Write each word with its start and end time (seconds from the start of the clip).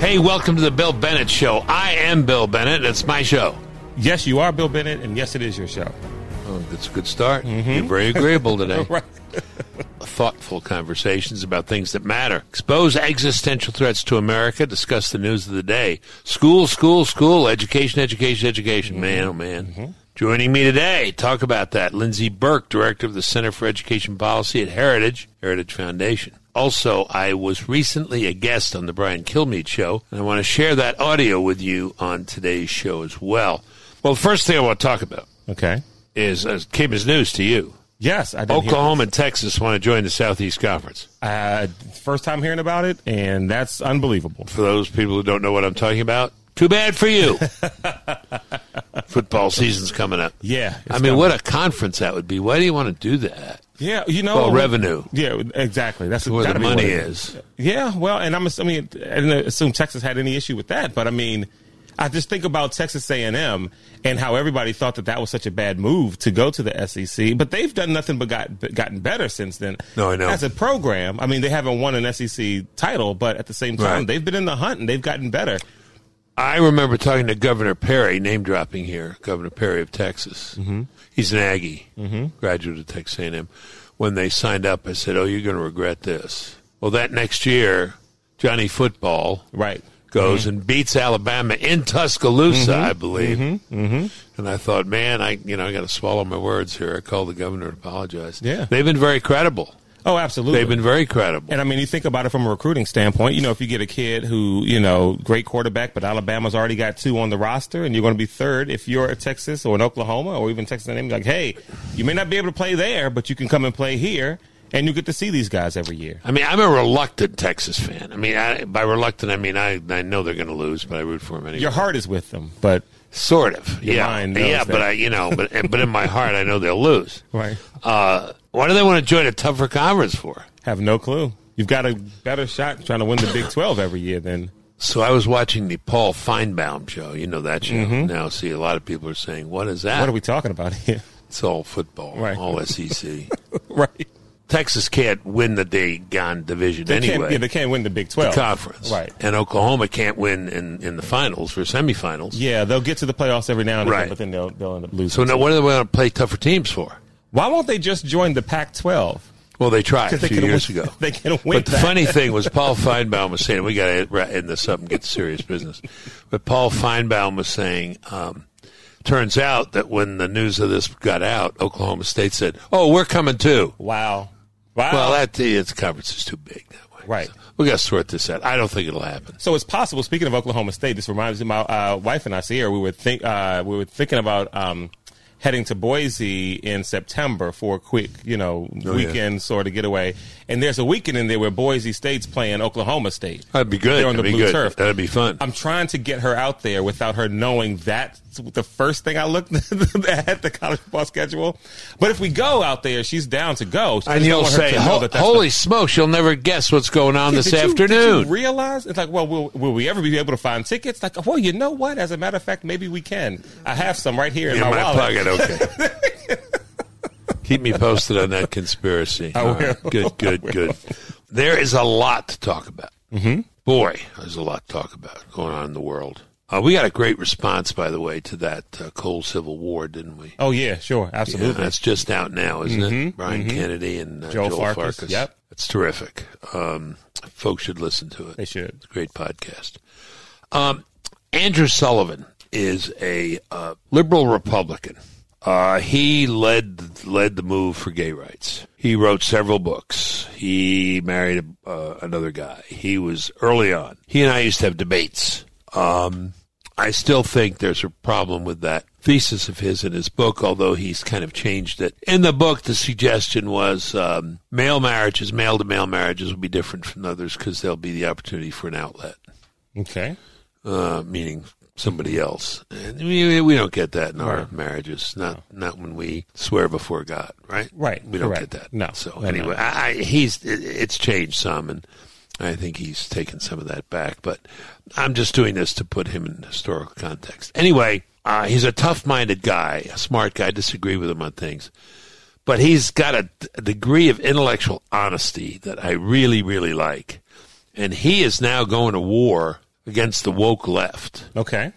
Hey, 0.00 0.18
welcome 0.18 0.54
to 0.56 0.60
the 0.62 0.70
Bill 0.70 0.92
Bennett 0.92 1.30
Show. 1.30 1.64
I 1.66 1.92
am 1.92 2.26
Bill 2.26 2.46
Bennett. 2.46 2.84
It's 2.84 3.06
my 3.06 3.22
show. 3.22 3.56
Yes, 3.96 4.26
you 4.26 4.38
are 4.38 4.52
Bill 4.52 4.68
Bennett, 4.68 5.00
and 5.00 5.16
yes, 5.16 5.34
it 5.34 5.40
is 5.40 5.56
your 5.56 5.66
show. 5.66 5.90
Oh, 6.46 6.58
that's 6.70 6.88
a 6.88 6.90
good 6.92 7.06
start. 7.06 7.44
Mm-hmm. 7.46 7.70
You're 7.70 7.84
very 7.84 8.08
agreeable 8.08 8.58
today. 8.58 8.86
Right. 8.90 9.02
Thoughtful 10.00 10.60
conversations 10.60 11.42
about 11.42 11.66
things 11.66 11.90
that 11.92 12.04
matter. 12.04 12.44
Expose 12.50 12.94
existential 12.94 13.72
threats 13.72 14.04
to 14.04 14.16
America. 14.16 14.64
Discuss 14.66 15.10
the 15.10 15.18
news 15.18 15.48
of 15.48 15.54
the 15.54 15.62
day. 15.62 16.00
School, 16.22 16.68
school, 16.68 17.04
school. 17.04 17.48
Education, 17.48 18.00
education, 18.00 18.46
education. 18.46 19.00
Man, 19.00 19.24
oh 19.24 19.32
man. 19.32 19.66
Mm-hmm. 19.66 19.84
Joining 20.14 20.52
me 20.52 20.62
today, 20.62 21.10
talk 21.10 21.42
about 21.42 21.72
that. 21.72 21.94
Lindsey 21.94 22.28
Burke, 22.28 22.68
director 22.68 23.06
of 23.06 23.14
the 23.14 23.22
Center 23.22 23.50
for 23.50 23.66
Education 23.66 24.16
Policy 24.16 24.62
at 24.62 24.68
Heritage, 24.68 25.28
Heritage 25.42 25.74
Foundation. 25.74 26.34
Also, 26.54 27.06
I 27.10 27.34
was 27.34 27.68
recently 27.68 28.26
a 28.26 28.32
guest 28.32 28.76
on 28.76 28.86
the 28.86 28.92
Brian 28.92 29.24
Kilmeade 29.24 29.66
show, 29.68 30.02
and 30.10 30.20
I 30.20 30.22
want 30.22 30.38
to 30.38 30.44
share 30.44 30.74
that 30.76 31.00
audio 31.00 31.40
with 31.40 31.60
you 31.60 31.94
on 31.98 32.24
today's 32.24 32.70
show 32.70 33.02
as 33.02 33.20
well. 33.20 33.64
Well, 34.02 34.14
the 34.14 34.20
first 34.20 34.46
thing 34.46 34.56
I 34.56 34.60
want 34.60 34.78
to 34.78 34.86
talk 34.86 35.02
about 35.02 35.26
Okay. 35.48 35.82
is 36.14 36.46
uh, 36.46 36.60
came 36.72 36.92
as 36.92 37.06
news 37.06 37.32
to 37.34 37.42
you. 37.42 37.74
Yes, 37.98 38.34
I 38.34 38.44
did. 38.44 38.54
Oklahoma 38.54 39.04
and 39.04 39.12
Texas 39.12 39.58
want 39.58 39.74
to 39.76 39.78
join 39.78 40.04
the 40.04 40.10
Southeast 40.10 40.60
Conference. 40.60 41.08
Uh, 41.22 41.66
first 42.02 42.22
time 42.24 42.42
hearing 42.42 42.58
about 42.58 42.84
it, 42.84 42.98
and 43.06 43.50
that's 43.50 43.80
unbelievable. 43.80 44.44
For 44.46 44.60
those 44.60 44.88
people 44.90 45.14
who 45.14 45.22
don't 45.22 45.42
know 45.42 45.52
what 45.52 45.64
I'm 45.64 45.74
talking 45.74 46.00
about, 46.00 46.32
too 46.54 46.68
bad 46.68 46.94
for 46.96 47.06
you. 47.08 47.36
Football 49.06 49.50
season's 49.50 49.90
coming 49.92 50.20
up. 50.20 50.32
Yeah. 50.40 50.78
I 50.90 50.98
mean, 50.98 51.16
what 51.16 51.32
a 51.34 51.42
conference 51.42 51.98
that 51.98 52.14
would 52.14 52.28
be. 52.28 52.38
Why 52.40 52.58
do 52.58 52.64
you 52.64 52.74
want 52.74 52.88
to 52.88 53.08
do 53.08 53.16
that? 53.28 53.60
Yeah, 53.78 54.04
you 54.06 54.22
know. 54.22 54.36
Well, 54.36 54.52
revenue. 54.52 55.02
Yeah, 55.12 55.42
exactly. 55.54 56.08
That's 56.08 56.28
Where 56.28 56.52
the 56.52 56.58
money 56.60 56.84
is. 56.84 57.36
Yeah, 57.56 57.96
well, 57.96 58.18
and 58.18 58.36
I'm 58.36 58.46
assuming 58.46 58.76
I 58.76 58.80
didn't 59.20 59.46
assume 59.46 59.72
Texas 59.72 60.02
had 60.02 60.16
any 60.18 60.36
issue 60.36 60.54
with 60.56 60.68
that, 60.68 60.94
but 60.94 61.08
I 61.08 61.10
mean, 61.10 61.46
I 61.98 62.08
just 62.08 62.28
think 62.28 62.44
about 62.44 62.72
Texas 62.72 63.08
A&M 63.10 63.70
and 64.04 64.18
how 64.18 64.34
everybody 64.36 64.72
thought 64.72 64.94
that 64.96 65.06
that 65.06 65.20
was 65.20 65.30
such 65.30 65.46
a 65.46 65.50
bad 65.50 65.78
move 65.78 66.18
to 66.20 66.30
go 66.30 66.50
to 66.50 66.62
the 66.62 66.86
SEC, 66.86 67.36
but 67.36 67.50
they've 67.50 67.72
done 67.74 67.92
nothing 67.92 68.18
but 68.18 68.28
got 68.28 68.74
gotten 68.74 69.00
better 69.00 69.28
since 69.28 69.58
then. 69.58 69.76
No, 69.96 70.10
I 70.10 70.16
know. 70.16 70.28
As 70.28 70.42
a 70.42 70.50
program, 70.50 71.18
I 71.20 71.26
mean, 71.26 71.40
they 71.40 71.48
haven't 71.50 71.80
won 71.80 71.94
an 71.94 72.12
SEC 72.12 72.64
title, 72.76 73.14
but 73.14 73.36
at 73.38 73.46
the 73.46 73.54
same 73.54 73.76
time, 73.76 73.86
Right. 73.86 74.06
they've 74.06 74.24
been 74.24 74.34
in 74.36 74.44
the 74.44 74.56
hunt 74.56 74.80
and 74.80 74.88
they've 74.88 75.00
gotten 75.00 75.30
better. 75.30 75.58
I 76.36 76.56
remember 76.58 76.96
talking 76.96 77.28
to 77.28 77.36
Governor 77.36 77.76
Perry, 77.76 78.18
name 78.18 78.42
dropping 78.42 78.84
here, 78.86 79.16
Governor 79.22 79.50
Perry 79.50 79.80
of 79.80 79.92
Texas. 79.92 80.56
Mm-hmm. 80.58 80.82
He's 81.14 81.32
an 81.32 81.38
Aggie, 81.38 81.86
mm-hmm. 81.96 82.26
graduate 82.40 82.78
of 82.78 82.86
Texas 82.86 83.18
A&M. 83.20 83.48
When 83.96 84.14
they 84.14 84.28
signed 84.28 84.66
up, 84.66 84.88
I 84.88 84.92
said, 84.94 85.16
"Oh, 85.16 85.24
you're 85.24 85.40
going 85.42 85.56
to 85.56 85.62
regret 85.62 86.02
this." 86.02 86.56
Well, 86.80 86.90
that 86.90 87.12
next 87.12 87.46
year, 87.46 87.94
Johnny 88.38 88.66
Football 88.66 89.44
Right. 89.52 89.82
goes 90.10 90.46
and 90.46 90.66
beats 90.66 90.96
Alabama 90.96 91.54
in 91.54 91.84
Tuscaloosa, 91.84 92.74
I 92.76 92.92
believe. 92.92 93.38
Mm-hmm. 93.38 94.06
And 94.36 94.48
I 94.48 94.56
thought, 94.56 94.86
man, 94.86 95.22
I 95.22 95.38
you 95.44 95.56
know 95.56 95.66
I 95.66 95.72
got 95.72 95.82
to 95.82 95.88
swallow 95.88 96.24
my 96.24 96.36
words 96.36 96.76
here. 96.78 96.96
I 96.96 97.00
called 97.00 97.28
the 97.28 97.34
governor 97.34 97.66
to 97.70 97.72
apologize. 97.74 98.40
Yeah. 98.42 98.64
they've 98.68 98.84
been 98.84 98.96
very 98.96 99.20
credible. 99.20 99.76
Oh, 100.06 100.18
absolutely. 100.18 100.58
They've 100.58 100.68
been 100.68 100.82
very 100.82 101.06
credible. 101.06 101.50
And 101.50 101.60
I 101.60 101.64
mean, 101.64 101.78
you 101.78 101.86
think 101.86 102.04
about 102.04 102.26
it 102.26 102.28
from 102.28 102.46
a 102.46 102.50
recruiting 102.50 102.84
standpoint. 102.84 103.34
You 103.36 103.40
know, 103.40 103.50
if 103.50 103.60
you 103.60 103.66
get 103.66 103.80
a 103.80 103.86
kid 103.86 104.24
who, 104.24 104.62
you 104.64 104.78
know, 104.78 105.14
great 105.24 105.46
quarterback, 105.46 105.94
but 105.94 106.04
Alabama's 106.04 106.54
already 106.54 106.76
got 106.76 106.96
two 106.96 107.18
on 107.18 107.30
the 107.30 107.38
roster, 107.38 107.84
and 107.84 107.94
you're 107.94 108.02
going 108.02 108.14
to 108.14 108.18
be 108.18 108.26
third. 108.26 108.70
If 108.70 108.86
you're 108.86 109.10
at 109.10 109.20
Texas 109.20 109.64
or 109.64 109.74
in 109.74 109.80
Oklahoma 109.82 110.38
or 110.38 110.50
even 110.50 110.66
Texas 110.66 110.88
A&M, 110.88 111.08
like, 111.08 111.24
hey, 111.24 111.56
you 111.94 112.04
may 112.04 112.12
not 112.12 112.28
be 112.28 112.36
able 112.36 112.48
to 112.48 112.54
play 112.54 112.74
there, 112.74 113.08
but 113.08 113.30
you 113.30 113.36
can 113.36 113.48
come 113.48 113.64
and 113.64 113.74
play 113.74 113.96
here, 113.96 114.38
and 114.72 114.86
you 114.86 114.92
get 114.92 115.06
to 115.06 115.12
see 115.12 115.30
these 115.30 115.48
guys 115.48 115.76
every 115.76 115.96
year. 115.96 116.20
I 116.24 116.32
mean, 116.32 116.44
I'm 116.46 116.60
a 116.60 116.68
reluctant 116.68 117.38
Texas 117.38 117.78
fan. 117.78 118.12
I 118.12 118.16
mean, 118.16 118.36
I, 118.36 118.64
by 118.64 118.82
reluctant, 118.82 119.32
I 119.32 119.36
mean 119.36 119.56
I 119.56 119.80
I 119.88 120.02
know 120.02 120.22
they're 120.22 120.34
going 120.34 120.48
to 120.48 120.52
lose, 120.54 120.84
but 120.84 120.98
I 120.98 121.02
root 121.02 121.22
for 121.22 121.38
them 121.38 121.46
anyway. 121.46 121.62
Your 121.62 121.70
heart 121.70 121.96
is 121.96 122.06
with 122.06 122.30
them, 122.30 122.50
but 122.60 122.82
Sort 123.14 123.54
of, 123.54 123.82
Your 123.82 123.94
yeah, 123.94 124.24
yeah. 124.24 124.64
that. 124.64 124.66
But 124.66 124.82
I, 124.82 124.90
you 124.90 125.08
know, 125.08 125.30
but 125.34 125.52
but 125.70 125.78
in 125.78 125.88
my 125.88 126.06
heart, 126.06 126.34
I 126.34 126.42
know 126.42 126.58
they'll 126.58 126.82
lose. 126.82 127.22
right, 127.32 127.56
Uh, 127.84 128.32
why 128.54 128.68
do 128.68 128.74
they 128.74 128.82
want 128.82 128.98
to 128.98 129.04
join 129.04 129.26
a 129.26 129.32
tougher 129.32 129.68
conference 129.68 130.14
for? 130.14 130.44
have 130.62 130.80
no 130.80 130.98
clue. 130.98 131.32
You've 131.56 131.66
got 131.68 131.86
a 131.86 131.94
better 132.24 132.46
shot 132.46 132.84
trying 132.84 132.98
to 133.00 133.04
win 133.04 133.18
the 133.18 133.30
Big 133.32 133.50
Twelve 133.50 133.78
every 133.78 134.00
year 134.00 134.18
than 134.20 134.50
So 134.78 135.02
I 135.02 135.10
was 135.10 135.28
watching 135.28 135.68
the 135.68 135.76
Paul 135.76 136.12
Finebaum 136.14 136.88
show. 136.88 137.12
You 137.12 137.26
know 137.26 137.42
that 137.42 137.64
show. 137.64 137.74
Now, 137.84 138.28
see, 138.28 138.50
a 138.50 138.58
lot 138.58 138.76
of 138.76 138.84
people 138.84 139.08
are 139.08 139.14
saying, 139.14 139.48
"What 139.50 139.68
is 139.68 139.82
that?" 139.82 139.92
Mm-hmm. 139.92 140.00
what 140.00 140.08
are 140.08 140.12
we 140.12 140.20
talking 140.20 140.50
about 140.50 140.72
here? 140.74 141.02
It's 141.28 141.42
all 141.44 141.64
football, 141.64 142.16
Right. 142.16 142.36
all 142.38 142.58
SEC. 142.64 143.28
right. 143.68 144.08
Texas 144.46 144.88
can't 144.88 145.24
win 145.24 145.54
the 145.54 145.64
Dagon 145.64 146.44
division 146.44 146.84
They 146.86 146.96
anyway. 146.98 147.32
yeah, 147.32 147.38
they 147.38 147.48
can't 147.48 147.70
win 147.70 147.82
the 147.82 147.90
Big 147.90 148.08
Twelve 148.10 148.34
conference, 148.34 148.90
Right. 148.90 149.12
And 149.20 149.34
Oklahoma 149.34 149.88
can't 149.88 150.16
win 150.18 150.48
in, 150.48 150.82
in 150.82 150.96
the 150.96 151.02
finals 151.02 151.50
for 151.50 151.62
semifinals. 151.62 152.32
Yeah, 152.34 152.64
they'll 152.64 152.80
get 152.80 152.98
to 152.98 153.06
the 153.06 153.14
playoffs 153.14 153.48
every 153.50 153.64
now 153.64 153.80
and 153.80 153.88
again, 153.88 154.00
Right. 154.00 154.08
but 154.08 154.18
then 154.18 154.30
they'll 154.30 154.50
they'll 154.50 154.76
end 154.76 154.84
up 154.84 154.92
losing. 154.92 155.08
So 155.08 155.24
now, 155.24 155.38
what 155.38 155.48
do 155.48 155.54
they 155.54 155.60
want 155.60 155.90
to 155.90 155.96
play 155.96 156.08
tougher 156.10 156.36
teams 156.36 156.70
for? 156.70 156.96
Why 157.34 157.48
won't 157.48 157.66
they 157.66 157.78
just 157.78 158.06
join 158.06 158.34
the 158.34 158.42
Pac-12? 158.42 159.20
Well, 159.58 159.68
they 159.68 159.82
tried 159.82 160.12
a 160.12 160.18
few 160.18 160.40
years 160.40 160.68
win, 160.68 160.78
ago. 160.78 160.92
They 161.00 161.10
can 161.10 161.32
win. 161.44 161.58
But 161.58 161.66
the 161.66 161.72
that. 161.72 161.82
funny 161.82 162.06
thing 162.06 162.30
was, 162.30 162.48
Paul 162.48 162.76
Finebaum 162.76 163.30
was 163.30 163.44
saying, 163.44 163.64
we 163.64 163.74
got 163.74 164.08
to 164.08 164.32
end 164.32 164.48
this 164.48 164.68
up 164.68 164.78
and 164.78 164.88
get 164.88 165.02
to 165.02 165.08
serious 165.08 165.42
business. 165.42 165.82
But 166.30 166.44
Paul 166.44 166.70
Finebaum 166.70 167.34
was 167.36 167.48
saying, 167.48 167.98
um, 168.08 168.46
turns 169.02 169.36
out 169.36 169.72
that 169.72 169.88
when 169.88 170.18
the 170.18 170.28
news 170.28 170.60
of 170.60 170.70
this 170.70 170.86
got 170.86 171.24
out, 171.24 171.60
Oklahoma 171.60 172.04
State 172.04 172.34
said, 172.34 172.56
oh, 172.72 172.92
we're 172.92 173.04
coming 173.04 173.36
too. 173.36 173.74
Wow. 173.78 174.28
Wow. 174.76 174.92
Well, 174.92 175.10
that 175.10 175.38
its 175.40 175.72
conference 175.72 176.16
is 176.16 176.24
too 176.24 176.36
big 176.36 176.64
that 176.68 176.92
way. 176.92 177.02
Right. 177.04 177.26
So 177.26 177.34
we 177.56 177.66
got 177.66 177.72
to 177.72 177.78
sort 177.78 178.06
this 178.06 178.30
out. 178.30 178.44
I 178.44 178.56
don't 178.56 178.70
think 178.70 178.86
it'll 178.86 179.00
happen. 179.00 179.40
so 179.40 179.56
it's 179.56 179.64
possible. 179.64 180.04
Speaking 180.04 180.28
of 180.28 180.34
Oklahoma 180.34 180.70
State, 180.70 180.94
this 180.94 181.08
reminds 181.08 181.40
me. 181.40 181.46
My 181.46 181.62
uh, 181.62 181.96
wife 181.96 182.26
and 182.26 182.34
I, 182.34 182.40
Sierra, 182.42 182.70
we 182.70 182.78
were 182.78 182.92
think 182.92 183.24
uh, 183.24 183.64
we 183.66 183.76
were 183.76 183.84
thinking 183.84 184.20
about 184.20 184.54
um, 184.54 184.90
heading 185.44 185.62
to 185.62 185.74
Boise 185.74 186.54
in 186.54 186.82
September 186.84 187.52
for 187.52 187.76
a 187.76 187.78
quick, 187.78 188.08
you 188.24 188.34
know, 188.36 188.66
Oh, 188.72 188.76
yeah. 188.78 188.92
weekend 188.94 189.42
sort 189.42 189.66
of 189.66 189.74
getaway. 189.74 190.14
And 190.48 190.62
there's 190.62 190.78
a 190.78 190.84
weekend 190.86 191.18
in 191.18 191.26
there 191.26 191.38
where 191.38 191.50
Boise 191.50 191.92
State's 191.92 192.24
playing 192.24 192.62
Oklahoma 192.62 193.10
State. 193.10 193.44
That'd 193.52 193.68
be 193.68 193.76
good. 193.76 193.98
They're 193.98 194.08
on 194.08 194.16
That'd 194.16 194.32
the 194.32 194.36
blue 194.36 194.46
good. 194.46 194.52
turf. 194.52 194.76
That'd 194.76 194.96
be 194.96 195.06
fun. 195.06 195.36
I'm 195.42 195.52
trying 195.52 195.86
to 195.88 195.98
get 195.98 196.20
her 196.20 196.34
out 196.34 196.62
there 196.62 196.82
without 196.82 197.16
her 197.16 197.28
knowing 197.28 197.76
that 197.84 198.18
the 198.36 198.62
first 198.62 199.04
thing 199.04 199.16
I 199.18 199.24
looked 199.24 199.52
at 199.54 200.42
the 200.42 200.50
college 200.52 200.80
football 200.80 201.04
schedule. 201.04 201.58
But 201.98 202.10
if 202.10 202.20
we 202.20 202.28
go 202.28 202.62
out 202.62 202.82
there, 202.82 203.02
she's 203.04 203.26
down 203.26 203.54
to 203.56 203.64
go. 203.64 204.00
And 204.06 204.24
you'll 204.24 204.44
say, 204.44 204.72
to 204.72 204.80
"Ho- 204.80 205.00
that 205.00 205.14
holy 205.14 205.48
the- 205.48 205.52
smokes, 205.52 205.96
you'll 205.96 206.06
never 206.08 206.34
guess 206.34 206.70
what's 206.72 206.90
going 206.90 207.16
on 207.16 207.34
this 207.34 207.46
Did 207.50 207.62
you- 207.62 207.70
afternoon. 207.70 208.28
Realize? 208.28 208.86
It's 208.86 208.96
like, 208.98 209.10
well, 209.10 209.26
will, 209.26 209.50
will 209.54 209.72
we 209.72 209.88
ever 209.88 210.02
be 210.02 210.18
able 210.18 210.32
to 210.32 210.36
find 210.36 210.64
tickets? 210.66 211.02
Like, 211.02 211.24
well, 211.26 211.38
you 211.38 211.52
know 211.52 211.70
what? 211.70 211.98
As 211.98 212.10
a 212.10 212.16
matter 212.16 212.36
of 212.36 212.42
fact, 212.42 212.64
maybe 212.64 212.88
we 212.88 213.00
can. 213.00 213.42
I 213.64 213.74
have 213.74 213.96
some 213.96 214.18
right 214.18 214.32
here 214.32 214.50
in, 214.50 214.56
in 214.56 214.60
my, 214.62 214.70
my, 214.70 214.82
wallet. 214.82 215.24
pocket. 215.26 215.26
Okay. 215.88 216.36
Keep 217.44 217.60
me 217.60 217.72
posted 217.74 218.16
on 218.16 218.30
that 218.30 218.50
conspiracy. 218.50 219.32
I 219.34 219.42
will. 219.42 219.54
right. 219.54 219.82
Good, 219.90 220.12
good, 220.18 220.42
good. 220.42 220.76
There 221.30 221.58
is 221.58 221.74
a 221.74 221.82
lot 221.82 222.28
to 222.28 222.40
talk 222.40 222.68
about. 222.68 222.90
Mm-hmm. 223.12 223.42
Boy, 223.64 224.00
there's 224.18 224.36
a 224.36 224.42
lot 224.42 224.66
to 224.66 224.72
talk 224.72 224.94
about 224.94 225.24
going 225.32 225.52
on 225.54 225.66
in 225.66 225.72
the 225.74 225.80
world. 225.80 226.22
Uh, 226.52 226.60
we 226.60 226.74
got 226.74 226.84
a 226.84 226.90
great 226.90 227.18
response, 227.18 227.72
by 227.72 227.90
the 227.90 228.00
way, 228.00 228.20
to 228.20 228.36
that 228.36 228.80
uh, 228.80 228.90
Cold 228.90 229.24
Civil 229.24 229.58
War, 229.58 229.88
didn't 229.88 230.18
we? 230.18 230.34
Oh 230.38 230.50
yeah, 230.50 230.78
sure, 230.78 231.08
Yeah, 231.12 231.20
absolutely. 231.20 231.62
that's 231.62 231.78
just 231.78 232.10
out 232.10 232.32
now, 232.32 232.62
isn't 232.62 232.82
it? 232.82 233.16
Brian 233.16 233.48
Kennedy 233.48 233.98
and 233.98 234.22
uh, 234.24 234.30
Joel 234.30 234.50
Joel, 234.50 234.58
Farkas, 234.58 234.96
Farkas. 234.96 235.10
yep. 235.10 235.36
It's 235.50 235.66
terrific. 235.66 236.24
Um, 236.52 236.96
folks 237.30 237.62
should 237.62 237.80
listen 237.80 238.10
to 238.10 238.28
it. 238.30 238.36
they 238.36 238.44
should. 238.44 238.74
It's 238.76 238.84
a 238.84 238.88
great 238.88 239.12
podcast. 239.14 239.76
Um, 240.52 240.84
Andrew 241.32 241.66
Sullivan 241.66 242.26
is 242.52 242.92
a 243.00 243.38
uh, 243.50 243.74
liberal 243.90 244.26
Republican. 244.26 244.96
Uh, 245.42 245.78
he 245.80 246.26
led 246.26 247.04
led 247.06 247.36
the 247.36 247.42
move 247.42 247.76
for 247.76 247.90
gay 247.90 248.12
rights. 248.12 248.66
He 248.76 248.96
wrote 248.96 249.22
several 249.22 249.58
books. 249.58 250.26
He 250.34 251.00
married 251.02 251.44
uh, 251.66 251.94
another 252.02 252.30
guy. 252.30 252.62
He 252.66 252.98
was 252.98 253.30
early 253.40 253.72
on. 253.72 253.96
He 254.06 254.22
and 254.22 254.30
I 254.32 254.40
used 254.40 254.58
to 254.60 254.66
have 254.66 254.76
debates. 254.76 255.44
Um, 255.74 256.32
I 256.76 256.90
still 256.90 257.22
think 257.22 257.58
there's 257.58 257.84
a 257.84 257.90
problem 257.90 258.44
with 258.44 258.60
that 258.62 258.84
thesis 259.00 259.48
of 259.48 259.60
his 259.60 259.84
in 259.84 259.92
his 259.92 260.08
book, 260.08 260.42
although 260.42 260.74
he's 260.74 261.04
kind 261.04 261.22
of 261.22 261.32
changed 261.32 261.80
it. 261.80 261.94
In 262.06 262.22
the 262.22 262.32
book, 262.32 262.62
the 262.62 262.74
suggestion 262.74 263.50
was 263.50 263.94
um, 263.94 264.40
male 264.50 264.80
marriages, 264.80 265.32
male 265.32 265.58
to 265.58 265.64
male 265.64 265.86
marriages, 265.86 266.30
will 266.32 266.40
be 266.40 266.48
different 266.48 266.84
from 266.84 267.04
others 267.04 267.36
because 267.36 267.60
there'll 267.62 267.76
be 267.76 267.92
the 267.92 268.06
opportunity 268.06 268.50
for 268.50 268.66
an 268.68 268.74
outlet 268.74 269.14
Okay. 269.76 270.16
uh, 270.64 271.04
meaning 271.06 271.44
somebody 271.76 272.18
else. 272.18 272.64
And 272.70 272.98
we, 272.98 273.40
we 273.40 273.54
don't 273.56 273.72
get 273.72 273.92
that 273.92 274.14
in 274.14 274.20
our 274.20 274.48
marriages. 274.50 275.14
Not 275.16 275.42
not 275.52 275.78
when 275.78 275.94
we 275.94 276.26
swear 276.34 276.68
before 276.68 277.04
God, 277.04 277.32
right? 277.48 277.68
Right, 277.72 278.04
We 278.06 278.18
don't 278.18 278.30
correct. 278.30 278.50
get 278.52 278.62
that. 278.62 278.72
No. 278.72 278.90
So 278.94 279.12
No, 279.20 279.28
anyway, 279.28 279.54
no. 279.56 279.62
I, 279.62 279.86
I, 279.88 279.92
he's 279.94 280.42
it, 280.44 280.62
it's 280.64 280.98
changed 280.98 281.36
some, 281.36 281.68
and 281.70 281.86
I 282.40 282.56
think 282.56 282.76
he's 282.78 283.08
taken 283.08 283.40
some 283.40 283.58
of 283.58 283.68
that 283.68 283.88
back. 283.90 284.18
But 284.22 284.40
I'm 284.96 285.14
just 285.14 285.34
doing 285.34 285.54
this 285.54 285.72
to 285.74 285.84
put 285.84 286.08
him 286.08 286.26
in 286.26 286.42
historical 286.42 286.94
context. 286.96 287.52
Anyway, 287.54 288.02
uh, 288.24 288.46
he's 288.46 288.64
a 288.64 288.72
tough-minded 288.72 289.42
guy, 289.42 289.88
a 289.92 289.98
smart 289.98 290.34
guy. 290.34 290.48
I 290.48 290.50
disagree 290.50 290.96
with 290.96 291.10
him 291.10 291.22
on 291.22 291.32
things. 291.32 291.70
But 292.44 292.58
he's 292.60 292.90
got 292.90 293.14
a, 293.14 293.28
a 293.54 293.62
degree 293.62 294.08
of 294.10 294.20
intellectual 294.20 294.82
honesty 294.92 295.58
that 295.62 295.82
I 295.82 295.92
really, 295.92 296.42
really 296.42 296.74
like. 296.74 297.20
And 297.74 297.94
he 297.94 298.22
is 298.22 298.40
now 298.40 298.64
going 298.64 298.92
to 298.92 299.00
war 299.00 299.60
against 299.86 300.24
the 300.24 300.32
woke 300.32 300.68
left 300.68 301.28
Okay. 301.34 301.72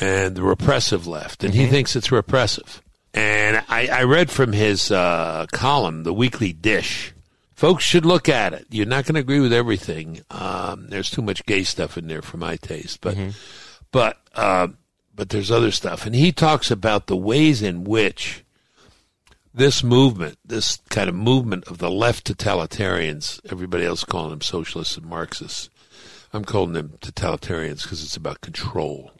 and 0.00 0.34
the 0.34 0.42
repressive 0.42 1.06
left, 1.06 1.44
and 1.44 1.54
he 1.54 1.66
thinks 1.66 1.94
it's 1.96 2.10
repressive. 2.12 2.82
And 3.14 3.62
I, 3.68 3.86
I 3.88 4.02
read 4.02 4.30
from 4.30 4.52
his 4.52 4.90
uh, 4.90 5.46
column, 5.52 6.02
The 6.02 6.12
Weekly 6.12 6.52
Dish. 6.52 7.12
Folks 7.56 7.84
should 7.84 8.04
look 8.04 8.28
at 8.28 8.52
it. 8.52 8.66
You're 8.70 8.86
not 8.86 9.06
going 9.06 9.14
to 9.14 9.20
agree 9.20 9.40
with 9.40 9.52
everything. 9.52 10.20
Um, 10.30 10.88
there's 10.88 11.10
too 11.10 11.22
much 11.22 11.44
gay 11.46 11.62
stuff 11.64 11.96
in 11.96 12.06
there 12.06 12.22
for 12.22 12.36
my 12.36 12.56
taste, 12.56 13.00
but 13.00 13.16
but 13.90 14.18
uh, 14.34 14.68
but 15.14 15.30
there's 15.30 15.50
other 15.50 15.70
stuff, 15.70 16.04
and 16.06 16.14
he 16.14 16.30
talks 16.32 16.70
about 16.70 17.06
the 17.06 17.16
ways 17.16 17.62
in 17.62 17.84
which 17.84 18.44
this 19.54 19.82
movement, 19.82 20.38
this 20.44 20.78
kind 20.90 21.08
of 21.08 21.14
movement 21.14 21.66
of 21.66 21.78
the 21.78 21.90
left 21.90 22.26
totalitarians, 22.30 23.40
everybody 23.50 23.86
else 23.86 24.04
calling 24.04 24.28
them 24.30 24.42
socialists 24.42 24.98
and 24.98 25.06
Marxists. 25.06 25.70
I'm 26.34 26.44
calling 26.44 26.74
them 26.74 26.98
totalitarians 27.00 27.84
because 27.84 28.04
it's 28.04 28.16
about 28.18 28.42
control 28.42 29.12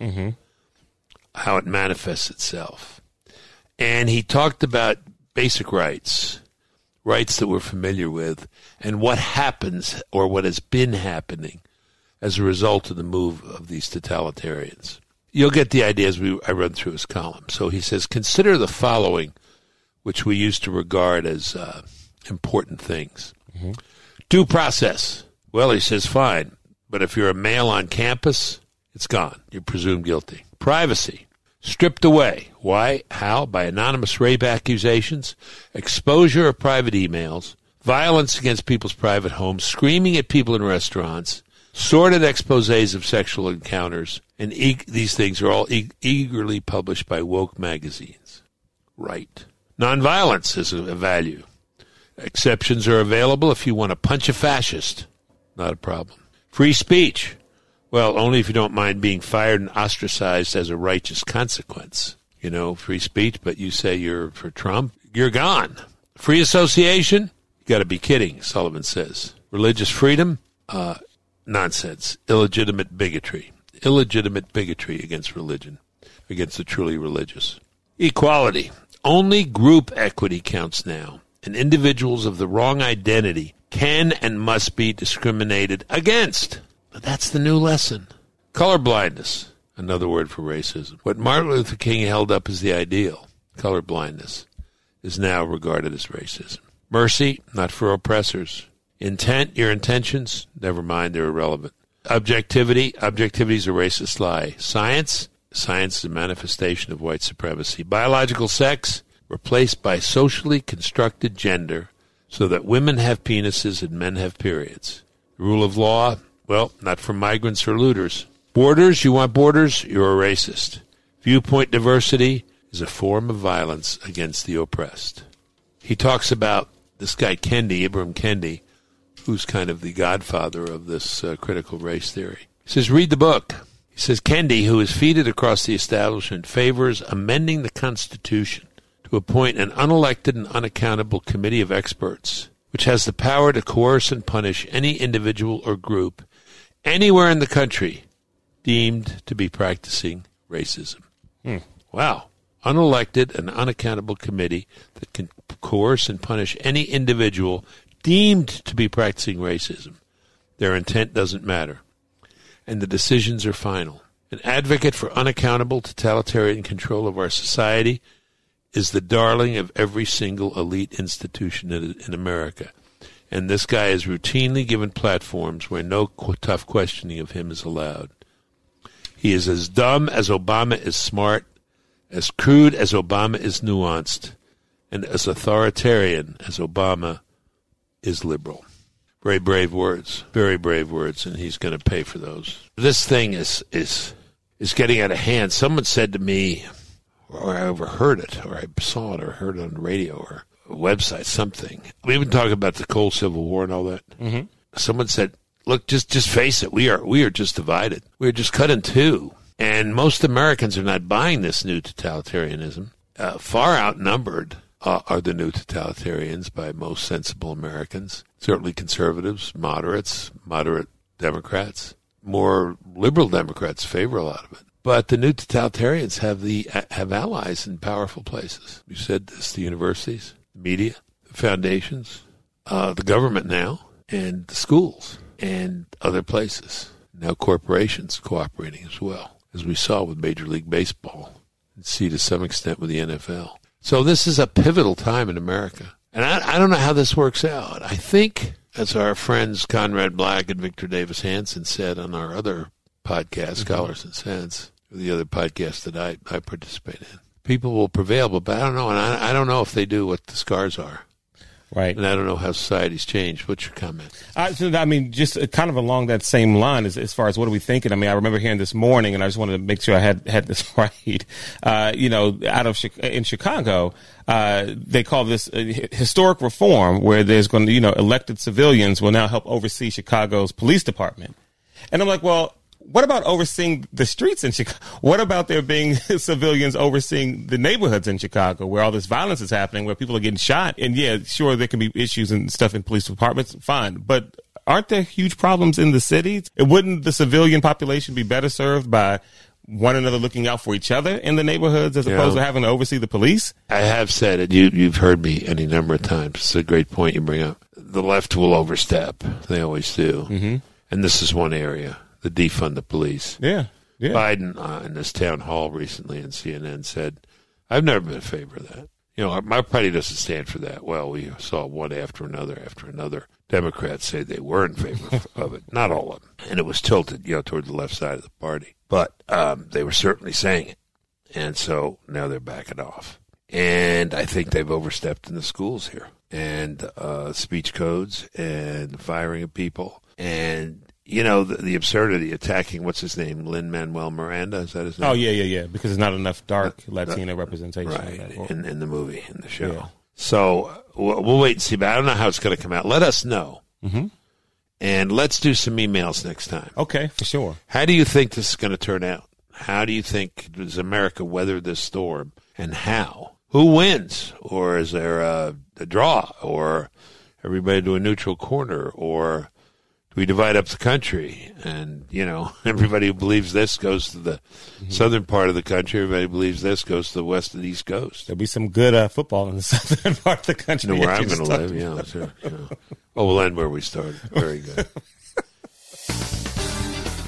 how 1.34 1.56
it 1.56 1.64
manifests 1.64 2.28
itself. 2.28 3.00
And 3.78 4.10
he 4.10 4.22
talked 4.22 4.62
about 4.62 4.98
basic 5.32 5.72
rights, 5.72 6.40
rights 7.06 7.36
that 7.36 7.46
we're 7.46 7.60
familiar 7.60 8.10
with, 8.10 8.48
and 8.80 9.00
what 9.00 9.16
happens 9.16 10.02
or 10.10 10.26
what 10.26 10.44
has 10.44 10.58
been 10.58 10.92
happening 10.92 11.60
as 12.20 12.36
a 12.36 12.42
result 12.42 12.90
of 12.90 12.96
the 12.96 13.04
move 13.04 13.44
of 13.44 13.68
these 13.68 13.88
totalitarians. 13.88 14.98
You'll 15.30 15.50
get 15.50 15.70
the 15.70 15.84
idea 15.84 16.08
as 16.08 16.18
we, 16.18 16.40
I 16.48 16.52
run 16.52 16.72
through 16.72 16.92
his 16.92 17.06
column. 17.06 17.44
So 17.48 17.68
he 17.68 17.80
says, 17.80 18.06
consider 18.06 18.58
the 18.58 18.66
following, 18.66 19.34
which 20.02 20.26
we 20.26 20.34
used 20.34 20.64
to 20.64 20.72
regard 20.72 21.26
as 21.26 21.54
uh, 21.54 21.82
important 22.28 22.80
things. 22.80 23.32
Due 24.28 24.44
process. 24.44 25.24
Well, 25.52 25.70
he 25.70 25.80
says, 25.80 26.06
fine. 26.06 26.56
But 26.90 27.02
if 27.02 27.16
you're 27.16 27.30
a 27.30 27.34
male 27.34 27.68
on 27.68 27.86
campus, 27.86 28.60
it's 28.94 29.06
gone. 29.06 29.42
You're 29.52 29.62
presumed 29.62 30.04
guilty. 30.04 30.44
Privacy. 30.58 31.25
Stripped 31.60 32.04
away. 32.04 32.48
Why? 32.60 33.02
How? 33.10 33.46
By 33.46 33.64
anonymous 33.64 34.20
rape 34.20 34.42
accusations, 34.42 35.34
exposure 35.74 36.48
of 36.48 36.58
private 36.58 36.94
emails, 36.94 37.56
violence 37.82 38.38
against 38.38 38.66
people's 38.66 38.92
private 38.92 39.32
homes, 39.32 39.64
screaming 39.64 40.16
at 40.16 40.28
people 40.28 40.54
in 40.54 40.62
restaurants, 40.62 41.42
sordid 41.72 42.22
exposés 42.22 42.94
of 42.94 43.04
sexual 43.04 43.48
encounters, 43.48 44.20
and 44.38 44.52
e- 44.52 44.78
these 44.86 45.14
things 45.14 45.42
are 45.42 45.50
all 45.50 45.70
e- 45.72 45.90
eagerly 46.00 46.60
published 46.60 47.06
by 47.06 47.22
woke 47.22 47.58
magazines. 47.58 48.42
Right. 48.96 49.44
Nonviolence 49.80 50.56
is 50.56 50.72
a 50.72 50.94
value. 50.94 51.42
Exceptions 52.16 52.88
are 52.88 53.00
available 53.00 53.50
if 53.50 53.66
you 53.66 53.74
want 53.74 53.90
to 53.90 53.96
punch 53.96 54.28
a 54.28 54.32
fascist. 54.32 55.06
Not 55.56 55.72
a 55.74 55.76
problem. 55.76 56.18
Free 56.50 56.72
speech. 56.72 57.36
Well, 57.96 58.18
only 58.18 58.40
if 58.40 58.48
you 58.48 58.52
don't 58.52 58.74
mind 58.74 59.00
being 59.00 59.22
fired 59.22 59.62
and 59.62 59.70
ostracized 59.70 60.54
as 60.54 60.68
a 60.68 60.76
righteous 60.76 61.24
consequence. 61.24 62.16
You 62.42 62.50
know, 62.50 62.74
free 62.74 62.98
speech, 62.98 63.40
but 63.42 63.56
you 63.56 63.70
say 63.70 63.96
you're 63.96 64.30
for 64.32 64.50
Trump, 64.50 64.92
you're 65.14 65.30
gone. 65.30 65.78
Free 66.14 66.42
association? 66.42 67.30
You 67.60 67.64
got 67.64 67.78
to 67.78 67.86
be 67.86 67.98
kidding, 67.98 68.42
Sullivan 68.42 68.82
says. 68.82 69.32
Religious 69.50 69.88
freedom? 69.88 70.40
Uh, 70.68 70.96
nonsense. 71.46 72.18
Illegitimate 72.28 72.98
bigotry. 72.98 73.52
Illegitimate 73.82 74.52
bigotry 74.52 74.96
against 74.96 75.34
religion, 75.34 75.78
against 76.28 76.58
the 76.58 76.64
truly 76.64 76.98
religious. 76.98 77.60
Equality. 77.98 78.72
Only 79.06 79.42
group 79.42 79.90
equity 79.96 80.42
counts 80.42 80.84
now, 80.84 81.22
and 81.42 81.56
individuals 81.56 82.26
of 82.26 82.36
the 82.36 82.46
wrong 82.46 82.82
identity 82.82 83.54
can 83.70 84.12
and 84.12 84.38
must 84.38 84.76
be 84.76 84.92
discriminated 84.92 85.86
against. 85.88 86.60
That's 87.02 87.30
the 87.30 87.38
new 87.38 87.58
lesson. 87.58 88.08
Colorblindness, 88.52 89.48
another 89.76 90.08
word 90.08 90.30
for 90.30 90.42
racism. 90.42 90.98
What 91.02 91.18
Martin 91.18 91.50
Luther 91.50 91.76
King 91.76 92.06
held 92.06 92.32
up 92.32 92.48
as 92.48 92.60
the 92.60 92.72
ideal, 92.72 93.28
colorblindness, 93.58 94.46
is 95.02 95.18
now 95.18 95.44
regarded 95.44 95.92
as 95.92 96.06
racism. 96.06 96.58
Mercy, 96.90 97.42
not 97.54 97.70
for 97.70 97.92
oppressors. 97.92 98.66
Intent, 98.98 99.56
your 99.56 99.70
intentions, 99.70 100.46
never 100.58 100.82
mind, 100.82 101.14
they're 101.14 101.26
irrelevant. 101.26 101.74
Objectivity, 102.08 102.94
objectivity 103.02 103.56
is 103.56 103.66
a 103.66 103.70
racist 103.70 104.20
lie. 104.20 104.54
Science, 104.58 105.28
science 105.52 105.98
is 105.98 106.04
a 106.04 106.08
manifestation 106.08 106.92
of 106.92 107.00
white 107.00 107.22
supremacy. 107.22 107.82
Biological 107.82 108.48
sex, 108.48 109.02
replaced 109.28 109.82
by 109.82 109.98
socially 109.98 110.60
constructed 110.60 111.36
gender 111.36 111.90
so 112.28 112.48
that 112.48 112.64
women 112.64 112.98
have 112.98 113.24
penises 113.24 113.82
and 113.82 113.92
men 113.92 114.16
have 114.16 114.38
periods. 114.38 115.02
Rule 115.36 115.62
of 115.62 115.76
law, 115.76 116.16
well, 116.46 116.72
not 116.80 117.00
for 117.00 117.12
migrants 117.12 117.66
or 117.66 117.78
looters. 117.78 118.26
Borders, 118.52 119.04
you 119.04 119.12
want 119.12 119.32
borders? 119.32 119.84
You're 119.84 120.22
a 120.22 120.30
racist. 120.30 120.80
Viewpoint 121.22 121.70
diversity 121.70 122.44
is 122.72 122.80
a 122.80 122.86
form 122.86 123.30
of 123.30 123.36
violence 123.36 123.98
against 124.06 124.46
the 124.46 124.54
oppressed. 124.56 125.24
He 125.82 125.96
talks 125.96 126.32
about 126.32 126.68
this 126.98 127.14
guy 127.14 127.36
Kendi, 127.36 127.86
Ibram 127.86 128.14
Kendi, 128.14 128.60
who's 129.24 129.44
kind 129.44 129.70
of 129.70 129.80
the 129.80 129.92
godfather 129.92 130.64
of 130.64 130.86
this 130.86 131.24
uh, 131.24 131.36
critical 131.36 131.78
race 131.78 132.12
theory. 132.12 132.46
He 132.64 132.70
says, 132.70 132.90
read 132.90 133.10
the 133.10 133.16
book. 133.16 133.54
He 133.90 134.00
says, 134.00 134.20
Kendi, 134.20 134.66
who 134.66 134.80
is 134.80 134.92
feted 134.92 135.26
across 135.26 135.66
the 135.66 135.74
establishment, 135.74 136.46
favors 136.46 137.00
amending 137.02 137.62
the 137.62 137.70
Constitution 137.70 138.68
to 139.04 139.16
appoint 139.16 139.58
an 139.58 139.70
unelected 139.72 140.34
and 140.34 140.46
unaccountable 140.48 141.20
committee 141.20 141.60
of 141.60 141.72
experts, 141.72 142.50
which 142.70 142.84
has 142.84 143.04
the 143.04 143.12
power 143.12 143.52
to 143.52 143.62
coerce 143.62 144.12
and 144.12 144.26
punish 144.26 144.66
any 144.70 144.96
individual 144.96 145.60
or 145.64 145.76
group 145.76 146.22
anywhere 146.86 147.30
in 147.30 147.40
the 147.40 147.46
country 147.46 148.04
deemed 148.62 149.22
to 149.26 149.34
be 149.34 149.48
practicing 149.48 150.24
racism. 150.50 151.02
Hmm. 151.44 151.58
Wow. 151.92 152.28
Unelected 152.64 153.34
and 153.34 153.50
unaccountable 153.50 154.16
committee 154.16 154.66
that 154.94 155.12
can 155.12 155.28
coerce 155.60 156.08
and 156.08 156.22
punish 156.22 156.56
any 156.60 156.82
individual 156.82 157.64
deemed 158.02 158.48
to 158.48 158.74
be 158.74 158.88
practicing 158.88 159.38
racism. 159.38 159.94
Their 160.58 160.74
intent 160.74 161.12
doesn't 161.12 161.44
matter. 161.44 161.80
And 162.66 162.80
the 162.80 162.86
decisions 162.86 163.44
are 163.46 163.52
final. 163.52 164.02
An 164.30 164.40
advocate 164.42 164.94
for 164.94 165.12
unaccountable 165.12 165.80
totalitarian 165.80 166.62
control 166.62 167.06
of 167.06 167.18
our 167.18 167.30
society 167.30 168.00
is 168.72 168.90
the 168.90 169.00
darling 169.00 169.56
of 169.56 169.70
every 169.76 170.04
single 170.04 170.58
elite 170.58 170.98
institution 170.98 171.72
in, 171.72 171.94
in 172.06 172.12
America. 172.12 172.72
And 173.30 173.50
this 173.50 173.66
guy 173.66 173.88
is 173.88 174.04
routinely 174.04 174.66
given 174.66 174.90
platforms 174.90 175.70
where 175.70 175.82
no 175.82 176.06
tough 176.40 176.66
questioning 176.66 177.18
of 177.18 177.32
him 177.32 177.50
is 177.50 177.64
allowed. 177.64 178.10
He 179.16 179.32
is 179.32 179.48
as 179.48 179.68
dumb 179.68 180.08
as 180.08 180.28
Obama 180.28 180.80
is 180.80 180.94
smart, 180.94 181.44
as 182.10 182.30
crude 182.30 182.74
as 182.74 182.92
Obama 182.92 183.38
is 183.38 183.62
nuanced, 183.62 184.32
and 184.92 185.04
as 185.04 185.26
authoritarian 185.26 186.36
as 186.46 186.58
Obama 186.58 187.20
is 188.02 188.24
liberal. 188.24 188.64
Very 189.22 189.40
brave 189.40 189.72
words, 189.72 190.24
very 190.32 190.56
brave 190.56 190.92
words, 190.92 191.26
and 191.26 191.36
he's 191.36 191.58
going 191.58 191.76
to 191.76 191.84
pay 191.84 192.04
for 192.04 192.18
those. 192.18 192.70
This 192.76 193.04
thing 193.04 193.34
is 193.34 193.64
is 193.72 194.14
is 194.60 194.72
getting 194.72 195.00
out 195.00 195.10
of 195.10 195.18
hand. 195.18 195.52
Someone 195.52 195.84
said 195.84 196.12
to 196.12 196.20
me, 196.20 196.64
or 197.28 197.56
I 197.56 197.62
overheard 197.62 198.20
it, 198.20 198.46
or 198.46 198.56
I 198.56 198.66
saw 198.78 199.14
it, 199.14 199.22
or 199.22 199.32
heard 199.32 199.58
it 199.58 199.62
on 199.62 199.74
the 199.74 199.80
radio, 199.80 200.14
or 200.14 200.44
website, 200.68 201.24
something. 201.24 201.80
We've 202.04 202.20
been 202.20 202.30
talking 202.30 202.52
about 202.52 202.74
the 202.74 202.86
cold 202.86 203.14
Civil 203.14 203.44
War 203.44 203.64
and 203.64 203.72
all 203.72 203.84
that. 203.84 204.02
Mm-hmm. 204.18 204.46
Someone 204.76 205.08
said, 205.08 205.32
"Look, 205.64 205.86
just 205.86 206.10
just 206.10 206.28
face 206.28 206.62
it. 206.62 206.72
We 206.72 206.88
are 206.88 207.04
we 207.04 207.22
are 207.24 207.30
just 207.30 207.56
divided. 207.56 208.04
We 208.18 208.28
are 208.28 208.32
just 208.32 208.52
cut 208.52 208.70
in 208.70 208.82
two, 208.82 209.32
And 209.58 209.94
most 209.94 210.22
Americans 210.22 210.76
are 210.76 210.82
not 210.82 211.08
buying 211.08 211.40
this 211.40 211.64
new 211.64 211.80
totalitarianism. 211.80 212.90
Uh, 213.18 213.38
far 213.38 213.76
outnumbered 213.76 214.56
uh, 214.82 215.00
are 215.06 215.20
the 215.22 215.32
new 215.32 215.50
totalitarians 215.50 216.52
by 216.52 216.72
most 216.72 217.04
sensible 217.04 217.52
Americans. 217.52 218.22
Certainly 218.38 218.74
conservatives, 218.74 219.54
moderates, 219.54 220.30
moderate 220.44 220.88
Democrats, 221.18 221.94
more 222.22 222.76
liberal 222.94 223.28
Democrats 223.28 223.84
favor 223.84 224.18
a 224.18 224.24
lot 224.24 224.44
of 224.44 224.52
it. 224.52 224.66
But 224.82 225.08
the 225.08 225.16
new 225.16 225.32
totalitarians 225.32 226.18
have 226.18 226.42
the 226.42 226.68
have 226.90 227.12
allies 227.12 227.66
in 227.66 227.78
powerful 227.78 228.22
places. 228.22 228.84
You 228.86 228.94
said 228.94 229.28
this: 229.28 229.52
the 229.52 229.62
universities, 229.62 230.34
the 230.56 230.62
media, 230.62 230.94
the 231.28 231.34
foundations, 231.34 232.22
uh, 232.66 232.94
the 232.94 233.02
government 233.02 233.46
now, 233.46 233.80
and 234.08 234.46
the 234.46 234.54
schools, 234.54 235.18
and 235.38 235.86
other 236.00 236.22
places. 236.22 236.90
Now 237.18 237.34
corporations 237.34 238.18
cooperating 238.18 238.84
as 238.84 239.00
well, 239.00 239.38
as 239.54 239.64
we 239.64 239.74
saw 239.74 240.02
with 240.02 240.18
Major 240.18 240.46
League 240.46 240.68
Baseball, 240.68 241.40
and 241.74 241.84
see 241.84 242.08
to 242.08 242.18
some 242.18 242.42
extent 242.42 242.78
with 242.78 242.90
the 242.90 242.98
NFL. 242.98 243.56
So 243.80 244.02
this 244.02 244.26
is 244.26 244.38
a 244.38 244.46
pivotal 244.46 244.94
time 244.94 245.28
in 245.28 245.36
America. 245.36 245.94
And 246.12 246.24
I, 246.24 246.54
I 246.54 246.58
don't 246.58 246.70
know 246.70 246.76
how 246.76 246.92
this 246.92 247.16
works 247.16 247.44
out. 247.44 247.82
I 247.82 247.94
think, 247.94 248.54
as 248.74 248.96
our 248.96 249.14
friends 249.14 249.66
Conrad 249.66 250.16
Black 250.16 250.50
and 250.50 250.60
Victor 250.60 250.86
Davis 250.86 251.20
Hanson 251.20 251.64
said 251.64 251.98
on 251.98 252.14
our 252.14 252.34
other 252.34 252.70
podcast, 253.04 253.58
Scholars 253.58 254.04
and 254.04 254.14
Sense, 254.14 254.72
the 254.90 255.10
other 255.10 255.24
podcast 255.24 255.84
that 255.84 255.96
I, 255.96 256.16
I 256.34 256.40
participate 256.40 257.00
in, 257.00 257.20
people 257.46 257.72
will 257.72 257.88
prevail, 257.88 258.28
but 258.28 258.56
I 258.56 258.60
don't 258.60 258.74
know. 258.74 258.90
And 258.90 258.98
I, 258.98 259.30
I 259.30 259.32
don't 259.32 259.46
know 259.46 259.62
if 259.62 259.72
they 259.72 259.86
do 259.86 260.06
what 260.06 260.26
the 260.26 260.36
scars 260.36 260.78
are. 260.78 261.00
Right. 261.74 261.96
And 261.96 262.06
I 262.06 262.14
don't 262.14 262.26
know 262.26 262.36
how 262.36 262.52
society's 262.52 263.04
changed. 263.04 263.48
What's 263.48 263.66
your 263.66 263.74
comment? 263.74 264.08
Uh, 264.36 264.52
so, 264.52 264.70
I 264.72 264.84
mean, 264.84 265.10
just 265.10 265.36
uh, 265.36 265.48
kind 265.48 265.68
of 265.68 265.74
along 265.74 266.06
that 266.06 266.22
same 266.22 266.54
line 266.54 266.86
as, 266.86 266.96
as 266.96 267.12
far 267.12 267.26
as 267.26 267.36
what 267.36 267.48
are 267.48 267.50
we 267.50 267.58
thinking? 267.58 267.90
I 267.90 267.96
mean, 267.96 268.08
I 268.08 268.12
remember 268.12 268.38
hearing 268.38 268.58
this 268.58 268.72
morning, 268.72 269.14
and 269.14 269.24
I 269.24 269.26
just 269.26 269.36
wanted 269.36 269.52
to 269.52 269.58
make 269.58 269.82
sure 269.82 269.96
I 269.96 269.98
had 269.98 270.28
had 270.28 270.46
this 270.46 270.72
right. 270.78 271.24
Uh, 271.62 271.92
you 271.94 272.08
know, 272.08 272.38
out 272.46 272.66
of 272.66 272.78
in 272.98 273.24
Chicago, 273.24 273.92
uh, 274.28 274.66
they 274.68 275.02
call 275.02 275.24
this 275.24 275.50
historic 275.52 276.40
reform, 276.40 277.00
where 277.00 277.24
there's 277.24 277.48
going 277.48 277.66
to, 277.66 277.72
you 277.72 277.80
know, 277.80 277.92
elected 277.92 278.38
civilians 278.38 279.02
will 279.02 279.12
now 279.12 279.26
help 279.26 279.44
oversee 279.44 279.90
Chicago's 279.90 280.52
police 280.52 280.84
department. 280.84 281.34
And 281.90 282.00
I'm 282.00 282.08
like, 282.08 282.22
well, 282.22 282.54
what 282.90 283.04
about 283.04 283.24
overseeing 283.24 283.86
the 283.92 284.06
streets 284.06 284.44
in 284.44 284.52
Chicago? 284.52 284.78
What 285.00 285.20
about 285.20 285.48
there 285.48 285.62
being 285.62 285.94
civilians 286.18 286.76
overseeing 286.76 287.48
the 287.48 287.58
neighborhoods 287.58 288.06
in 288.06 288.18
Chicago 288.18 288.66
where 288.66 288.82
all 288.82 288.92
this 288.92 289.06
violence 289.06 289.40
is 289.40 289.50
happening, 289.50 289.84
where 289.84 289.94
people 289.94 290.16
are 290.16 290.20
getting 290.20 290.38
shot? 290.38 290.76
And 290.78 290.94
yeah, 290.94 291.18
sure, 291.24 291.56
there 291.56 291.68
can 291.68 291.80
be 291.80 291.90
issues 291.94 292.30
and 292.30 292.52
stuff 292.52 292.74
in 292.74 292.82
police 292.82 293.06
departments, 293.06 293.56
fine. 293.60 293.96
But 293.96 294.36
aren't 294.66 294.88
there 294.88 295.02
huge 295.02 295.36
problems 295.36 295.78
in 295.78 295.92
the 295.92 296.00
cities? 296.00 296.50
Wouldn't 296.58 297.04
the 297.04 297.12
civilian 297.12 297.60
population 297.60 298.14
be 298.14 298.22
better 298.22 298.48
served 298.48 298.90
by 298.90 299.20
one 299.64 299.96
another 299.96 300.18
looking 300.18 300.46
out 300.46 300.60
for 300.60 300.74
each 300.76 300.92
other 300.92 301.16
in 301.16 301.34
the 301.34 301.42
neighborhoods 301.42 301.96
as 301.96 302.06
opposed 302.06 302.36
to 302.36 302.42
having 302.42 302.62
to 302.62 302.68
oversee 302.68 302.98
the 302.98 303.08
police? 303.08 303.52
I 303.68 303.80
have 303.80 304.12
said 304.12 304.38
it. 304.38 304.52
You, 304.52 304.70
you've 304.72 304.96
heard 304.96 305.22
me 305.22 305.44
any 305.44 305.66
number 305.66 305.94
of 305.94 306.02
times. 306.02 306.36
It's 306.36 306.54
a 306.54 306.62
great 306.62 306.90
point 306.90 307.16
you 307.16 307.20
bring 307.20 307.42
up. 307.42 307.64
The 307.76 308.02
left 308.02 308.36
will 308.36 308.54
overstep. 308.54 309.18
They 309.48 309.60
always 309.60 309.94
do. 309.94 310.22
Mm-hmm. 310.28 310.56
And 310.90 311.02
this 311.02 311.20
is 311.20 311.34
one 311.34 311.52
area 311.52 311.98
the 312.26 312.48
defund 312.48 312.74
the 312.74 312.82
police. 312.82 313.38
Yeah. 313.40 313.66
Yeah. 313.98 314.10
Biden 314.10 314.56
uh, 314.56 314.84
in 314.84 314.94
this 314.94 315.12
town 315.12 315.40
hall 315.40 315.70
recently 315.70 316.18
in 316.18 316.28
CNN 316.28 316.84
said, 316.84 317.26
"I've 317.70 317.84
never 317.84 318.00
been 318.00 318.14
in 318.16 318.20
favor 318.20 318.56
of 318.56 318.68
that. 318.68 318.88
You 319.16 319.24
know, 319.24 319.40
my 319.40 319.62
party 319.62 319.90
doesn't 319.90 320.16
stand 320.16 320.48
for 320.48 320.58
that." 320.58 320.84
Well, 320.84 321.10
we 321.10 321.32
saw 321.38 321.64
one 321.64 321.92
after 321.92 322.24
another 322.24 322.60
after 322.62 322.86
another. 322.86 323.26
Democrats 323.48 324.04
say 324.04 324.22
they 324.22 324.40
were 324.40 324.66
in 324.66 324.74
favor 324.74 325.22
of 325.36 325.54
it, 325.54 325.72
not 325.72 325.90
all 325.90 326.12
of 326.12 326.20
them, 326.20 326.30
and 326.50 326.58
it 326.58 326.66
was 326.66 326.80
tilted, 326.80 327.26
you 327.26 327.36
know, 327.36 327.42
toward 327.42 327.66
the 327.66 327.72
left 327.72 327.94
side 327.94 328.16
of 328.16 328.22
the 328.24 328.30
party. 328.40 328.74
But 328.88 329.22
um, 329.28 329.68
they 329.72 329.82
were 329.82 329.92
certainly 329.92 330.32
saying 330.32 330.68
it, 330.68 330.78
and 331.34 331.56
so 331.56 331.98
now 332.06 332.28
they're 332.28 332.40
backing 332.40 332.80
off. 332.80 333.20
And 333.48 334.12
I 334.12 334.26
think 334.26 334.50
they've 334.50 334.70
overstepped 334.70 335.28
in 335.28 335.36
the 335.36 335.42
schools 335.42 335.88
here, 335.88 336.08
and 336.30 336.82
uh, 336.98 337.32
speech 337.32 337.72
codes, 337.72 338.28
and 338.34 339.00
firing 339.00 339.42
of 339.44 339.54
people, 339.54 340.02
and 340.18 340.82
you 341.06 341.22
know 341.22 341.44
the, 341.44 341.56
the, 341.56 341.74
absurdity 341.76 342.32
attacking 342.32 342.82
what's 342.82 343.00
his 343.00 343.16
name 343.16 343.46
Lin 343.46 343.70
Manuel 343.70 344.10
Miranda 344.10 344.58
is 344.58 344.72
that 344.72 344.84
his 344.84 344.98
name? 344.98 345.10
Oh 345.10 345.12
yeah, 345.14 345.30
yeah, 345.30 345.44
yeah. 345.44 345.66
Because 345.66 345.90
there's 345.90 345.98
not 345.98 346.12
enough 346.12 346.46
dark 346.46 346.82
uh, 346.88 346.92
Latino 346.92 347.32
uh, 347.32 347.36
representation 347.36 347.92
right 347.92 348.50
in, 348.50 348.64
in, 348.64 348.80
the 348.80 348.86
movie 348.86 349.24
in 349.28 349.40
the 349.40 349.48
show. 349.48 349.72
Yeah. 349.72 349.86
So 350.14 350.82
we'll, 350.96 351.22
we'll, 351.22 351.38
wait 351.38 351.52
and 351.52 351.62
see. 351.62 351.76
But 351.76 351.88
I 351.88 351.94
don't 351.94 352.06
know 352.06 352.12
how 352.12 352.28
it's 352.28 352.40
going 352.40 352.56
to 352.56 352.62
come 352.62 352.72
out. 352.72 352.84
Let 352.84 353.02
us 353.02 353.24
know, 353.24 353.62
mm-hmm. 353.84 354.06
and 354.80 355.12
let's 355.12 355.38
do 355.38 355.54
some 355.54 355.76
emails 355.76 356.24
next 356.24 356.48
time. 356.48 356.70
Okay, 356.76 357.08
for 357.08 357.24
sure. 357.24 357.56
How 357.68 357.84
do 357.84 357.92
you 357.92 358.04
think 358.04 358.32
this 358.32 358.50
is 358.50 358.56
going 358.56 358.72
to 358.72 358.76
turn 358.76 359.04
out? 359.04 359.28
How 359.52 359.84
do 359.84 359.92
you 359.92 360.02
think 360.02 360.50
does 360.52 360.76
America 360.76 361.24
weather 361.24 361.60
this 361.60 361.80
storm, 361.80 362.32
and 362.58 362.74
how? 362.74 363.36
Who 363.50 363.76
wins, 363.76 364.32
or 364.40 364.76
is 364.76 364.90
there 364.90 365.20
a, 365.20 365.54
a 365.78 365.86
draw, 365.86 366.32
or 366.42 366.90
everybody 367.44 367.80
to 367.82 367.94
a 367.94 368.00
neutral 368.00 368.34
corner, 368.34 368.90
or 368.90 369.50
we 370.16 370.26
divide 370.26 370.56
up 370.56 370.66
the 370.66 370.78
country, 370.78 371.52
and 371.62 372.06
you 372.10 372.26
know 372.26 372.50
everybody 372.64 373.06
who 373.06 373.14
believes 373.14 373.52
this 373.52 373.76
goes 373.76 374.08
to 374.08 374.18
the 374.18 374.32
mm-hmm. 374.32 374.90
southern 374.90 375.24
part 375.24 375.48
of 375.48 375.54
the 375.54 375.62
country. 375.62 376.00
Everybody 376.00 376.26
believes 376.26 376.62
this 376.62 376.82
goes 376.82 377.08
to 377.08 377.14
the 377.14 377.24
west 377.24 377.54
and 377.54 377.64
east 377.64 377.86
coast. 377.86 378.26
There'll 378.26 378.38
be 378.38 378.46
some 378.46 378.70
good 378.70 378.94
uh, 378.94 379.08
football 379.08 379.48
in 379.48 379.56
the 379.56 379.62
southern 379.62 380.16
part 380.16 380.40
of 380.40 380.46
the 380.46 380.54
country. 380.54 380.88
You 380.88 380.94
know 380.94 381.00
where 381.00 381.14
I'm 381.14 381.28
going 381.28 381.36
to 381.36 381.44
live, 381.44 381.76
yeah, 381.76 382.02
sure, 382.02 382.32
yeah. 382.42 382.50
Oh, 383.14 383.26
we'll 383.26 383.40
end 383.40 383.56
where 383.56 383.68
we 383.68 383.80
started. 383.80 384.16
Very 384.32 384.60
good. 384.60 384.88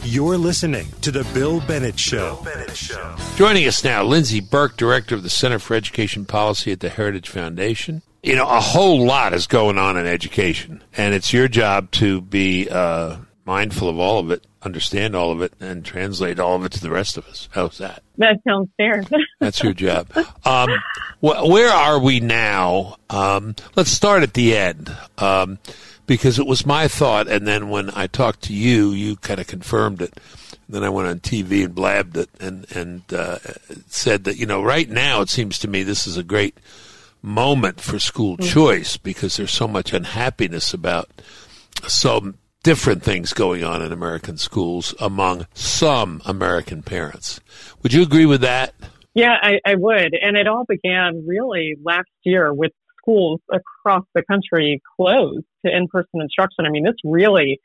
You're 0.05 0.39
listening 0.39 0.89
to 1.03 1.11
the 1.11 1.25
Bill 1.35 1.61
Bennett 1.61 1.99
Show. 1.99 2.37
Bill 2.37 2.45
Bennett 2.45 2.75
Show. 2.75 3.17
Joining 3.37 3.69
us 3.69 3.85
now, 3.85 4.03
Lindsey 4.03 4.41
Burke, 4.41 4.79
director 4.79 5.15
of 5.15 5.23
the 5.23 5.29
Center 5.29 5.59
for 5.59 5.75
Education 5.75 6.25
Policy 6.25 6.73
at 6.73 6.81
the 6.81 6.89
Heritage 6.89 7.29
Foundation 7.29 8.01
you 8.29 8.37
know, 8.37 8.47
a 8.47 8.61
whole 8.61 9.07
lot 9.07 9.33
is 9.33 9.47
going 9.47 9.79
on 9.79 9.97
in 9.97 10.07
education, 10.07 10.85
and 10.99 11.15
it's 11.15 11.33
your 11.33 11.49
job 11.49 11.91
to 11.93 12.21
be 12.21 12.69
uh, 12.69 13.17
mindful 13.47 13.89
of 13.89 13.99
all 13.99 14.19
of 14.19 14.31
it, 14.31 14.47
understand 14.61 15.17
all 15.17 15.33
of 15.33 15.41
it, 15.41 15.55
and 15.61 15.83
translate 15.83 16.39
all 16.39 16.55
of 16.55 16.63
it 16.67 16.73
to 16.73 16.81
the 16.83 16.91
rest 16.91 17.17
of 17.17 17.27
us. 17.27 17.49
How's 17.53 17.79
that? 17.79 18.03
That 18.19 18.39
sounds 18.47 18.69
fair. 18.77 19.03
That's 19.41 19.63
your 19.63 19.73
job. 19.73 20.15
Um, 20.45 20.69
wh- 21.21 21.49
where 21.49 21.71
are 21.71 21.99
we 21.99 22.21
now? 22.21 22.97
Um, 23.09 23.57
let's 23.77 23.91
start 23.91 24.23
at 24.23 24.35
the 24.35 24.55
end. 24.55 24.95
Um, 25.17 25.59
because 26.07 26.39
it 26.39 26.47
was 26.47 26.67
my 26.67 26.87
thought, 26.87 27.29
and 27.29 27.47
then 27.47 27.71
when 27.71 27.91
I 27.95 28.09
talked 28.09 28.43
to 28.45 28.53
you, 28.53 28.91
you 28.91 29.17
kind 29.17 29.41
of 29.41 29.47
confirmed 29.47 30.03
it. 30.03 30.21
Then 30.69 30.85
I 30.85 30.91
went 30.91 31.09
on 31.09 31.21
TV 31.21 31.65
and 31.65 31.75
blabbed 31.75 32.19
it, 32.19 32.29
and 32.41 32.67
and 32.77 33.03
uh, 33.11 33.39
said 33.87 34.25
that 34.25 34.37
you 34.37 34.45
know 34.45 34.63
right 34.63 34.89
now 34.89 35.23
it 35.23 35.31
seems 35.31 35.59
to 35.61 35.69
me 35.69 35.83
this 35.83 36.07
is 36.07 36.19
a 36.19 36.23
great 36.23 36.59
moment 37.23 37.81
for 37.81 37.99
school 37.99 38.37
mm-hmm. 38.37 38.49
choice 38.49 38.97
because 38.97 39.37
there's 39.37 39.53
so 39.53 39.69
much 39.69 39.93
unhappiness 39.93 40.73
about 40.75 41.09
some 41.87 42.39
different 42.63 43.03
things 43.03 43.33
going 43.33 43.65
on 43.65 43.83
in 43.83 43.93
American 43.93 44.37
schools 44.37 44.95
among 45.01 45.47
some 45.55 46.21
American 46.27 46.83
parents. 46.83 47.41
Would 47.83 47.93
you 47.93 48.03
agree 48.03 48.27
with 48.27 48.41
that? 48.43 48.75
Yeah, 49.15 49.37
I, 49.41 49.59
I 49.65 49.75
would. 49.77 50.15
And 50.21 50.37
it 50.37 50.47
all 50.47 50.65
began 50.69 51.25
really 51.27 51.77
last 51.83 52.11
year 52.25 52.53
with 52.53 52.73
schools 53.01 53.41
across 53.51 54.05
the 54.15 54.23
country 54.23 54.81
closed 54.97 55.47
to 55.65 55.75
in-person 55.75 56.21
instruction. 56.21 56.67
I 56.67 56.71
mean, 56.71 56.85
this 56.85 56.95
really 57.05 57.59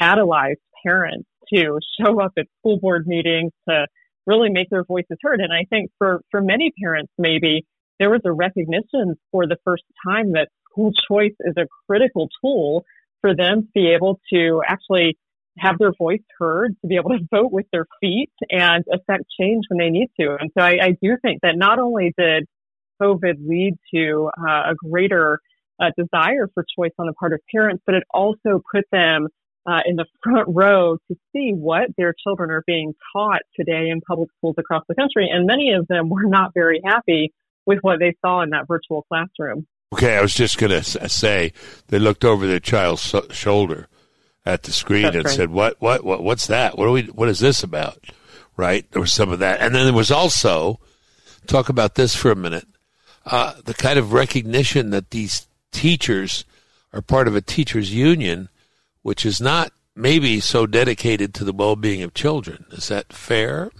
catalyzed 0.00 0.56
parents 0.84 1.28
to 1.52 1.78
show 2.00 2.20
up 2.20 2.32
at 2.38 2.46
school 2.58 2.78
board 2.78 3.06
meetings 3.06 3.52
to 3.68 3.86
really 4.26 4.50
make 4.50 4.68
their 4.70 4.84
voices 4.84 5.18
heard. 5.22 5.40
And 5.40 5.52
I 5.52 5.64
think 5.70 5.90
for, 5.98 6.22
for 6.30 6.40
many 6.40 6.72
parents, 6.82 7.12
maybe 7.18 7.64
there 7.98 8.10
was 8.10 8.20
a 8.24 8.32
recognition 8.32 9.16
for 9.30 9.46
the 9.46 9.56
first 9.64 9.84
time 10.06 10.32
that 10.32 10.48
school 10.70 10.92
choice 11.08 11.34
is 11.40 11.54
a 11.56 11.66
critical 11.86 12.28
tool 12.42 12.84
for 13.20 13.34
them 13.34 13.62
to 13.62 13.68
be 13.74 13.88
able 13.88 14.20
to 14.32 14.60
actually 14.66 15.16
have 15.58 15.78
their 15.78 15.92
voice 15.96 16.20
heard, 16.38 16.76
to 16.82 16.86
be 16.86 16.96
able 16.96 17.10
to 17.10 17.26
vote 17.30 17.50
with 17.50 17.66
their 17.72 17.86
feet 18.00 18.30
and 18.50 18.84
affect 18.92 19.24
change 19.40 19.64
when 19.68 19.78
they 19.78 19.90
need 19.90 20.08
to. 20.20 20.36
And 20.38 20.50
so 20.56 20.62
I, 20.62 20.78
I 20.82 20.96
do 21.00 21.16
think 21.22 21.40
that 21.42 21.56
not 21.56 21.78
only 21.78 22.12
did 22.18 22.44
COVID 23.00 23.46
lead 23.46 23.74
to 23.94 24.30
uh, 24.38 24.72
a 24.72 24.74
greater 24.74 25.40
uh, 25.80 25.90
desire 25.96 26.48
for 26.54 26.64
choice 26.78 26.92
on 26.98 27.06
the 27.06 27.14
part 27.14 27.32
of 27.32 27.40
parents, 27.54 27.82
but 27.86 27.94
it 27.94 28.04
also 28.12 28.62
put 28.72 28.84
them 28.92 29.28
uh, 29.66 29.80
in 29.86 29.96
the 29.96 30.06
front 30.22 30.48
row 30.48 30.96
to 31.08 31.16
see 31.32 31.52
what 31.52 31.88
their 31.96 32.14
children 32.22 32.50
are 32.50 32.62
being 32.66 32.94
taught 33.12 33.42
today 33.58 33.88
in 33.88 34.00
public 34.02 34.28
schools 34.36 34.54
across 34.58 34.84
the 34.88 34.94
country. 34.94 35.28
And 35.32 35.46
many 35.46 35.72
of 35.72 35.86
them 35.88 36.08
were 36.08 36.24
not 36.24 36.52
very 36.54 36.80
happy 36.84 37.32
with 37.66 37.80
what 37.82 37.98
they 37.98 38.16
saw 38.24 38.42
in 38.42 38.50
that 38.50 38.66
virtual 38.66 39.02
classroom. 39.02 39.66
Okay, 39.92 40.16
I 40.16 40.22
was 40.22 40.34
just 40.34 40.58
going 40.58 40.70
to 40.70 41.08
say 41.08 41.52
they 41.88 41.98
looked 41.98 42.24
over 42.24 42.46
their 42.46 42.60
child's 42.60 43.14
shoulder 43.30 43.88
at 44.44 44.62
the 44.62 44.72
screen 44.72 45.02
That's 45.02 45.16
and 45.16 45.24
right. 45.26 45.34
said, 45.34 45.50
"What? 45.50 45.80
What? 45.80 46.04
What? 46.04 46.22
What's 46.22 46.46
that? 46.46 46.78
What 46.78 46.88
are 46.88 46.92
we? 46.92 47.02
What 47.04 47.28
is 47.28 47.40
this 47.40 47.62
about?" 47.62 48.04
Right? 48.56 48.90
There 48.90 49.00
was 49.00 49.12
some 49.12 49.30
of 49.30 49.40
that, 49.40 49.60
and 49.60 49.74
then 49.74 49.84
there 49.84 49.92
was 49.92 50.10
also 50.10 50.80
talk 51.46 51.68
about 51.68 51.94
this 51.94 52.14
for 52.14 52.30
a 52.30 52.36
minute. 52.36 52.66
Uh, 53.24 53.54
the 53.64 53.74
kind 53.74 53.98
of 53.98 54.12
recognition 54.12 54.90
that 54.90 55.10
these 55.10 55.46
teachers 55.72 56.44
are 56.92 57.02
part 57.02 57.28
of 57.28 57.36
a 57.36 57.40
teachers 57.40 57.92
union, 57.92 58.48
which 59.02 59.26
is 59.26 59.40
not 59.40 59.72
maybe 59.94 60.40
so 60.40 60.66
dedicated 60.66 61.34
to 61.34 61.44
the 61.44 61.52
well-being 61.52 62.02
of 62.02 62.14
children. 62.14 62.66
Is 62.70 62.88
that 62.88 63.12
fair? 63.12 63.70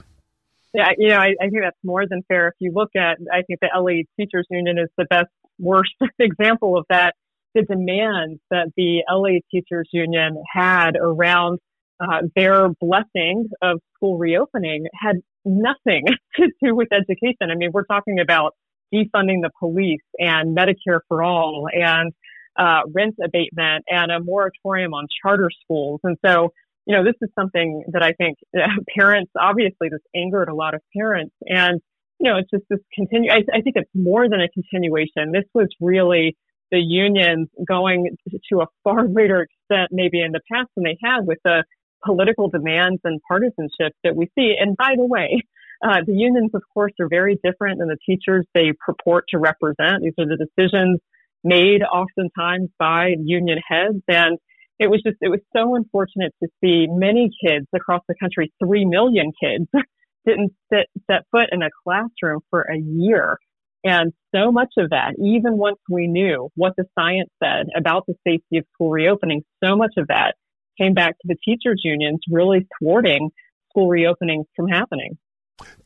Yeah, 0.77 0.91
you 0.99 1.09
know, 1.09 1.17
I, 1.17 1.29
I 1.41 1.49
think 1.49 1.63
that's 1.63 1.79
more 1.83 2.07
than 2.07 2.23
fair. 2.29 2.49
If 2.49 2.55
you 2.61 2.71
look 2.75 2.91
at, 2.95 3.17
I 3.33 3.41
think 3.47 3.61
the 3.63 3.71
LA 3.75 4.03
Teachers 4.21 4.47
Union 4.51 4.79
is 4.79 4.91
the 4.99 5.07
best, 5.09 5.29
worst 5.59 5.95
example 6.19 6.77
of 6.77 6.85
that. 6.91 7.15
The 7.55 7.63
demands 7.63 8.41
that 8.51 8.67
the 8.77 9.03
LA 9.11 9.41
Teachers 9.51 9.89
Union 9.91 10.43
had 10.53 10.91
around 11.01 11.61
uh, 11.99 12.21
their 12.37 12.69
blessing 12.79 13.49
of 13.63 13.81
school 13.95 14.19
reopening 14.19 14.85
had 15.03 15.17
nothing 15.47 16.05
to 16.37 16.49
do 16.63 16.75
with 16.75 16.89
education. 16.93 17.51
I 17.51 17.55
mean, 17.55 17.71
we're 17.73 17.87
talking 17.87 18.21
about 18.21 18.53
defunding 18.93 19.41
the 19.41 19.51
police 19.59 20.03
and 20.19 20.55
Medicare 20.55 21.01
for 21.09 21.23
all 21.23 21.69
and 21.73 22.13
uh, 22.59 22.83
rent 22.95 23.15
abatement 23.25 23.87
and 23.89 24.13
a 24.13 24.21
moratorium 24.21 24.93
on 24.93 25.07
charter 25.23 25.49
schools. 25.65 26.01
And 26.05 26.19
so 26.23 26.53
you 26.87 26.97
know, 26.97 27.05
this 27.05 27.15
is 27.21 27.29
something 27.39 27.85
that 27.93 28.03
I 28.03 28.13
think 28.13 28.39
parents, 28.97 29.33
obviously 29.39 29.89
this 29.91 30.01
angered 30.15 30.49
a 30.49 30.55
lot 30.55 30.75
of 30.75 30.81
parents. 30.97 31.35
And, 31.43 31.81
you 32.19 32.31
know, 32.31 32.39
it's 32.39 32.51
just 32.51 32.65
this 32.71 32.81
continue, 32.95 33.31
I, 33.31 33.43
I 33.53 33.61
think 33.61 33.77
it's 33.77 33.91
more 33.95 34.29
than 34.29 34.41
a 34.41 34.49
continuation. 34.49 35.33
This 35.33 35.45
was 35.53 35.69
really 35.81 36.37
the 36.71 36.79
unions 36.79 37.49
going 37.67 38.17
to 38.51 38.61
a 38.61 38.67
far 38.85 39.07
greater 39.13 39.43
extent 39.43 39.91
maybe 39.93 40.21
in 40.23 40.33
the 40.33 40.41
past 40.51 40.69
than 40.77 40.85
they 40.85 40.97
had 41.03 41.27
with 41.27 41.39
the 41.45 41.65
political 42.05 42.49
demands 42.49 43.01
and 43.05 43.21
partisanship 43.29 43.93
that 44.05 44.15
we 44.15 44.31
see. 44.39 44.55
And 44.59 44.77
by 44.77 44.95
the 44.97 45.05
way, 45.05 45.43
uh, 45.85 46.01
the 46.07 46.13
unions, 46.13 46.51
of 46.55 46.63
course, 46.73 46.93
are 47.01 47.09
very 47.09 47.39
different 47.43 47.81
than 47.81 47.89
the 47.89 47.99
teachers 48.07 48.47
they 48.55 48.73
purport 48.85 49.25
to 49.31 49.39
represent. 49.39 50.03
These 50.03 50.15
are 50.19 50.27
the 50.27 50.39
decisions 50.39 51.01
made 51.45 51.83
oftentimes 51.83 52.71
by 52.79 53.15
union 53.23 53.59
heads. 53.67 54.03
And 54.09 54.39
it 54.79 54.89
was 54.89 55.03
just, 55.05 55.17
it 55.21 55.29
was 55.29 55.41
so 55.55 55.75
unfortunate 55.75 56.35
to 56.43 56.49
see 56.63 56.87
many 56.89 57.31
kids 57.45 57.67
across 57.75 58.03
the 58.09 58.15
country, 58.21 58.53
three 58.63 58.85
million 58.85 59.33
kids, 59.43 59.67
didn't 60.27 60.53
sit, 60.73 60.87
set 61.11 61.23
foot 61.31 61.49
in 61.53 61.63
a 61.63 61.71
classroom 61.85 62.41
for 62.51 62.63
a 62.63 62.79
year. 62.79 63.39
And 63.85 64.13
so 64.35 64.51
much 64.51 64.71
of 64.79 64.91
that, 64.91 65.15
even 65.19 65.57
once 65.57 65.79
we 65.89 66.09
knew 66.09 66.51
what 66.57 66.75
the 66.77 66.85
science 66.99 67.31
said 67.43 67.67
about 67.77 68.05
the 68.07 68.15
safety 68.27 68.59
of 68.59 68.65
school 68.75 68.91
reopening, 68.91 69.45
so 69.63 69.77
much 69.77 69.93
of 69.97 70.09
that 70.09 70.35
came 70.77 70.93
back 70.93 71.13
to 71.21 71.29
the 71.29 71.37
teachers 71.45 71.81
unions 71.85 72.21
really 72.29 72.67
thwarting 72.79 73.31
school 73.71 73.89
reopenings 73.89 74.45
from 74.55 74.69
happening. 74.69 75.17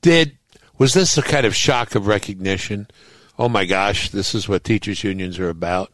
Did 0.01 0.39
was 0.79 0.95
this 0.95 1.19
a 1.19 1.23
kind 1.23 1.45
of 1.45 1.55
shock 1.55 1.95
of 1.95 2.07
recognition? 2.07 2.89
Oh 3.39 3.49
my 3.49 3.67
gosh, 3.67 4.09
this 4.11 4.35
is 4.35 4.49
what 4.49 4.65
teachers 4.65 5.05
unions 5.05 5.39
are 5.39 5.51
about. 5.51 5.93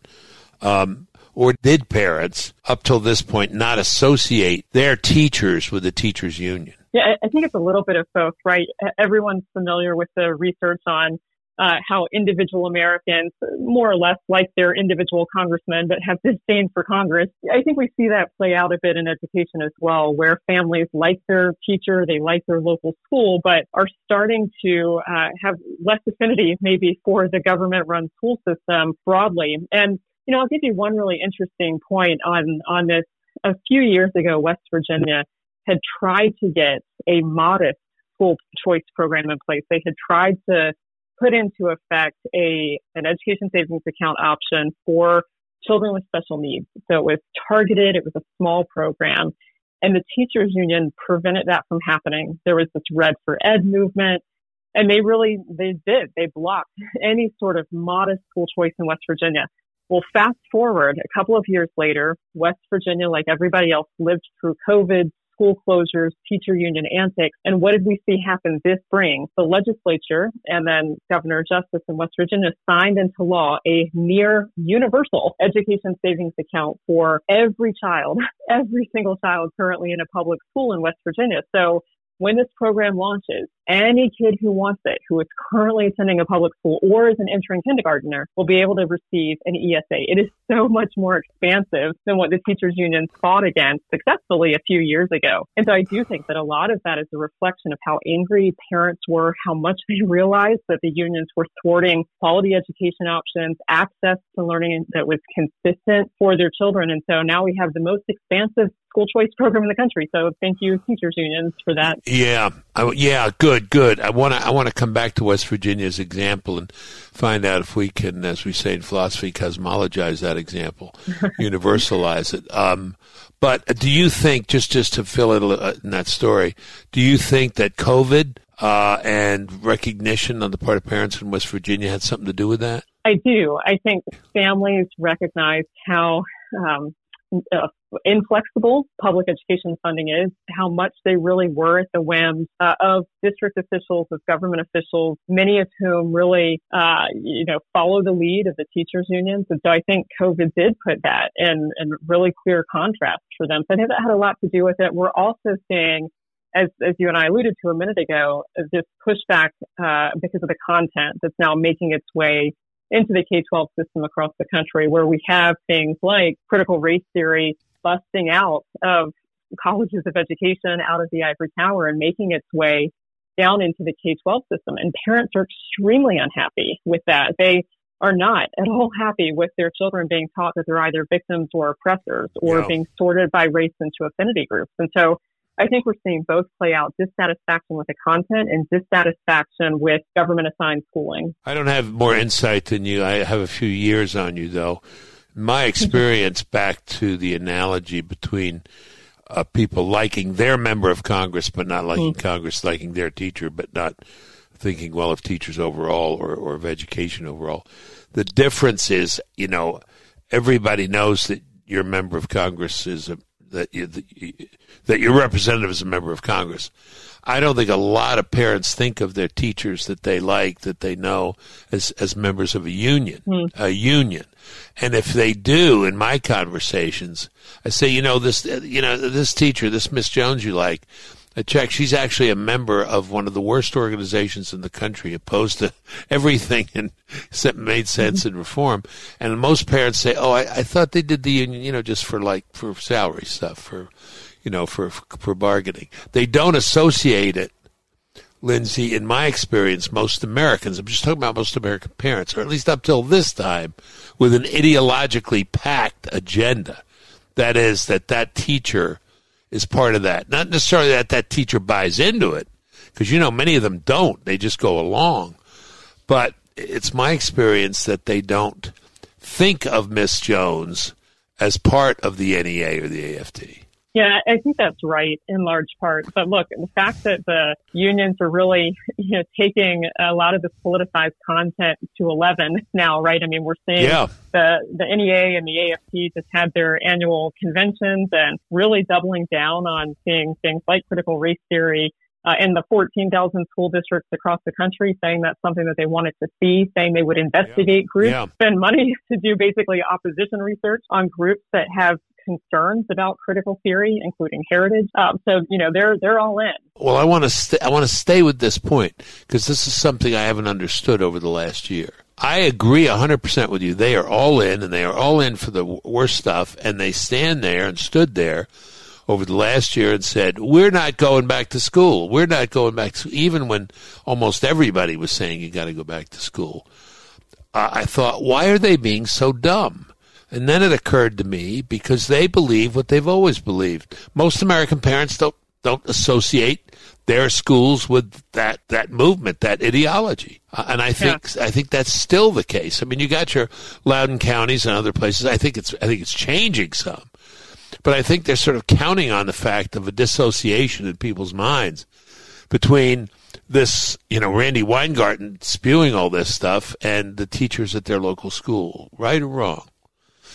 Um, 0.63 1.09
or 1.37 1.53
did 1.63 1.89
parents, 1.89 2.53
up 2.65 2.83
till 2.83 2.99
this 2.99 3.23
point, 3.23 3.53
not 3.53 3.79
associate 3.79 4.67
their 4.73 4.97
teachers 4.97 5.71
with 5.71 5.85
the 5.85 5.93
teachers 5.93 6.41
union? 6.41 6.75
Yeah, 6.93 7.15
I 7.23 7.29
think 7.29 7.45
it's 7.45 7.55
a 7.55 7.61
little 7.61 7.85
bit 7.85 7.97
of 7.97 8.07
both, 8.15 8.35
right? 8.45 8.67
Everyone's 8.99 9.45
familiar 9.53 9.95
with 9.95 10.09
the 10.17 10.35
research 10.35 10.81
on 10.87 11.19
uh, 11.59 11.75
how 11.89 12.07
individual 12.13 12.67
Americans 12.67 13.33
more 13.59 13.91
or 13.91 13.97
less 13.97 14.17
like 14.29 14.51
their 14.57 14.75
individual 14.75 15.27
congressmen, 15.35 15.89
but 15.89 15.99
have 16.07 16.19
disdain 16.23 16.69
for 16.73 16.85
Congress. 16.85 17.29
I 17.51 17.63
think 17.63 17.79
we 17.79 17.89
see 17.97 18.09
that 18.09 18.31
play 18.37 18.55
out 18.55 18.73
a 18.73 18.79
bit 18.83 18.97
in 18.97 19.07
education 19.09 19.63
as 19.65 19.73
well, 19.81 20.15
where 20.15 20.41
families 20.47 20.89
like 20.93 21.21
their 21.29 21.55
teacher, 21.69 22.05
they 22.07 22.19
like 22.19 22.43
their 22.47 22.61
local 22.61 22.95
school, 23.05 23.41
but 23.43 23.65
are 23.75 23.87
starting 24.05 24.51
to 24.65 25.01
uh, 25.07 25.29
have 25.43 25.57
less 25.85 26.01
affinity 26.09 26.57
maybe 26.61 27.01
for 27.05 27.29
the 27.29 27.41
government 27.41 27.87
run 27.87 28.09
school 28.17 28.41
system 28.49 28.95
broadly. 29.05 29.57
And, 29.73 29.99
you 30.27 30.33
know, 30.33 30.41
I'll 30.41 30.49
give 30.49 30.61
you 30.63 30.75
one 30.75 30.97
really 30.97 31.19
interesting 31.23 31.79
point 31.89 32.21
on, 32.25 32.61
on 32.69 32.87
this. 32.87 33.05
A 33.45 33.55
few 33.69 33.83
years 33.83 34.11
ago, 34.17 34.41
West 34.41 34.63
Virginia 34.73 35.25
had 35.67 35.79
tried 36.01 36.33
to 36.43 36.51
get 36.51 36.81
a 37.07 37.21
modest 37.21 37.79
school 38.15 38.37
choice 38.65 38.83
program 38.95 39.31
in 39.31 39.39
place. 39.45 39.63
They 39.71 39.83
had 39.85 39.95
tried 40.11 40.37
to 40.49 40.73
put 41.19 41.33
into 41.35 41.73
effect 41.73 42.17
a 42.35 42.79
an 42.95 43.05
education 43.07 43.51
savings 43.55 43.83
account 43.87 44.19
option 44.21 44.73
for 44.85 45.23
children 45.67 45.93
with 45.95 46.05
special 46.07 46.39
needs. 46.39 46.67
So 46.91 46.99
it 46.99 47.05
was 47.05 47.19
targeted, 47.49 47.97
it 47.97 48.05
was 48.05 48.13
a 48.17 48.25
small 48.39 48.65
program, 48.65 49.31
and 49.83 49.95
the 49.95 50.03
teachers 50.15 50.53
union 50.55 50.93
prevented 50.97 51.45
that 51.47 51.65
from 51.69 51.79
happening. 51.87 52.39
There 52.45 52.57
was 52.57 52.69
this 52.75 52.85
red 52.93 53.15
for 53.25 53.39
ed 53.45 53.65
movement, 53.65 54.23
and 54.75 54.91
they 54.91 55.01
really 55.01 55.39
they 55.49 55.75
did. 55.87 56.11
They 56.17 56.29
blocked 56.35 56.71
any 57.03 57.33
sort 57.39 57.59
of 57.59 57.67
modest 57.71 58.23
school 58.31 58.47
choice 58.57 58.73
in 58.79 58.87
West 58.87 59.03
Virginia. 59.09 59.47
Well, 59.89 60.03
fast 60.13 60.39
forward 60.51 60.99
a 60.99 61.19
couple 61.19 61.37
of 61.37 61.45
years 61.47 61.69
later, 61.77 62.17
West 62.35 62.59
Virginia, 62.71 63.09
like 63.09 63.27
everybody 63.29 63.71
else, 63.71 63.89
lived 63.99 64.23
through 64.41 64.57
COVID, 64.69 65.11
school 65.37 65.63
closures, 65.69 66.11
teacher 66.29 66.55
union 66.55 66.85
antics. 66.87 67.39
And 67.45 67.61
what 67.61 67.73
did 67.73 67.85
we 67.85 68.01
see 68.09 68.17
happen 68.25 68.61
this 68.65 68.79
spring? 68.87 69.27
The 69.37 69.45
legislature 69.45 70.31
and 70.47 70.67
then 70.67 70.97
Governor 71.11 71.45
Justice 71.49 71.83
in 71.89 71.97
West 71.97 72.13
Virginia 72.19 72.51
signed 72.69 72.99
into 72.99 73.23
law 73.23 73.59
a 73.67 73.91
near 73.95 74.49
universal 74.57 75.37
education 75.41 75.95
savings 76.05 76.33
account 76.41 76.79
for 76.87 77.21
every 77.29 77.73
child, 77.81 78.21
every 78.51 78.89
single 78.95 79.17
child 79.19 79.51
currently 79.59 79.93
in 79.93 80.01
a 80.01 80.07
public 80.07 80.41
school 80.51 80.73
in 80.73 80.81
West 80.81 80.99
Virginia. 81.05 81.43
So 81.55 81.83
when 82.19 82.37
this 82.37 82.47
program 82.57 82.97
launches, 82.97 83.49
any 83.69 84.11
kid 84.17 84.37
who 84.41 84.53
wants 84.53 84.81
it, 84.85 84.99
who 85.09 85.21
is 85.21 85.27
currently 85.51 85.87
attending 85.87 86.21
a 86.21 86.25
public 86.25 86.53
school 86.59 86.79
or 86.83 87.09
is 87.09 87.17
an 87.19 87.27
entering 87.29 87.63
kindergartner, 87.63 88.27
will 88.37 88.47
be 88.47 88.61
able 88.61 88.77
to 88.77 88.87
receive 88.87 89.39
an 89.45 89.57
ESA. 89.57 89.99
It 90.07 90.19
is 90.19 90.31
so 90.51 90.69
much 90.69 90.93
more 90.97 91.17
expansive 91.17 91.95
than 92.07 92.17
what 92.17 92.31
the 92.31 92.39
teachers 92.47 92.75
unions 92.77 93.09
fought 93.21 93.45
against 93.45 93.85
successfully 93.93 94.55
a 94.55 94.59
few 94.67 94.81
years 94.81 95.09
ago. 95.13 95.47
And 95.57 95.67
so 95.67 95.73
I 95.73 95.83
do 95.83 96.05
think 96.05 96.27
that 96.29 96.37
a 96.37 96.45
lot 96.45 96.71
of 96.71 96.81
that 96.85 96.99
is 96.99 97.07
a 97.13 97.19
reflection 97.19 97.73
of 97.73 97.79
how 97.85 97.99
angry 98.07 98.55
parents 98.71 99.03
were, 99.09 99.35
how 99.45 99.55
much 99.55 99.81
they 99.89 99.97
realized 100.07 100.61
that 100.69 100.79
the 100.83 100.93
unions 100.95 101.29
were 101.37 101.47
thwarting 101.63 102.05
quality 102.21 102.55
education 102.55 103.07
options, 103.09 103.57
access 103.69 104.19
to 104.39 104.45
learning 104.45 104.87
that 104.91 105.07
was 105.07 105.19
consistent 105.35 106.11
for 106.19 106.37
their 106.37 106.51
children. 106.57 106.91
And 106.91 107.03
so 107.11 107.23
now 107.23 107.45
we 107.45 107.57
have 107.61 107.73
the 107.73 107.81
most 107.81 108.05
expansive 108.09 108.71
school 108.97 109.07
choice 109.07 109.29
program 109.37 109.65
in 109.65 109.69
the 109.69 109.75
country. 109.75 110.09
So 110.15 110.31
thank 110.41 110.59
you, 110.61 110.79
teachers 110.87 111.15
unions, 111.17 111.53
for 111.65 111.75
that. 111.75 111.99
Yeah, 112.07 112.51
I, 112.77 112.93
yeah, 112.93 113.31
good, 113.39 113.69
good. 113.69 113.99
I 113.99 114.11
want 114.11 114.33
to 114.33 114.47
I 114.47 114.51
want 114.51 114.69
to 114.69 114.75
come 114.75 114.93
back 114.93 115.15
to 115.15 115.25
West 115.25 115.49
Virginia's 115.49 115.99
example 115.99 116.57
and 116.57 116.73
find 116.73 117.45
out 117.45 117.63
if 117.63 117.75
we 117.75 117.89
can, 117.89 118.25
as 118.25 118.45
we 118.45 118.53
say 118.53 118.75
in 118.75 118.83
philosophy, 118.83 119.33
cosmologize 119.33 120.21
that 120.21 120.37
example, 120.37 120.95
universalize 121.41 122.33
it. 122.33 122.45
Um, 122.55 122.97
but 123.41 123.67
do 123.79 123.91
you 123.91 124.09
think, 124.09 124.47
just 124.47 124.71
just 124.71 124.95
to 124.95 125.05
fill 125.05 125.33
it 125.33 125.43
uh, 125.43 125.75
in 125.83 125.91
that 125.91 126.07
story, 126.07 126.55
do 126.93 127.01
you 127.01 127.19
think 127.19 127.55
that 127.55 127.77
COVID 127.77 128.37
uh, 128.61 129.01
and 129.03 129.65
recognition 129.65 130.45
on 130.45 130.53
the 130.53 130.59
part 130.59 130.77
of 130.77 130.85
parents 130.85 131.21
in 131.21 131.33
West 131.33 131.49
Virginia 131.49 131.91
had 131.91 132.03
something 132.03 132.27
to 132.27 132.33
do 132.33 132.47
with 132.47 132.61
that? 132.61 132.85
I 133.05 133.15
do. 133.25 133.59
I 133.65 133.79
think 133.83 134.05
families 134.33 134.87
recognize 134.99 135.65
how 135.87 136.23
um, 136.57 136.95
uh, 137.55 137.69
inflexible 138.05 138.85
public 139.01 139.27
education 139.29 139.77
funding 139.83 140.09
is, 140.09 140.31
how 140.51 140.69
much 140.69 140.93
they 141.05 141.17
really 141.17 141.49
were 141.49 141.79
at 141.79 141.87
the 141.95 142.03
whims 142.03 142.47
uh, 142.61 142.75
of 142.81 143.05
district 143.23 143.59
officials, 143.59 144.07
of 144.11 144.21
government 144.29 144.63
officials, 144.63 145.19
many 145.29 145.61
of 145.61 145.69
whom 145.79 146.13
really, 146.13 146.61
uh, 146.73 147.07
you 147.15 147.45
know, 147.45 147.59
follow 147.73 148.03
the 148.03 148.13
lead 148.13 148.47
of 148.47 148.57
the 148.57 148.65
teachers 148.75 149.07
unions. 149.09 149.47
And 149.51 149.61
so 149.65 149.71
I 149.71 149.81
think 149.87 150.07
COVID 150.21 150.53
did 150.57 150.75
put 150.87 150.99
that 151.03 151.31
in, 151.37 151.71
in 151.79 151.91
really 152.07 152.33
clear 152.45 152.65
contrast 152.71 153.23
for 153.37 153.47
them. 153.47 153.63
So 153.67 153.75
I 153.75 153.77
think 153.77 153.89
that 153.89 154.01
had 154.03 154.13
a 154.13 154.19
lot 154.19 154.37
to 154.43 154.51
do 154.53 154.65
with 154.65 154.77
it. 154.79 154.93
We're 154.93 155.11
also 155.11 155.57
seeing 155.71 156.09
as, 156.55 156.69
as 156.87 156.95
you 156.99 157.09
and 157.09 157.17
I 157.17 157.27
alluded 157.27 157.55
to 157.65 157.71
a 157.71 157.75
minute 157.75 157.99
ago, 157.99 158.45
this 158.73 158.83
pushback 159.07 159.51
uh, 159.83 160.11
because 160.21 160.43
of 160.43 160.49
the 160.49 160.57
content 160.65 161.19
that's 161.21 161.35
now 161.39 161.55
making 161.55 161.93
its 161.93 162.07
way 162.15 162.55
into 162.91 163.13
the 163.13 163.25
K-12 163.31 163.67
system 163.79 164.05
across 164.05 164.33
the 164.39 164.45
country 164.53 164.89
where 164.89 165.07
we 165.07 165.21
have 165.27 165.57
things 165.67 165.97
like 166.03 166.37
critical 166.49 166.79
race 166.79 167.03
theory 167.13 167.57
busting 167.83 168.31
out 168.31 168.65
of 168.83 169.13
colleges 169.61 170.03
of 170.07 170.17
education 170.17 170.81
out 170.81 171.01
of 171.01 171.09
the 171.13 171.23
ivory 171.23 171.51
tower 171.59 171.87
and 171.87 171.99
making 171.99 172.33
its 172.33 172.47
way 172.53 172.91
down 173.39 173.63
into 173.63 173.79
the 173.81 173.95
K-12 174.03 174.41
system. 174.53 174.77
And 174.77 174.93
parents 175.05 175.33
are 175.37 175.47
extremely 175.47 176.17
unhappy 176.19 176.81
with 176.85 177.03
that. 177.07 177.35
They 177.39 177.65
are 178.01 178.15
not 178.15 178.49
at 178.59 178.69
all 178.69 178.91
happy 178.99 179.33
with 179.33 179.51
their 179.57 179.71
children 179.77 180.07
being 180.09 180.29
taught 180.35 180.53
that 180.57 180.65
they're 180.67 180.79
either 180.79 181.07
victims 181.11 181.49
or 181.55 181.71
oppressors 181.71 182.31
or 182.41 182.67
being 182.67 182.87
sorted 182.99 183.31
by 183.31 183.45
race 183.45 183.73
into 183.81 184.05
affinity 184.05 184.47
groups. 184.49 184.73
And 184.79 184.91
so 184.97 185.19
I 185.59 185.67
think 185.69 185.87
we're 185.87 185.95
seeing 186.07 186.25
both 186.27 186.47
play 186.59 186.75
out 186.75 186.95
dissatisfaction 186.99 187.77
with 187.77 187.87
the 187.87 187.95
content 188.07 188.49
and 188.51 188.67
dissatisfaction 188.71 189.81
with 189.81 190.03
government 190.15 190.49
assigned 190.49 190.83
schooling. 190.91 191.35
I 191.45 191.55
don't 191.55 191.67
have 191.67 191.91
more 191.91 192.15
insight 192.15 192.67
than 192.67 192.85
you. 192.85 193.03
I 193.03 193.25
have 193.25 193.41
a 193.41 193.47
few 193.47 193.69
years 193.69 194.15
on 194.15 194.37
you, 194.37 194.49
though. 194.49 194.83
My 195.35 195.65
experience 195.67 196.43
back 196.43 196.85
to 196.87 197.17
the 197.17 197.35
analogy 197.35 198.03
between 198.03 198.63
uh, 199.29 199.45
people 199.45 199.87
liking 199.87 200.35
their 200.35 200.57
member 200.57 200.91
of 200.91 201.03
Congress 201.03 201.51
but 201.51 201.67
not 201.67 201.85
liking 201.85 202.15
mm. 202.15 202.19
Congress, 202.19 202.63
liking 202.63 202.93
their 202.93 203.11
teacher 203.11 203.51
but 203.51 203.73
not 203.75 203.95
thinking 204.55 204.95
well 204.95 205.11
of 205.11 205.23
teachers 205.23 205.59
overall 205.59 206.15
or, 206.15 206.35
or 206.35 206.55
of 206.55 206.65
education 206.65 207.27
overall. 207.27 207.67
The 208.13 208.25
difference 208.25 208.91
is, 208.91 209.21
you 209.37 209.49
know, 209.49 209.81
everybody 210.31 210.89
knows 210.89 211.27
that 211.27 211.43
your 211.67 211.85
member 211.85 212.17
of 212.17 212.29
Congress 212.29 212.87
is 212.87 213.09
a 213.09 213.19
that 213.51 213.75
you, 213.75 213.87
that 214.87 215.01
your 215.01 215.15
representative 215.15 215.71
is 215.71 215.83
a 215.83 215.87
member 215.87 216.13
of 216.13 216.23
Congress. 216.23 216.71
I 217.29 217.41
don't 217.41 217.57
think 217.57 217.71
a 217.71 217.77
lot 217.77 218.21
of 218.21 218.31
parents 218.31 218.75
think 218.75 219.01
of 219.01 219.15
their 219.15 219.27
teachers 219.27 219.87
that 219.87 220.05
they 220.05 220.21
like, 220.21 220.61
that 220.61 220.79
they 220.79 220.95
know, 220.95 221.35
as 221.73 221.91
as 221.93 222.15
members 222.15 222.55
of 222.55 222.67
a 222.67 222.71
union, 222.71 223.23
mm. 223.27 223.51
a 223.57 223.71
union. 223.71 224.27
And 224.81 224.95
if 224.95 225.13
they 225.13 225.33
do, 225.33 225.85
in 225.85 225.97
my 225.97 226.21
conversations, 226.21 227.29
I 227.65 227.71
say, 227.71 227.89
you 227.89 228.01
know, 228.01 228.21
this, 228.21 228.45
you 228.45 228.81
know, 228.81 228.97
this 228.97 229.35
teacher, 229.35 229.71
this 229.71 229.91
Miss 229.91 230.09
Jones, 230.09 230.45
you 230.45 230.55
like, 230.55 230.87
Uh, 231.37 231.43
Check. 231.43 231.71
She's 231.71 231.93
actually 231.93 232.31
a 232.31 232.37
member 232.37 232.83
of 232.83 233.11
one 233.11 233.27
of 233.27 233.35
the 233.35 233.41
worst 233.41 233.77
organizations 233.77 234.53
in 234.53 234.63
the 234.63 234.71
country, 234.71 235.13
opposed 235.13 235.59
to 235.59 235.73
everything 236.11 236.69
and 236.75 236.93
made 237.55 237.89
sense 237.89 238.25
and 238.25 238.37
reform. 238.37 238.83
And 239.21 239.39
most 239.39 239.67
parents 239.67 240.01
say, 240.01 240.15
"Oh, 240.15 240.33
I, 240.33 240.41
I 240.41 240.63
thought 240.63 240.93
they 240.93 241.03
did 241.03 241.23
the 241.23 241.33
union, 241.33 241.63
you 241.63 241.73
know, 241.73 241.83
just 241.83 242.05
for 242.05 242.21
like 242.21 242.45
for 242.53 242.75
salary 242.75 243.27
stuff, 243.27 243.59
for 243.59 243.89
you 244.43 244.51
know, 244.51 244.65
for 244.67 244.91
for 244.91 245.35
bargaining." 245.35 245.89
They 246.13 246.25
don't 246.25 246.57
associate 246.57 247.37
it, 247.37 247.53
Lindsey. 248.41 248.95
In 248.95 249.05
my 249.05 249.27
experience, 249.27 249.93
most 249.93 250.25
Americans, 250.25 250.79
I'm 250.79 250.87
just 250.87 251.05
talking 251.05 251.19
about 251.19 251.37
most 251.37 251.57
American 251.57 251.93
parents, 251.99 252.37
or 252.37 252.41
at 252.41 252.49
least 252.49 252.69
up 252.69 252.83
till 252.83 253.03
this 253.03 253.33
time, 253.35 253.75
with 254.19 254.33
an 254.33 254.45
ideologically 254.45 255.51
packed 255.51 256.09
agenda. 256.13 256.83
That 257.35 257.59
is 257.59 257.85
that 257.85 258.09
that 258.09 258.35
teacher 258.35 259.01
is 259.51 259.65
part 259.65 259.95
of 259.95 260.03
that. 260.03 260.29
Not 260.29 260.49
necessarily 260.49 260.91
that 260.91 261.09
that 261.11 261.31
teacher 261.31 261.61
buys 261.61 261.99
into 261.99 262.33
it, 262.33 262.49
because 262.93 263.11
you 263.11 263.19
know 263.19 263.31
many 263.31 263.57
of 263.57 263.63
them 263.63 263.79
don't. 263.79 264.25
They 264.25 264.39
just 264.39 264.59
go 264.59 264.79
along. 264.79 265.37
But 266.07 266.35
it's 266.57 266.95
my 266.95 267.11
experience 267.11 267.85
that 267.85 268.07
they 268.07 268.21
don't 268.21 268.73
think 269.19 269.67
of 269.67 269.91
Miss 269.91 270.21
Jones 270.21 270.95
as 271.39 271.59
part 271.59 272.01
of 272.01 272.17
the 272.17 272.43
NEA 272.43 272.83
or 272.83 272.89
the 272.89 273.17
AFT. 273.17 273.66
Yeah, 273.97 274.19
I 274.29 274.37
think 274.37 274.59
that's 274.59 274.77
right 274.85 275.19
in 275.27 275.43
large 275.43 275.71
part. 275.81 276.05
But 276.15 276.29
look, 276.29 276.49
the 276.51 276.69
fact 276.75 277.05
that 277.05 277.21
the 277.27 277.57
unions 277.73 278.17
are 278.21 278.29
really, 278.29 278.75
you 278.99 279.17
know, 279.17 279.23
taking 279.41 279.85
a 279.99 280.13
lot 280.15 280.35
of 280.35 280.43
this 280.43 280.51
politicized 280.63 281.15
content 281.27 281.79
to 281.97 282.11
11 282.11 282.57
now, 282.75 283.01
right? 283.01 283.23
I 283.23 283.27
mean, 283.27 283.43
we're 283.43 283.55
seeing 283.67 283.85
Yeah. 283.85 284.09
the, 284.35 284.59
the 284.77 284.85
NEA 284.85 285.39
and 285.39 285.47
the 285.49 285.73
AFT 285.73 286.13
just 286.15 286.27
had 286.31 286.53
their 286.55 286.79
annual 286.87 287.33
conventions 287.43 288.11
and 288.13 288.39
really 288.51 288.83
doubling 288.83 289.27
down 289.33 289.67
on 289.67 289.97
seeing 290.05 290.35
things 290.43 290.61
like 290.69 290.83
critical 290.89 291.19
race 291.19 291.39
theory 291.49 291.91
uh, 292.27 292.35
in 292.39 292.53
the 292.53 292.65
14,000 292.69 293.47
school 293.51 293.71
districts 293.71 294.09
across 294.13 294.41
the 294.45 294.53
country, 294.53 294.99
saying 295.03 295.23
that's 295.23 295.41
something 295.41 295.65
that 295.65 295.77
they 295.79 295.87
wanted 295.87 296.13
to 296.23 296.29
see, 296.43 296.71
saying 296.77 296.93
they 296.93 297.03
would 297.03 297.17
investigate 297.17 297.87
groups, 297.87 298.11
Yeah. 298.11 298.27
spend 298.35 298.61
money 298.61 298.93
to 299.11 299.17
do 299.17 299.37
basically 299.39 299.81
opposition 299.83 300.41
research 300.43 300.83
on 300.91 301.09
groups 301.09 301.45
that 301.55 301.67
have 301.75 301.97
concerns 302.27 302.85
about 302.91 303.17
critical 303.19 303.59
theory, 303.63 303.99
including 304.05 304.43
heritage. 304.51 304.89
Um, 304.95 305.19
so, 305.25 305.41
you 305.49 305.59
know, 305.59 305.71
they're, 305.73 305.97
they're 305.99 306.21
all 306.21 306.39
in. 306.41 306.53
Well, 306.79 306.97
I 306.97 307.05
want 307.05 307.25
to 307.25 307.31
st- 307.31 307.63
I 307.63 307.71
want 307.71 307.89
to 307.89 307.95
stay 307.95 308.23
with 308.23 308.39
this 308.39 308.59
point 308.59 309.03
because 309.27 309.47
this 309.47 309.67
is 309.67 309.75
something 309.75 310.15
I 310.15 310.25
haven't 310.25 310.49
understood 310.49 311.01
over 311.01 311.19
the 311.19 311.31
last 311.31 311.71
year. 311.71 311.89
I 312.19 312.41
agree 312.41 312.87
100% 312.87 313.49
with 313.49 313.63
you. 313.63 313.75
They 313.75 313.97
are 313.97 314.07
all 314.07 314.41
in 314.41 314.63
and 314.63 314.73
they 314.73 314.85
are 314.85 314.93
all 314.93 315.21
in 315.21 315.37
for 315.37 315.51
the 315.51 315.65
worst 315.65 316.17
stuff 316.17 316.57
and 316.63 316.79
they 316.79 316.93
stand 316.93 317.43
there 317.43 317.67
and 317.67 317.79
stood 317.79 318.15
there 318.15 318.49
over 319.09 319.25
the 319.25 319.35
last 319.35 319.77
year 319.77 319.95
and 319.95 320.05
said, 320.05 320.39
"We're 320.39 320.71
not 320.71 320.97
going 320.97 321.27
back 321.27 321.51
to 321.51 321.61
school. 321.61 322.09
We're 322.09 322.27
not 322.27 322.51
going 322.51 322.75
back 322.75 322.93
to 322.95 323.09
even 323.11 323.49
when 323.49 323.71
almost 324.05 324.45
everybody 324.45 324.97
was 324.97 325.13
saying 325.13 325.41
you 325.41 325.51
got 325.51 325.67
to 325.67 325.73
go 325.73 325.85
back 325.85 326.09
to 326.11 326.21
school." 326.21 326.67
I 327.57 327.87
thought, 327.87 328.23
why 328.23 328.49
are 328.49 328.59
they 328.59 328.77
being 328.77 329.07
so 329.07 329.33
dumb? 329.33 329.87
And 330.31 330.49
then 330.49 330.63
it 330.63 330.73
occurred 330.73 331.19
to 331.19 331.25
me 331.25 331.63
because 331.63 332.07
they 332.09 332.27
believe 332.27 332.75
what 332.75 332.89
they've 332.89 333.07
always 333.07 333.39
believed. 333.39 333.97
Most 334.15 334.43
American 334.43 334.81
parents 334.81 335.17
don't 335.17 335.35
don't 335.63 335.85
associate 335.89 336.77
their 337.07 337.29
schools 337.31 337.89
with 337.89 338.23
that 338.33 338.61
that 338.69 338.91
movement, 338.91 339.41
that 339.41 339.63
ideology. 339.63 340.41
Uh, 340.53 340.65
and 340.69 340.83
I 340.83 340.93
think 340.93 341.37
I 341.37 341.51
think 341.51 341.71
that's 341.71 341.93
still 341.93 342.33
the 342.33 342.45
case. 342.45 342.83
I 342.83 342.87
mean, 342.87 342.99
you 342.99 343.09
got 343.09 343.35
your 343.35 343.49
Loudoun 343.85 344.19
counties 344.19 344.67
and 344.67 344.75
other 344.75 344.93
places. 344.93 345.27
I 345.27 345.37
think 345.37 345.57
it's 345.57 345.75
I 345.81 345.87
think 345.87 346.03
it's 346.03 346.15
changing 346.15 346.73
some, 346.73 347.11
but 347.83 347.95
I 347.95 348.03
think 348.03 348.25
they're 348.25 348.37
sort 348.37 348.57
of 348.57 348.67
counting 348.67 349.11
on 349.11 349.27
the 349.27 349.33
fact 349.33 349.77
of 349.77 349.87
a 349.87 349.93
dissociation 349.93 350.87
in 350.87 350.97
people's 350.97 351.35
minds 351.35 351.87
between 352.49 353.09
this, 353.49 353.97
you 354.11 354.21
know, 354.21 354.33
Randi 354.33 354.63
Weingarten 354.63 355.39
spewing 355.41 355.95
all 355.95 356.11
this 356.11 356.35
stuff 356.35 356.75
and 356.81 357.17
the 357.17 357.27
teachers 357.27 357.75
at 357.75 357.85
their 357.85 358.01
local 358.01 358.31
school, 358.31 358.91
right 358.99 359.23
or 359.23 359.29
wrong? 359.29 359.69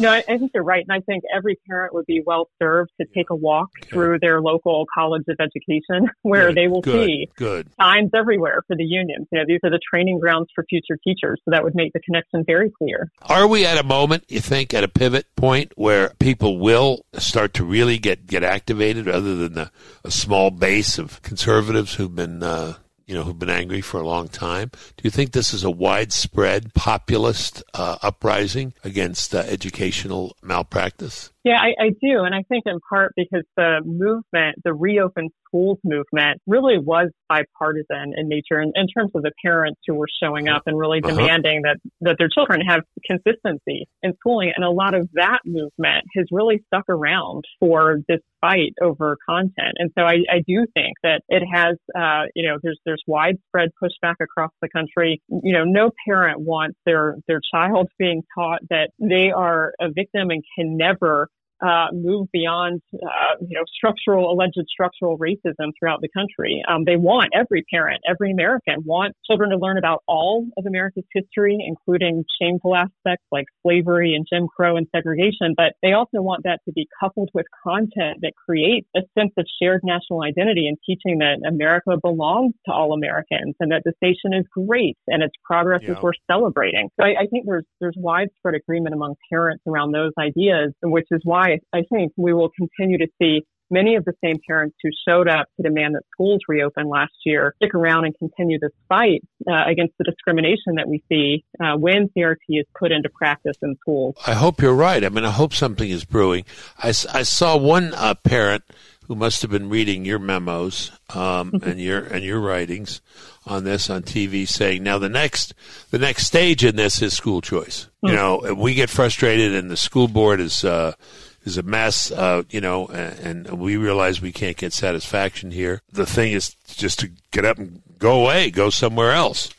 No, 0.02 0.12
I, 0.12 0.24
I 0.28 0.38
think 0.38 0.52
you're 0.54 0.64
right. 0.64 0.84
And 0.88 0.92
I 0.92 1.02
think 1.02 1.24
every 1.34 1.60
parent 1.68 1.94
would 1.94 2.06
be 2.06 2.22
well 2.26 2.50
served 2.62 2.92
to 3.00 3.08
take 3.16 3.30
a 3.30 3.36
walk 3.36 3.70
through 3.86 4.20
their 4.20 4.42
local 4.42 4.86
college 4.94 5.24
of 5.28 5.38
education 5.40 6.10
where 6.22 6.48
Good, 6.48 6.58
they 6.58 6.68
will 6.68 6.82
good, 6.82 7.06
see 7.06 7.30
good. 7.36 7.70
signs 7.80 8.12
everywhere 8.14 8.62
for 8.68 8.76
the 8.76 8.84
unions. 8.84 9.28
You 9.32 9.40
know, 9.40 9.46
these 9.48 9.60
are 9.64 9.70
the 9.70 9.80
training 9.90 10.20
grounds 10.20 10.48
for 10.54 10.66
future 10.70 10.98
teachers. 11.04 11.40
So 11.46 11.52
that 11.52 11.64
would 11.64 11.76
make 11.76 11.94
the 11.94 12.00
connection 12.00 12.44
very 12.46 12.72
clear. 12.72 13.12
Are 13.22 13.48
we 13.48 13.66
at 13.66 13.78
a 13.78 13.84
moment, 13.84 14.26
you 14.28 14.40
think, 14.40 14.74
at 14.74 14.84
a 14.84 14.88
pivot 14.88 15.28
point 15.36 15.72
where 15.76 16.10
people 16.20 16.60
will 16.60 17.06
start 17.18 17.54
to 17.56 17.64
really 17.64 17.98
get, 17.98 18.28
get 18.28 18.44
activated 18.44 19.08
other 19.08 19.36
than 19.36 19.54
the, 19.54 19.72
a 20.04 20.12
small 20.12 20.52
base 20.52 20.98
of 20.98 21.22
conservatives 21.22 21.96
who've 21.96 22.16
been, 22.16 22.44
uh, 22.44 22.76
you 23.12 23.18
know, 23.18 23.26
who've 23.26 23.38
been 23.38 23.50
angry 23.50 23.82
for 23.82 24.00
a 24.00 24.06
long 24.06 24.30
time? 24.30 24.70
Do 24.70 25.04
you 25.04 25.10
think 25.10 25.34
this 25.34 25.54
is 25.54 25.66
a 25.66 25.70
widespread 25.70 26.74
populist 26.74 27.62
uh, 27.74 27.98
uprising 28.02 28.74
against 28.86 29.36
uh, 29.36 29.40
educational 29.40 30.38
malpractice? 30.42 31.31
Yeah, 31.44 31.60
I, 31.60 31.86
I 31.86 31.90
do. 31.90 32.24
And 32.24 32.36
I 32.36 32.44
think 32.50 32.64
in 32.68 32.80
part 32.88 33.14
because 33.16 33.44
the 33.58 33.82
movement, 33.84 34.58
the 34.64 34.74
reopen 34.74 35.30
schools 35.48 35.80
movement 35.84 36.40
really 36.46 36.78
was 36.78 37.10
bipartisan 37.28 38.14
in 38.16 38.30
nature 38.30 38.62
in, 38.62 38.72
in 38.76 38.88
terms 38.88 39.12
of 39.16 39.24
the 39.24 39.32
parents 39.44 39.82
who 39.88 39.96
were 39.96 40.08
showing 40.22 40.48
up 40.48 40.64
and 40.68 40.78
really 40.78 41.00
Uh-huh. 41.04 41.16
demanding 41.16 41.64
that, 41.64 41.78
that 42.02 42.18
their 42.20 42.30
children 42.30 42.62
have 42.62 42.82
consistency 43.06 43.88
in 44.04 44.14
schooling. 44.20 44.54
And 44.56 44.64
a 44.64 44.70
lot 44.70 44.94
of 44.94 45.10
that 45.14 45.40
movement 45.46 46.06
has 46.16 46.26
really 46.32 46.64
stuck 46.68 46.86
around 46.90 47.44
for 47.60 48.00
this 48.08 48.20
fight 48.40 48.74
over 48.82 49.18
content. 49.28 49.74
And 49.78 49.92
so 49.98 50.04
I, 50.04 50.18
I 50.32 50.44
do 50.48 50.66
think 50.74 50.94
that 51.04 51.22
it 51.30 51.44
has, 51.52 51.76
uh, 51.96 52.24
you 52.36 52.48
know, 52.48 52.58
there's, 52.62 52.80
there's 52.86 53.04
widespread 53.08 53.70
pushback 53.82 54.16
across 54.22 54.52
the 54.62 54.70
country. 54.70 55.22
You 55.28 55.54
know, 55.54 55.64
no 55.64 55.92
parent 56.08 56.40
wants 56.40 56.78
their, 56.86 57.18
their 57.28 57.42
child 57.54 57.88
being 57.98 58.24
taught 58.36 58.60
that 58.70 58.92
they 59.00 59.32
are 59.32 59.74
a 59.80 59.90
victim 59.92 60.30
and 60.30 60.44
can 60.56 60.78
never 60.78 61.30
uh, 61.66 61.88
move 61.94 62.28
beyond, 62.32 62.82
uh, 62.94 63.36
you 63.42 63.58
know, 63.58 63.64
structural, 63.74 64.32
alleged 64.32 64.60
structural 64.68 65.18
racism 65.18 65.72
throughout 65.80 66.02
the 66.02 66.10
country. 66.16 66.62
Um, 66.68 66.84
they 66.86 66.98
want 66.98 67.30
every 67.36 67.64
parent, 67.72 68.02
every 68.10 68.32
American 68.32 68.84
want 68.86 69.16
children 69.30 69.50
to 69.52 69.58
learn 69.58 69.78
about 69.78 70.04
all 70.08 70.46
of 70.58 70.66
America's 70.66 71.04
history, 71.14 71.58
including 71.66 72.24
shameful 72.42 72.76
aspects 72.76 73.26
like 73.32 73.46
slavery 73.64 74.14
and 74.16 74.26
Jim 74.32 74.48
Crow 74.48 74.78
and 74.78 74.88
segregation. 74.96 75.54
But 75.56 75.74
they 75.82 75.94
also 75.94 76.22
want 76.22 76.44
that 76.44 76.60
to 76.66 76.72
be 76.74 76.88
coupled 77.00 77.30
with 77.34 77.46
content 77.64 78.20
that 78.22 78.34
creates 78.48 78.88
a 78.96 79.02
sense 79.18 79.32
of 79.38 79.46
shared 79.62 79.82
national 79.84 80.24
identity 80.24 80.68
and 80.68 80.78
teaching 80.86 81.20
that 81.20 81.40
America 81.48 81.98
belongs 82.02 82.54
to 82.66 82.72
all 82.74 82.94
Americans 82.94 83.56
and 83.60 83.72
that 83.72 83.84
the 83.86 83.94
nation 84.02 84.34
is 84.34 84.46
great 84.52 84.98
and 85.08 85.22
its 85.24 85.34
progress 85.44 85.82
Yeah. 85.84 85.92
is 85.92 85.98
worth 86.02 86.16
celebrating. 86.30 86.90
So 87.00 87.06
I, 87.06 87.22
I 87.22 87.26
think 87.28 87.46
there's 87.46 87.66
there's 87.80 87.96
widespread 87.98 88.56
agreement 88.56 88.96
among 88.96 89.16
parents 89.32 89.64
around 89.68 89.92
those 89.92 90.12
ideas, 90.20 90.74
which 90.84 91.08
is 91.12 91.22
why 91.24 91.51
I 91.74 91.82
think 91.92 92.14
we 92.18 92.34
will 92.34 92.50
continue 92.58 92.98
to 93.00 93.08
see 93.22 93.42
many 93.72 93.96
of 93.96 94.06
the 94.06 94.14
same 94.24 94.38
parents 94.46 94.76
who 94.84 94.90
showed 95.08 95.28
up 95.28 95.48
to 95.56 95.64
demand 95.64 95.96
that 95.96 96.04
schools 96.14 96.42
reopen 96.48 96.88
last 96.88 97.14
year 97.26 97.56
stick 97.58 97.74
around 97.74 98.06
and 98.06 98.16
continue 98.20 98.60
this 98.60 98.72
fight 98.90 99.24
uh, 99.50 99.64
against 99.66 99.94
the 99.98 100.04
discrimination 100.04 100.76
that 100.76 100.88
we 100.88 101.02
see 101.10 101.44
uh, 101.64 101.78
when 101.78 102.10
CRT 102.10 102.36
is 102.50 102.66
put 102.78 102.92
into 102.92 103.10
practice 103.10 103.56
in 103.64 103.76
schools. 103.80 104.16
I 104.28 104.34
hope 104.34 104.62
you're 104.62 104.76
right. 104.76 105.04
I 105.04 105.10
mean, 105.10 105.24
I 105.24 105.32
hope 105.32 105.54
something 105.54 105.90
is 105.90 106.04
brewing. 106.04 106.44
I 106.78 106.92
saw 106.92 107.58
one 107.58 107.94
uh, 107.94 108.14
parent 108.16 108.64
who 109.08 109.16
must 109.16 109.42
have 109.42 109.52
been 109.52 109.70
reading 109.70 110.06
your 110.06 110.20
memos 110.20 110.92
um, 111.10 111.52
and 111.64 111.80
your 111.80 112.00
and 112.00 112.24
your 112.24 112.40
writings 112.40 113.02
on 113.46 113.64
this 113.64 113.90
on 113.90 114.04
TV, 114.04 114.48
saying, 114.48 114.84
"Now 114.84 115.00
the 115.00 115.10
next 115.10 115.54
the 115.90 116.00
next 116.00 116.28
stage 116.28 116.64
in 116.64 116.76
this 116.76 117.02
is 117.02 117.14
school 117.14 117.42
choice. 117.42 117.88
You 118.04 118.14
know, 118.14 118.56
we 118.58 118.74
get 118.74 118.90
frustrated, 118.90 119.54
and 119.54 119.70
the 119.70 119.78
school 119.78 120.08
board 120.08 120.40
is." 120.40 120.64
Uh, 120.64 120.94
is 121.44 121.58
a 121.58 121.64
mess, 121.64 122.12
uh, 122.12 122.44
you 122.50 122.62
know, 122.62 122.88
and, 122.88 123.48
and 123.48 123.60
we 123.60 123.78
realize 123.78 124.22
we 124.22 124.32
can't 124.32 124.58
get 124.58 124.74
satisfaction 124.74 125.52
here. 125.52 125.82
The 125.92 126.06
thing 126.06 126.34
is 126.34 126.56
just 126.68 127.00
to 127.00 127.12
get 127.32 127.46
up 127.46 127.58
and 127.58 127.82
go 127.98 128.22
away, 128.22 128.52
go 128.52 128.70
somewhere 128.70 129.12
else. 129.12 129.50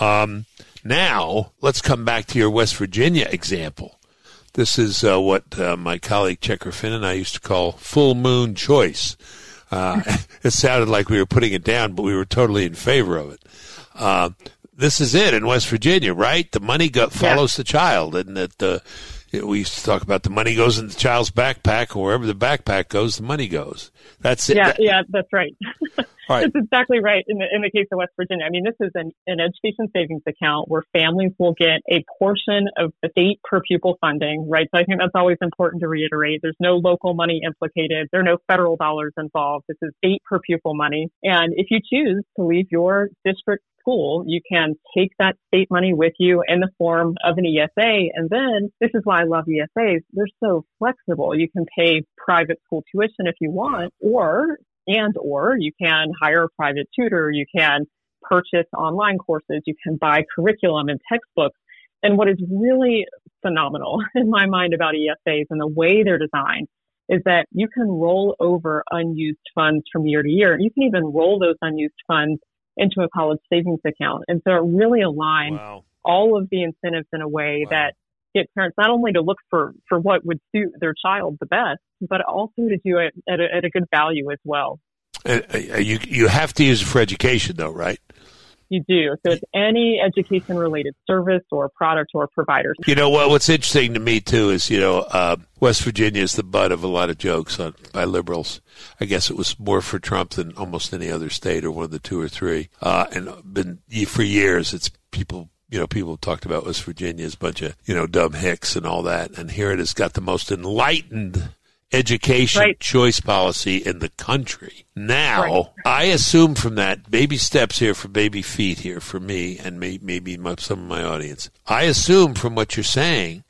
Um, 0.00 0.46
now, 0.84 1.52
let's 1.60 1.80
come 1.80 2.04
back 2.04 2.26
to 2.26 2.38
your 2.38 2.50
West 2.50 2.76
Virginia 2.76 3.28
example. 3.30 3.98
This 4.54 4.78
is 4.78 5.02
uh, 5.02 5.20
what 5.20 5.58
uh, 5.58 5.76
my 5.76 5.98
colleague 5.98 6.40
Checker 6.40 6.72
Finn 6.72 6.92
and 6.92 7.06
I 7.06 7.12
used 7.12 7.34
to 7.34 7.40
call 7.40 7.72
full 7.72 8.14
moon 8.14 8.54
choice. 8.54 9.16
Uh, 9.70 10.02
it 10.42 10.52
sounded 10.52 10.88
like 10.88 11.08
we 11.08 11.18
were 11.18 11.26
putting 11.26 11.52
it 11.52 11.64
down, 11.64 11.94
but 11.94 12.02
we 12.02 12.14
were 12.14 12.26
totally 12.26 12.66
in 12.66 12.74
favor 12.74 13.16
of 13.16 13.32
it. 13.32 13.42
Uh, 13.94 14.30
this 14.76 15.00
is 15.00 15.14
it 15.14 15.32
in 15.32 15.46
West 15.46 15.68
Virginia, 15.68 16.12
right? 16.12 16.50
The 16.50 16.60
money 16.60 16.90
go- 16.90 17.08
follows 17.08 17.56
the 17.56 17.64
child, 17.64 18.14
and 18.16 18.36
that 18.36 18.58
the 18.58 18.82
we 19.40 19.58
used 19.60 19.78
to 19.78 19.84
talk 19.84 20.02
about 20.02 20.22
the 20.22 20.30
money 20.30 20.54
goes 20.54 20.78
in 20.78 20.88
the 20.88 20.94
child's 20.94 21.30
backpack, 21.30 21.96
or 21.96 22.04
wherever 22.04 22.26
the 22.26 22.34
backpack 22.34 22.88
goes, 22.88 23.16
the 23.16 23.22
money 23.22 23.48
goes. 23.48 23.90
That's 24.20 24.48
it. 24.50 24.56
Yeah, 24.56 24.66
That- 24.68 24.76
yeah, 24.80 25.02
that's 25.08 25.32
right. 25.32 25.54
all 25.98 26.04
right. 26.28 26.42
That's 26.52 26.64
exactly 26.64 27.00
right. 27.00 27.24
In 27.26 27.38
the 27.38 27.46
in 27.52 27.62
the 27.62 27.70
case 27.70 27.86
of 27.92 27.98
West 27.98 28.12
Virginia, 28.16 28.44
I 28.46 28.50
mean, 28.50 28.64
this 28.64 28.76
is 28.80 28.90
an, 28.94 29.12
an 29.26 29.38
education 29.40 29.90
savings 29.94 30.22
account 30.26 30.68
where 30.68 30.82
families 30.92 31.32
will 31.38 31.54
get 31.58 31.80
a 31.90 32.04
portion 32.18 32.68
of 32.76 32.92
the 33.02 33.08
state 33.10 33.40
per 33.44 33.60
pupil 33.60 33.96
funding, 34.00 34.48
right? 34.48 34.68
So 34.74 34.80
I 34.80 34.84
think 34.84 35.00
that's 35.00 35.12
always 35.14 35.38
important 35.42 35.80
to 35.82 35.88
reiterate. 35.88 36.40
There's 36.42 36.56
no 36.60 36.76
local 36.76 37.14
money 37.14 37.40
implicated. 37.44 38.08
There 38.12 38.20
are 38.20 38.24
no 38.24 38.38
federal 38.48 38.76
dollars 38.76 39.12
involved. 39.16 39.64
This 39.68 39.78
is 39.82 39.92
state 40.04 40.22
per 40.28 40.38
pupil 40.40 40.74
money. 40.74 41.08
And 41.22 41.52
if 41.56 41.66
you 41.70 41.78
choose 41.80 42.24
to 42.36 42.44
leave 42.44 42.66
your 42.70 43.08
district 43.24 43.64
school, 43.82 44.24
you 44.26 44.40
can 44.50 44.74
take 44.96 45.10
that 45.18 45.36
state 45.48 45.68
money 45.70 45.92
with 45.92 46.12
you 46.18 46.42
in 46.46 46.60
the 46.60 46.68
form 46.78 47.16
of 47.24 47.36
an 47.38 47.46
ESA. 47.46 48.10
And 48.14 48.30
then 48.30 48.72
this 48.80 48.90
is 48.94 49.02
why 49.04 49.20
I 49.20 49.24
love 49.24 49.44
ESAs. 49.46 50.00
They're 50.12 50.26
so 50.42 50.64
flexible. 50.78 51.36
You 51.36 51.48
can 51.50 51.66
pay 51.76 52.02
private 52.16 52.58
school 52.64 52.84
tuition 52.90 53.26
if 53.26 53.34
you 53.40 53.50
want, 53.50 53.92
or 54.00 54.58
and 54.86 55.14
or 55.18 55.56
you 55.58 55.72
can 55.80 56.08
hire 56.20 56.44
a 56.44 56.48
private 56.56 56.88
tutor, 56.98 57.30
you 57.30 57.46
can 57.56 57.86
purchase 58.22 58.66
online 58.76 59.18
courses, 59.18 59.62
you 59.66 59.74
can 59.82 59.96
buy 59.96 60.24
curriculum 60.34 60.88
and 60.88 61.00
textbooks. 61.10 61.58
And 62.02 62.16
what 62.16 62.28
is 62.28 62.36
really 62.50 63.06
phenomenal 63.42 64.02
in 64.14 64.30
my 64.30 64.46
mind 64.46 64.74
about 64.74 64.94
ESAs 64.94 65.44
and 65.50 65.60
the 65.60 65.68
way 65.68 66.02
they're 66.02 66.18
designed 66.18 66.68
is 67.08 67.20
that 67.24 67.46
you 67.50 67.68
can 67.68 67.88
roll 67.88 68.36
over 68.40 68.84
unused 68.90 69.38
funds 69.54 69.84
from 69.92 70.06
year 70.06 70.22
to 70.22 70.28
year. 70.28 70.58
You 70.58 70.70
can 70.70 70.84
even 70.84 71.04
roll 71.04 71.38
those 71.38 71.56
unused 71.60 71.94
funds 72.06 72.40
into 72.76 73.00
a 73.02 73.08
college 73.08 73.40
savings 73.52 73.80
account. 73.86 74.24
And 74.28 74.40
so 74.46 74.54
it 74.54 74.62
really 74.64 75.00
aligns 75.00 75.58
Wow. 75.58 75.84
all 76.04 76.38
of 76.38 76.48
the 76.50 76.62
incentives 76.62 77.08
in 77.12 77.20
a 77.20 77.28
way 77.28 77.66
Wow. 77.66 77.70
that 77.70 77.94
get 78.34 78.52
parents 78.54 78.76
not 78.78 78.90
only 78.90 79.12
to 79.12 79.20
look 79.20 79.38
for, 79.50 79.74
for 79.88 80.00
what 80.00 80.24
would 80.24 80.40
suit 80.54 80.72
their 80.80 80.94
child 80.94 81.36
the 81.38 81.46
best, 81.46 81.80
but 82.00 82.22
also 82.22 82.68
to 82.68 82.78
do 82.84 82.98
it 82.98 83.14
at 83.28 83.40
a, 83.40 83.54
at 83.54 83.64
a 83.64 83.70
good 83.70 83.84
value 83.94 84.30
as 84.32 84.38
well. 84.44 84.80
Uh, 85.24 85.40
uh, 85.54 85.58
you 85.76 86.00
you 86.08 86.26
have 86.26 86.52
to 86.54 86.64
use 86.64 86.82
it 86.82 86.86
for 86.86 86.98
education, 87.00 87.54
though, 87.56 87.70
right? 87.70 88.00
You 88.72 88.82
do. 88.88 89.16
So 89.26 89.32
it's 89.32 89.44
any 89.54 90.00
education 90.02 90.56
related 90.56 90.94
service 91.06 91.42
or 91.52 91.68
product 91.68 92.12
or 92.14 92.26
provider. 92.26 92.74
You 92.86 92.94
know 92.94 93.10
what? 93.10 93.28
What's 93.28 93.50
interesting 93.50 93.92
to 93.92 94.00
me 94.00 94.20
too 94.20 94.48
is 94.48 94.70
you 94.70 94.80
know 94.80 95.00
uh, 95.00 95.36
West 95.60 95.82
Virginia 95.82 96.22
is 96.22 96.32
the 96.32 96.42
butt 96.42 96.72
of 96.72 96.82
a 96.82 96.86
lot 96.88 97.10
of 97.10 97.18
jokes 97.18 97.60
on 97.60 97.74
by 97.92 98.04
liberals. 98.04 98.62
I 98.98 99.04
guess 99.04 99.28
it 99.28 99.36
was 99.36 99.58
more 99.60 99.82
for 99.82 99.98
Trump 99.98 100.30
than 100.30 100.56
almost 100.56 100.94
any 100.94 101.10
other 101.10 101.28
state 101.28 101.66
or 101.66 101.70
one 101.70 101.84
of 101.84 101.90
the 101.90 101.98
two 101.98 102.18
or 102.18 102.28
three. 102.28 102.70
Uh, 102.80 103.04
and 103.12 103.28
been 103.44 103.80
for 104.06 104.22
years, 104.22 104.72
it's 104.72 104.90
people 105.10 105.50
you 105.68 105.78
know, 105.78 105.86
people 105.86 106.12
have 106.12 106.20
talked 106.20 106.44
about 106.44 106.66
West 106.66 106.84
Virginia 106.84 107.26
a 107.26 107.36
bunch 107.36 107.62
of, 107.62 107.74
you 107.86 107.94
know, 107.94 108.06
dumb 108.06 108.34
hicks 108.34 108.76
and 108.76 108.86
all 108.86 109.02
that. 109.02 109.38
And 109.38 109.50
here 109.50 109.70
it 109.70 109.78
has 109.78 109.94
got 109.94 110.12
the 110.12 110.20
most 110.20 110.52
enlightened 110.52 111.50
education 111.92 112.60
right. 112.60 112.80
choice 112.80 113.20
policy 113.20 113.76
in 113.76 113.98
the 113.98 114.08
country. 114.10 114.84
Now, 114.94 115.42
right. 115.44 115.66
I 115.84 116.04
assume 116.04 116.54
from 116.54 116.74
that, 116.76 117.10
baby 117.10 117.36
steps 117.36 117.78
here 117.78 117.94
for 117.94 118.08
baby 118.08 118.42
feet 118.42 118.80
here 118.80 119.00
for 119.00 119.20
me 119.20 119.58
and 119.58 119.78
may, 119.78 119.98
maybe 120.02 120.36
my, 120.36 120.56
some 120.58 120.80
of 120.80 120.86
my 120.86 121.02
audience. 121.02 121.50
I 121.66 121.84
assume 121.84 122.34
from 122.34 122.54
what 122.54 122.76
you're 122.76 122.84
saying 122.84 123.44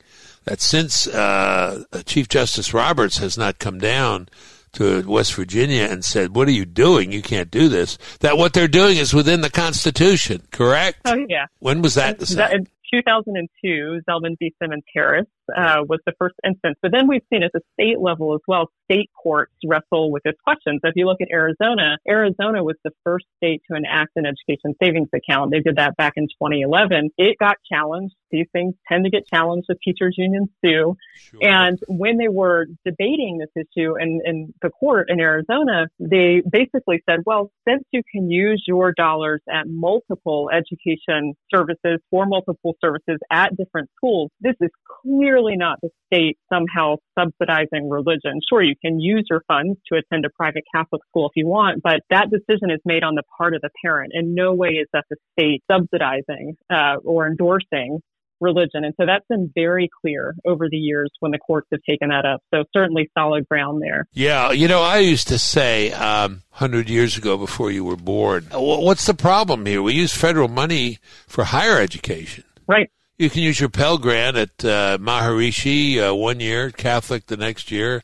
that 0.45 0.61
since 0.61 1.07
uh, 1.07 1.83
Chief 2.05 2.27
Justice 2.27 2.73
Roberts 2.73 3.17
has 3.17 3.37
not 3.37 3.59
come 3.59 3.79
down 3.79 4.29
to 4.73 5.03
West 5.07 5.35
Virginia 5.35 5.83
and 5.83 6.03
said, 6.03 6.35
"What 6.35 6.47
are 6.47 6.51
you 6.51 6.65
doing? 6.65 7.11
You 7.11 7.21
can't 7.21 7.51
do 7.51 7.69
this." 7.69 7.97
That 8.21 8.37
what 8.37 8.53
they're 8.53 8.67
doing 8.67 8.97
is 8.97 9.13
within 9.13 9.41
the 9.41 9.49
Constitution, 9.49 10.41
correct? 10.51 10.99
Oh 11.05 11.25
yeah. 11.29 11.45
When 11.59 11.81
was 11.81 11.93
that 11.93 12.19
decided? 12.19 12.67
2002, 12.93 14.01
Zelman 14.07 14.37
v. 14.37 14.53
Simmons 14.61 14.83
Harris 14.93 15.25
uh, 15.55 15.83
was 15.87 15.99
the 16.05 16.13
first 16.19 16.35
instance. 16.45 16.77
But 16.81 16.91
then 16.91 17.07
we've 17.07 17.23
seen 17.31 17.43
at 17.43 17.51
the 17.53 17.61
state 17.73 17.99
level 17.99 18.33
as 18.33 18.41
well, 18.47 18.69
state 18.85 19.09
courts 19.21 19.53
wrestle 19.65 20.11
with 20.11 20.23
this 20.23 20.35
question. 20.43 20.79
So 20.81 20.89
if 20.89 20.93
you 20.95 21.05
look 21.05 21.21
at 21.21 21.29
Arizona, 21.31 21.97
Arizona 22.07 22.63
was 22.63 22.75
the 22.83 22.91
first 23.03 23.25
state 23.37 23.61
to 23.69 23.77
enact 23.77 24.11
an 24.15 24.25
education 24.25 24.75
savings 24.81 25.09
account. 25.13 25.51
They 25.51 25.59
did 25.59 25.77
that 25.77 25.95
back 25.97 26.13
in 26.15 26.27
2011. 26.27 27.11
It 27.17 27.37
got 27.39 27.57
challenged. 27.71 28.15
These 28.31 28.47
things 28.51 28.73
tend 28.89 29.05
to 29.05 29.11
get 29.11 29.27
challenged 29.27 29.67
if 29.69 29.77
teachers 29.79 30.15
unions 30.17 30.49
sue. 30.63 30.95
Sure. 31.15 31.39
And 31.41 31.79
when 31.87 32.17
they 32.17 32.29
were 32.29 32.65
debating 32.85 33.37
this 33.37 33.49
issue 33.55 33.95
in, 33.99 34.21
in 34.25 34.53
the 34.61 34.69
court 34.69 35.09
in 35.09 35.19
Arizona, 35.19 35.87
they 35.99 36.41
basically 36.49 37.03
said, 37.07 37.19
well, 37.25 37.51
since 37.67 37.83
you 37.91 38.01
can 38.11 38.29
use 38.29 38.63
your 38.67 38.91
dollars 38.91 39.41
at 39.49 39.67
multiple 39.67 40.49
education 40.51 41.35
services 41.53 41.99
for 42.09 42.25
multiple 42.25 42.75
services 42.81 43.19
at 43.31 43.55
different 43.55 43.89
schools, 43.95 44.31
this 44.41 44.55
is 44.61 44.69
clearly 45.01 45.42
not 45.55 45.79
the 45.81 45.89
state 46.07 46.37
somehow 46.51 46.95
subsidizing 47.17 47.89
religion. 47.89 48.39
Sure, 48.49 48.63
you 48.63 48.75
can 48.83 48.99
use 48.99 49.25
your 49.29 49.43
funds 49.47 49.77
to 49.91 49.99
attend 49.99 50.25
a 50.25 50.29
private 50.29 50.63
Catholic 50.73 51.01
school 51.09 51.27
if 51.27 51.33
you 51.35 51.47
want, 51.47 51.83
but 51.83 52.01
that 52.09 52.29
decision 52.31 52.71
is 52.71 52.79
made 52.85 53.03
on 53.03 53.15
the 53.15 53.23
part 53.37 53.55
of 53.55 53.61
the 53.61 53.69
parent. 53.83 54.13
In 54.15 54.33
no 54.33 54.53
way 54.53 54.69
is 54.69 54.87
that 54.93 55.05
the 55.09 55.17
state 55.33 55.63
subsidizing 55.69 56.55
uh, 56.69 56.95
or 57.03 57.27
endorsing 57.27 57.99
religion. 58.43 58.83
And 58.83 58.93
so 58.99 59.05
that's 59.07 59.25
been 59.27 59.51
very 59.55 59.89
clear 60.01 60.35
over 60.45 60.67
the 60.69 60.77
years 60.77 61.09
when 61.21 61.31
the 61.31 61.39
courts 61.39 61.67
have 61.71 61.81
taken 61.89 62.09
that 62.09 62.25
up. 62.25 62.41
So 62.53 62.65
certainly 62.73 63.09
solid 63.17 63.47
ground 63.47 63.81
there. 63.81 64.05
Yeah. 64.13 64.51
You 64.51 64.67
know, 64.67 64.81
I 64.81 64.99
used 64.99 65.29
to 65.29 65.39
say, 65.39 65.91
um, 65.93 66.43
100 66.51 66.89
years 66.89 67.17
ago 67.17 67.37
before 67.37 67.71
you 67.71 67.83
were 67.83 67.95
born, 67.95 68.47
what's 68.51 69.07
the 69.07 69.13
problem 69.13 69.65
here? 69.65 69.81
We 69.81 69.93
use 69.93 70.13
federal 70.13 70.49
money 70.49 70.99
for 71.27 71.45
higher 71.45 71.79
education. 71.79 72.43
Right. 72.67 72.91
You 73.17 73.29
can 73.29 73.43
use 73.43 73.59
your 73.59 73.69
Pell 73.69 73.99
Grant 73.99 74.37
at 74.37 74.65
uh, 74.65 74.97
Maharishi 74.97 75.99
uh, 75.99 76.15
one 76.15 76.39
year, 76.39 76.71
Catholic 76.71 77.27
the 77.27 77.37
next 77.37 77.69
year, 77.69 78.01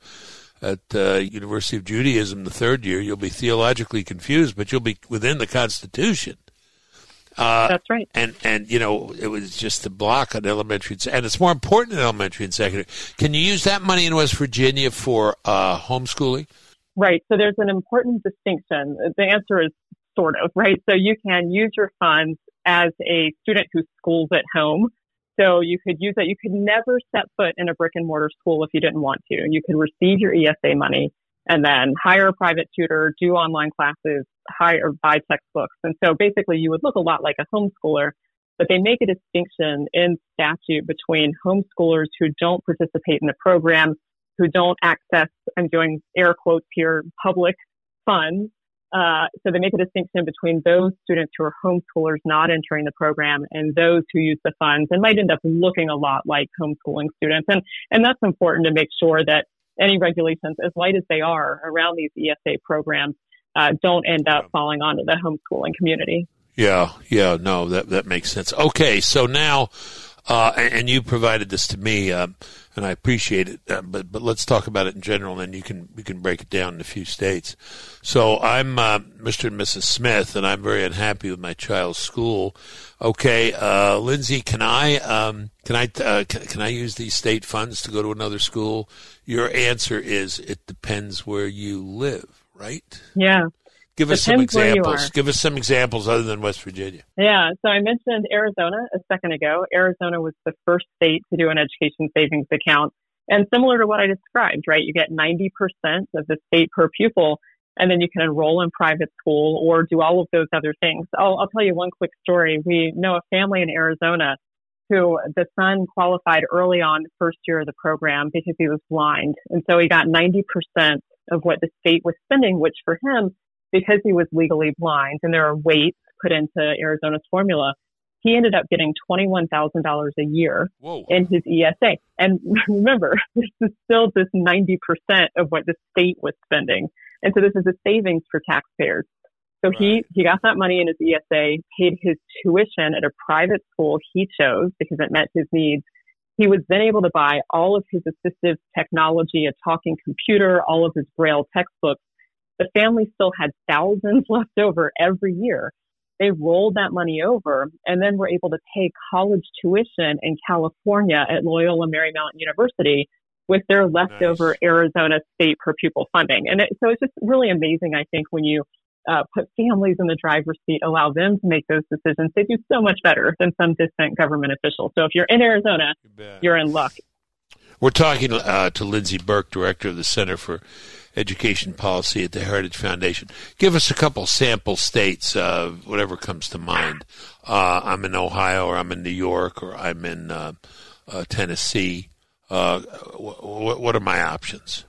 at 0.62 0.80
uh, 0.94 1.16
University 1.16 1.78
of 1.78 1.84
Judaism 1.84 2.44
the 2.44 2.52
third 2.52 2.86
year. 2.86 3.00
You'll 3.00 3.18
be 3.18 3.30
theologically 3.30 4.04
confused, 4.04 4.56
but 4.56 4.72
you'll 4.72 4.82
be 4.82 4.98
within 5.10 5.40
the 5.40 5.48
Constitution. 5.48 6.38
Uh, 7.38 7.70
That's 7.70 7.90
right. 7.90 8.08
And 8.14 8.36
and 8.44 8.70
you 8.70 8.78
know 8.80 9.14
it 9.18 9.28
was 9.28 9.56
just 9.58 9.86
a 9.86 9.90
block 9.90 10.36
on 10.36 10.46
elementary 10.46 10.98
and 11.12 11.26
it's 11.26 11.40
more 11.40 11.52
important 11.52 11.94
in 11.94 12.00
elementary 12.00 12.44
and 12.44 12.54
secondary. 12.54 12.86
Can 13.18 13.34
you 13.34 13.40
use 13.40 13.64
that 13.64 13.82
money 13.82 14.06
in 14.06 14.14
West 14.14 14.36
Virginia 14.36 14.92
for 14.92 15.38
uh, 15.46 15.80
homeschooling? 15.80 16.48
Right. 16.96 17.24
So 17.32 17.38
there's 17.38 17.56
an 17.58 17.70
important 17.70 18.24
distinction. 18.24 18.98
The 19.16 19.24
answer 19.24 19.62
is 19.62 19.72
sort 20.18 20.36
of 20.44 20.52
right. 20.54 20.84
So 20.90 20.96
you 20.96 21.16
can 21.26 21.50
use 21.50 21.72
your 21.78 21.92
funds 21.98 22.38
as 22.66 22.90
a 23.02 23.32
student 23.42 23.68
who 23.72 23.84
schools 23.98 24.30
at 24.34 24.44
home 24.54 24.90
so 25.40 25.62
you 25.62 25.78
could 25.86 25.98
use 26.00 26.14
that. 26.18 26.26
You 26.26 26.36
could 26.42 26.52
never 26.52 27.00
set 27.16 27.26
foot 27.38 27.54
in 27.58 27.70
a 27.70 27.74
brick 27.74 27.94
and 27.96 28.06
mortar 28.06 28.30
school 28.40 28.64
if 28.64 28.70
you 28.74 28.82
didn't 28.82 29.02
want 29.02 29.22
to. 29.32 29.38
You 29.50 29.62
could 29.66 29.78
receive 29.78 30.20
your 30.20 30.34
ESA 30.34 30.76
money 30.76 31.12
and 31.48 31.64
then 31.64 31.94
hire 32.02 32.28
a 32.28 32.34
private 32.34 32.70
tutor, 32.78 33.14
do 33.20 33.32
online 33.32 33.70
classes, 33.76 34.26
hire, 34.50 34.92
buy 35.02 35.20
textbooks. 35.32 35.76
And 35.84 35.96
so 36.04 36.14
basically 36.18 36.58
you 36.58 36.70
would 36.72 36.82
look 36.84 36.96
a 36.96 37.02
lot 37.02 37.24
like 37.24 37.38
a 37.40 37.46
homeschooler, 37.54 38.12
but 38.58 38.68
they 38.70 38.78
make 38.78 39.00
a 39.02 39.06
distinction 39.06 39.88
in 39.94 40.18
statute 40.34 40.86
between 40.86 41.34
homeschoolers 41.46 42.08
who 42.20 42.28
don't 42.40 42.64
participate 42.66 43.20
in 43.22 43.28
the 43.28 43.34
program, 43.40 43.96
who 44.38 44.48
don't 44.48 44.78
access, 44.84 45.30
I'm 45.58 45.68
doing 45.70 46.02
air 46.16 46.34
quotes 46.34 46.68
here, 46.74 47.04
public 47.24 47.56
funds, 48.06 48.52
uh, 48.92 49.28
so 49.44 49.52
they 49.52 49.60
make 49.60 49.74
a 49.74 49.78
distinction 49.78 50.26
between 50.26 50.62
those 50.66 50.92
students 51.04 51.32
who 51.38 51.44
are 51.44 51.54
homeschoolers 51.64 52.18
not 52.26 52.50
entering 52.50 52.86
the 52.86 52.92
program 52.96 53.46
and 53.52 53.76
those 53.76 54.04
who 54.12 54.20
use 54.20 54.40
the 54.44 54.52
funds 54.58 54.88
and 54.92 55.02
might 55.02 55.20
end 55.20 55.32
up 55.32 55.40
looking 55.44 55.90
a 55.90 55.96
lot 55.96 56.22
like 56.26 56.48
homeschooling 56.60 57.08
students. 57.18 57.48
And, 57.50 57.62
and 57.92 58.04
that's 58.04 58.20
important 58.24 58.66
to 58.66 58.74
make 58.74 58.90
sure 59.02 59.24
that 59.24 59.46
any 59.80 59.98
regulations, 60.00 60.58
as 60.64 60.72
light 60.76 60.96
as 60.96 61.04
they 61.10 61.22
are 61.22 61.62
around 61.64 61.98
these 61.98 62.12
ESA 62.18 62.58
programs, 62.64 63.16
uh, 63.56 63.74
don't 63.82 64.06
end 64.08 64.28
up 64.28 64.48
falling 64.52 64.82
onto 64.82 65.04
the 65.06 65.18
homeschooling 65.24 65.74
community. 65.78 66.28
Yeah, 66.56 66.92
yeah, 67.08 67.38
no, 67.40 67.70
that 67.70 67.90
that 67.90 68.06
makes 68.06 68.32
sense. 68.32 68.52
Okay, 68.52 69.00
so 69.00 69.28
now, 69.28 69.70
uh, 70.28 70.54
and, 70.58 70.90
you 70.90 71.02
provided 71.02 71.50
this 71.50 71.68
to 71.68 71.78
me. 71.78 72.12
Um, 72.12 72.36
and 72.80 72.86
I 72.86 72.92
appreciate 72.92 73.50
it. 73.50 73.60
Uh, 73.70 73.82
but 73.82 74.12
but 74.12 74.22
let's 74.22 74.46
talk 74.46 74.66
about 74.66 74.88
it 74.88 74.96
in 74.96 75.02
general, 75.02 75.34
and 75.34 75.42
then 75.42 75.54
you 75.54 75.62
can 75.62 75.90
we 75.96 76.02
can 76.02 76.22
break 76.22 76.42
it 76.42 76.50
down 76.50 76.76
in 76.76 76.82
a 76.82 76.86
few 76.86 77.04
states. 77.04 77.56
So 78.02 78.40
I'm 78.40 78.80
uh, 78.80 79.00
Mr. 79.00 79.46
and 79.46 79.60
Mrs. 79.60 79.84
Smith, 79.84 80.36
and 80.36 80.48
I'm 80.48 80.64
very 80.64 80.84
unhappy 80.84 81.30
with 81.30 81.40
my 81.40 81.54
child's 81.54 81.98
school. 81.98 82.56
Okay, 83.02 83.54
uh, 83.54 83.98
Lindsey, 83.98 84.42
can 84.42 84.62
I 84.62 84.96
um, 84.98 85.52
can 85.66 85.76
I 85.76 85.90
uh, 86.02 86.24
can, 86.24 86.46
can, 86.46 86.62
I 86.62 86.70
use 86.70 86.96
these 86.96 87.16
state 87.16 87.44
funds 87.44 87.82
to 87.82 87.92
go 87.92 88.02
to 88.02 88.12
another 88.12 88.40
school? 88.40 88.90
Your 89.26 89.54
answer 89.54 90.00
is 90.00 90.40
it 90.40 90.66
depends 90.66 91.28
where 91.28 91.48
you 91.48 91.86
live, 91.86 92.46
right? 92.54 93.02
Yeah. 93.14 93.48
Give 94.00 94.12
us 94.12 94.22
some 94.22 94.40
examples. 94.40 95.10
Give 95.10 95.28
us 95.28 95.42
some 95.42 95.58
examples 95.58 96.08
other 96.08 96.24
than 96.24 96.40
West 96.40 96.62
Virginia. 96.62 97.04
Yeah. 97.18 97.50
So 97.62 97.70
I 97.70 97.82
mentioned 97.82 98.28
Arizona 98.32 98.78
a 98.96 99.00
second 99.12 99.34
ago. 99.34 99.66
Arizona 99.74 100.22
was 100.22 100.34
the 100.46 100.54
first 100.66 100.86
state 100.96 101.24
to 101.34 101.38
do 101.38 101.50
an 101.50 101.58
education 101.58 102.08
savings 102.16 102.48
account. 102.50 102.94
And 103.28 103.46
similar 103.54 103.78
to 103.80 103.86
what 103.86 104.00
I 104.00 104.08
described, 104.08 104.64
right? 104.70 104.82
You 104.82 104.94
get 104.94 105.12
90% 105.12 105.50
of 106.16 106.26
the 106.28 106.38
state 106.48 106.70
per 106.72 106.88
pupil, 106.96 107.42
and 107.76 107.92
then 107.92 108.00
you 108.00 108.08
can 108.08 108.22
enroll 108.22 108.62
in 108.62 108.72
private 108.72 109.10
school 109.20 109.62
or 109.62 109.84
do 109.84 110.00
all 110.00 110.22
of 110.22 110.28
those 110.32 110.48
other 110.54 110.74
things. 110.80 111.06
I'll, 111.18 111.38
I'll 111.38 111.50
tell 111.50 111.66
you 111.66 111.76
one 111.76 111.90
quick 111.92 112.12
story. 112.22 112.62
We 112.66 112.94
know 112.96 113.16
a 113.16 113.22
family 113.30 113.62
in 113.62 113.70
Arizona 113.70 114.38
who 114.90 115.20
the 115.36 115.46
son 115.60 115.88
qualified 115.94 116.44
early 116.50 116.80
on 116.80 117.04
the 117.04 117.10
first 117.20 117.40
year 117.46 117.60
of 117.60 117.66
the 117.66 117.74
program 117.78 118.30
because 118.32 118.56
he 118.58 118.70
was 118.70 118.80
blind. 118.90 119.36
And 119.50 119.62
so 119.70 119.78
he 119.78 119.90
got 119.90 120.08
90% 120.08 120.44
of 121.32 121.42
what 121.44 121.60
the 121.60 121.68
state 121.86 122.02
was 122.06 122.16
spending, 122.26 122.62
which 122.62 122.76
for 122.86 122.98
him 123.04 123.36
because 123.72 124.00
he 124.04 124.14
was 124.14 124.28
legally 124.32 124.74
blind 124.78 125.20
and 125.24 125.34
there 125.34 125.48
are 125.48 125.56
weights 125.56 125.98
put 126.22 126.32
into 126.32 126.60
Arizona's 126.80 127.22
formula, 127.32 127.74
he 128.22 128.36
ended 128.36 128.54
up 128.54 128.66
getting 128.70 128.94
$21,000 129.10 130.10
a 130.18 130.24
year 130.24 130.70
Whoa. 130.80 131.06
in 131.08 131.28
his 131.32 131.42
ESA. 131.48 131.98
And 132.18 132.40
remember, 132.68 133.16
this 133.36 133.50
is 133.62 133.70
still 133.86 134.12
just 134.18 134.34
90% 134.34 134.78
of 135.38 135.48
what 135.50 135.66
the 135.66 135.76
state 135.92 136.18
was 136.22 136.34
spending. 136.46 136.90
And 137.24 137.34
so 137.36 137.42
this 137.42 137.54
is 137.56 137.66
a 137.68 137.74
savings 137.86 138.24
for 138.30 138.42
taxpayers. 138.50 139.06
So 139.64 139.70
right. 139.70 139.78
he, 139.78 140.04
he 140.14 140.24
got 140.24 140.40
that 140.44 140.58
money 140.58 140.82
in 140.82 140.88
his 140.88 140.96
ESA, 141.02 141.58
paid 141.80 141.98
his 142.02 142.16
tuition 142.44 142.94
at 142.96 143.04
a 143.04 143.12
private 143.26 143.62
school 143.74 144.00
he 144.14 144.28
chose 144.40 144.72
because 144.80 144.98
it 145.00 145.12
met 145.12 145.28
his 145.34 145.46
needs. 145.52 145.84
He 146.38 146.48
was 146.48 146.60
then 146.70 146.82
able 146.82 147.02
to 147.02 147.10
buy 147.14 147.42
all 147.50 147.76
of 147.76 147.84
his 147.92 148.02
assistive 148.04 148.56
technology, 148.78 149.46
a 149.46 149.52
talking 149.68 149.98
computer, 150.06 150.62
all 150.66 150.86
of 150.86 150.94
his 150.96 151.06
braille 151.18 151.46
textbooks, 151.56 152.02
the 152.60 152.70
family 152.74 153.10
still 153.16 153.32
had 153.40 153.52
thousands 153.68 154.26
left 154.30 154.58
over 154.60 154.92
every 155.00 155.34
year. 155.34 155.72
They 156.20 156.32
rolled 156.32 156.76
that 156.76 156.92
money 156.92 157.22
over 157.26 157.72
and 157.86 158.02
then 158.02 158.18
were 158.18 158.28
able 158.28 158.50
to 158.50 158.58
pay 158.76 158.92
college 159.12 159.46
tuition 159.62 160.20
in 160.22 160.36
California 160.46 161.26
at 161.30 161.46
Loyola 161.46 161.88
Marymount 161.88 162.32
University 162.36 163.08
with 163.48 163.62
their 163.70 163.88
leftover 163.88 164.50
nice. 164.50 164.58
Arizona 164.62 165.20
state 165.36 165.58
per 165.60 165.74
pupil 165.74 166.08
funding. 166.12 166.50
And 166.50 166.60
it, 166.60 166.70
so 166.84 166.90
it's 166.90 167.00
just 167.00 167.14
really 167.22 167.50
amazing, 167.50 167.96
I 167.96 168.04
think, 168.12 168.28
when 168.32 168.44
you 168.44 168.64
uh, 169.10 169.24
put 169.34 169.50
families 169.56 169.96
in 169.98 170.08
the 170.08 170.18
driver's 170.22 170.60
seat, 170.66 170.82
allow 170.84 171.12
them 171.14 171.40
to 171.40 171.48
make 171.48 171.66
those 171.68 171.84
decisions. 171.90 172.32
They 172.36 172.44
do 172.44 172.58
so 172.72 172.82
much 172.82 173.00
better 173.02 173.36
than 173.40 173.52
some 173.60 173.74
distant 173.74 174.18
government 174.18 174.54
officials. 174.54 174.92
So 174.96 175.06
if 175.06 175.12
you're 175.16 175.26
in 175.30 175.42
Arizona, 175.42 175.96
you're 176.42 176.58
in 176.58 176.74
luck. 176.74 176.94
We're 177.80 177.92
talking 177.92 178.34
uh, 178.34 178.72
to 178.72 178.84
Lindsey 178.84 179.18
Burke, 179.18 179.52
director 179.52 179.88
of 179.88 179.96
the 179.96 180.04
Center 180.04 180.36
for 180.36 180.60
Education 181.20 181.74
Policy 181.74 182.24
at 182.24 182.32
the 182.32 182.40
Heritage 182.40 182.78
Foundation. 182.78 183.28
Give 183.58 183.76
us 183.76 183.92
a 183.92 183.94
couple 183.94 184.26
sample 184.26 184.78
states, 184.78 185.36
uh, 185.36 185.72
whatever 185.84 186.16
comes 186.16 186.48
to 186.50 186.58
mind. 186.58 187.04
Uh, 187.46 187.82
I'm 187.84 188.06
in 188.06 188.16
Ohio, 188.16 188.68
or 188.68 188.78
I'm 188.78 188.94
in 188.94 189.04
New 189.04 189.10
York, 189.10 189.62
or 189.62 189.76
I'm 189.76 190.06
in 190.06 190.32
uh, 190.32 190.54
uh, 191.10 191.26
Tennessee. 191.28 192.08
Uh, 192.50 192.80
what, 193.18 193.82
what 193.82 193.96
are 193.98 194.00
my 194.00 194.22
options? 194.22 194.86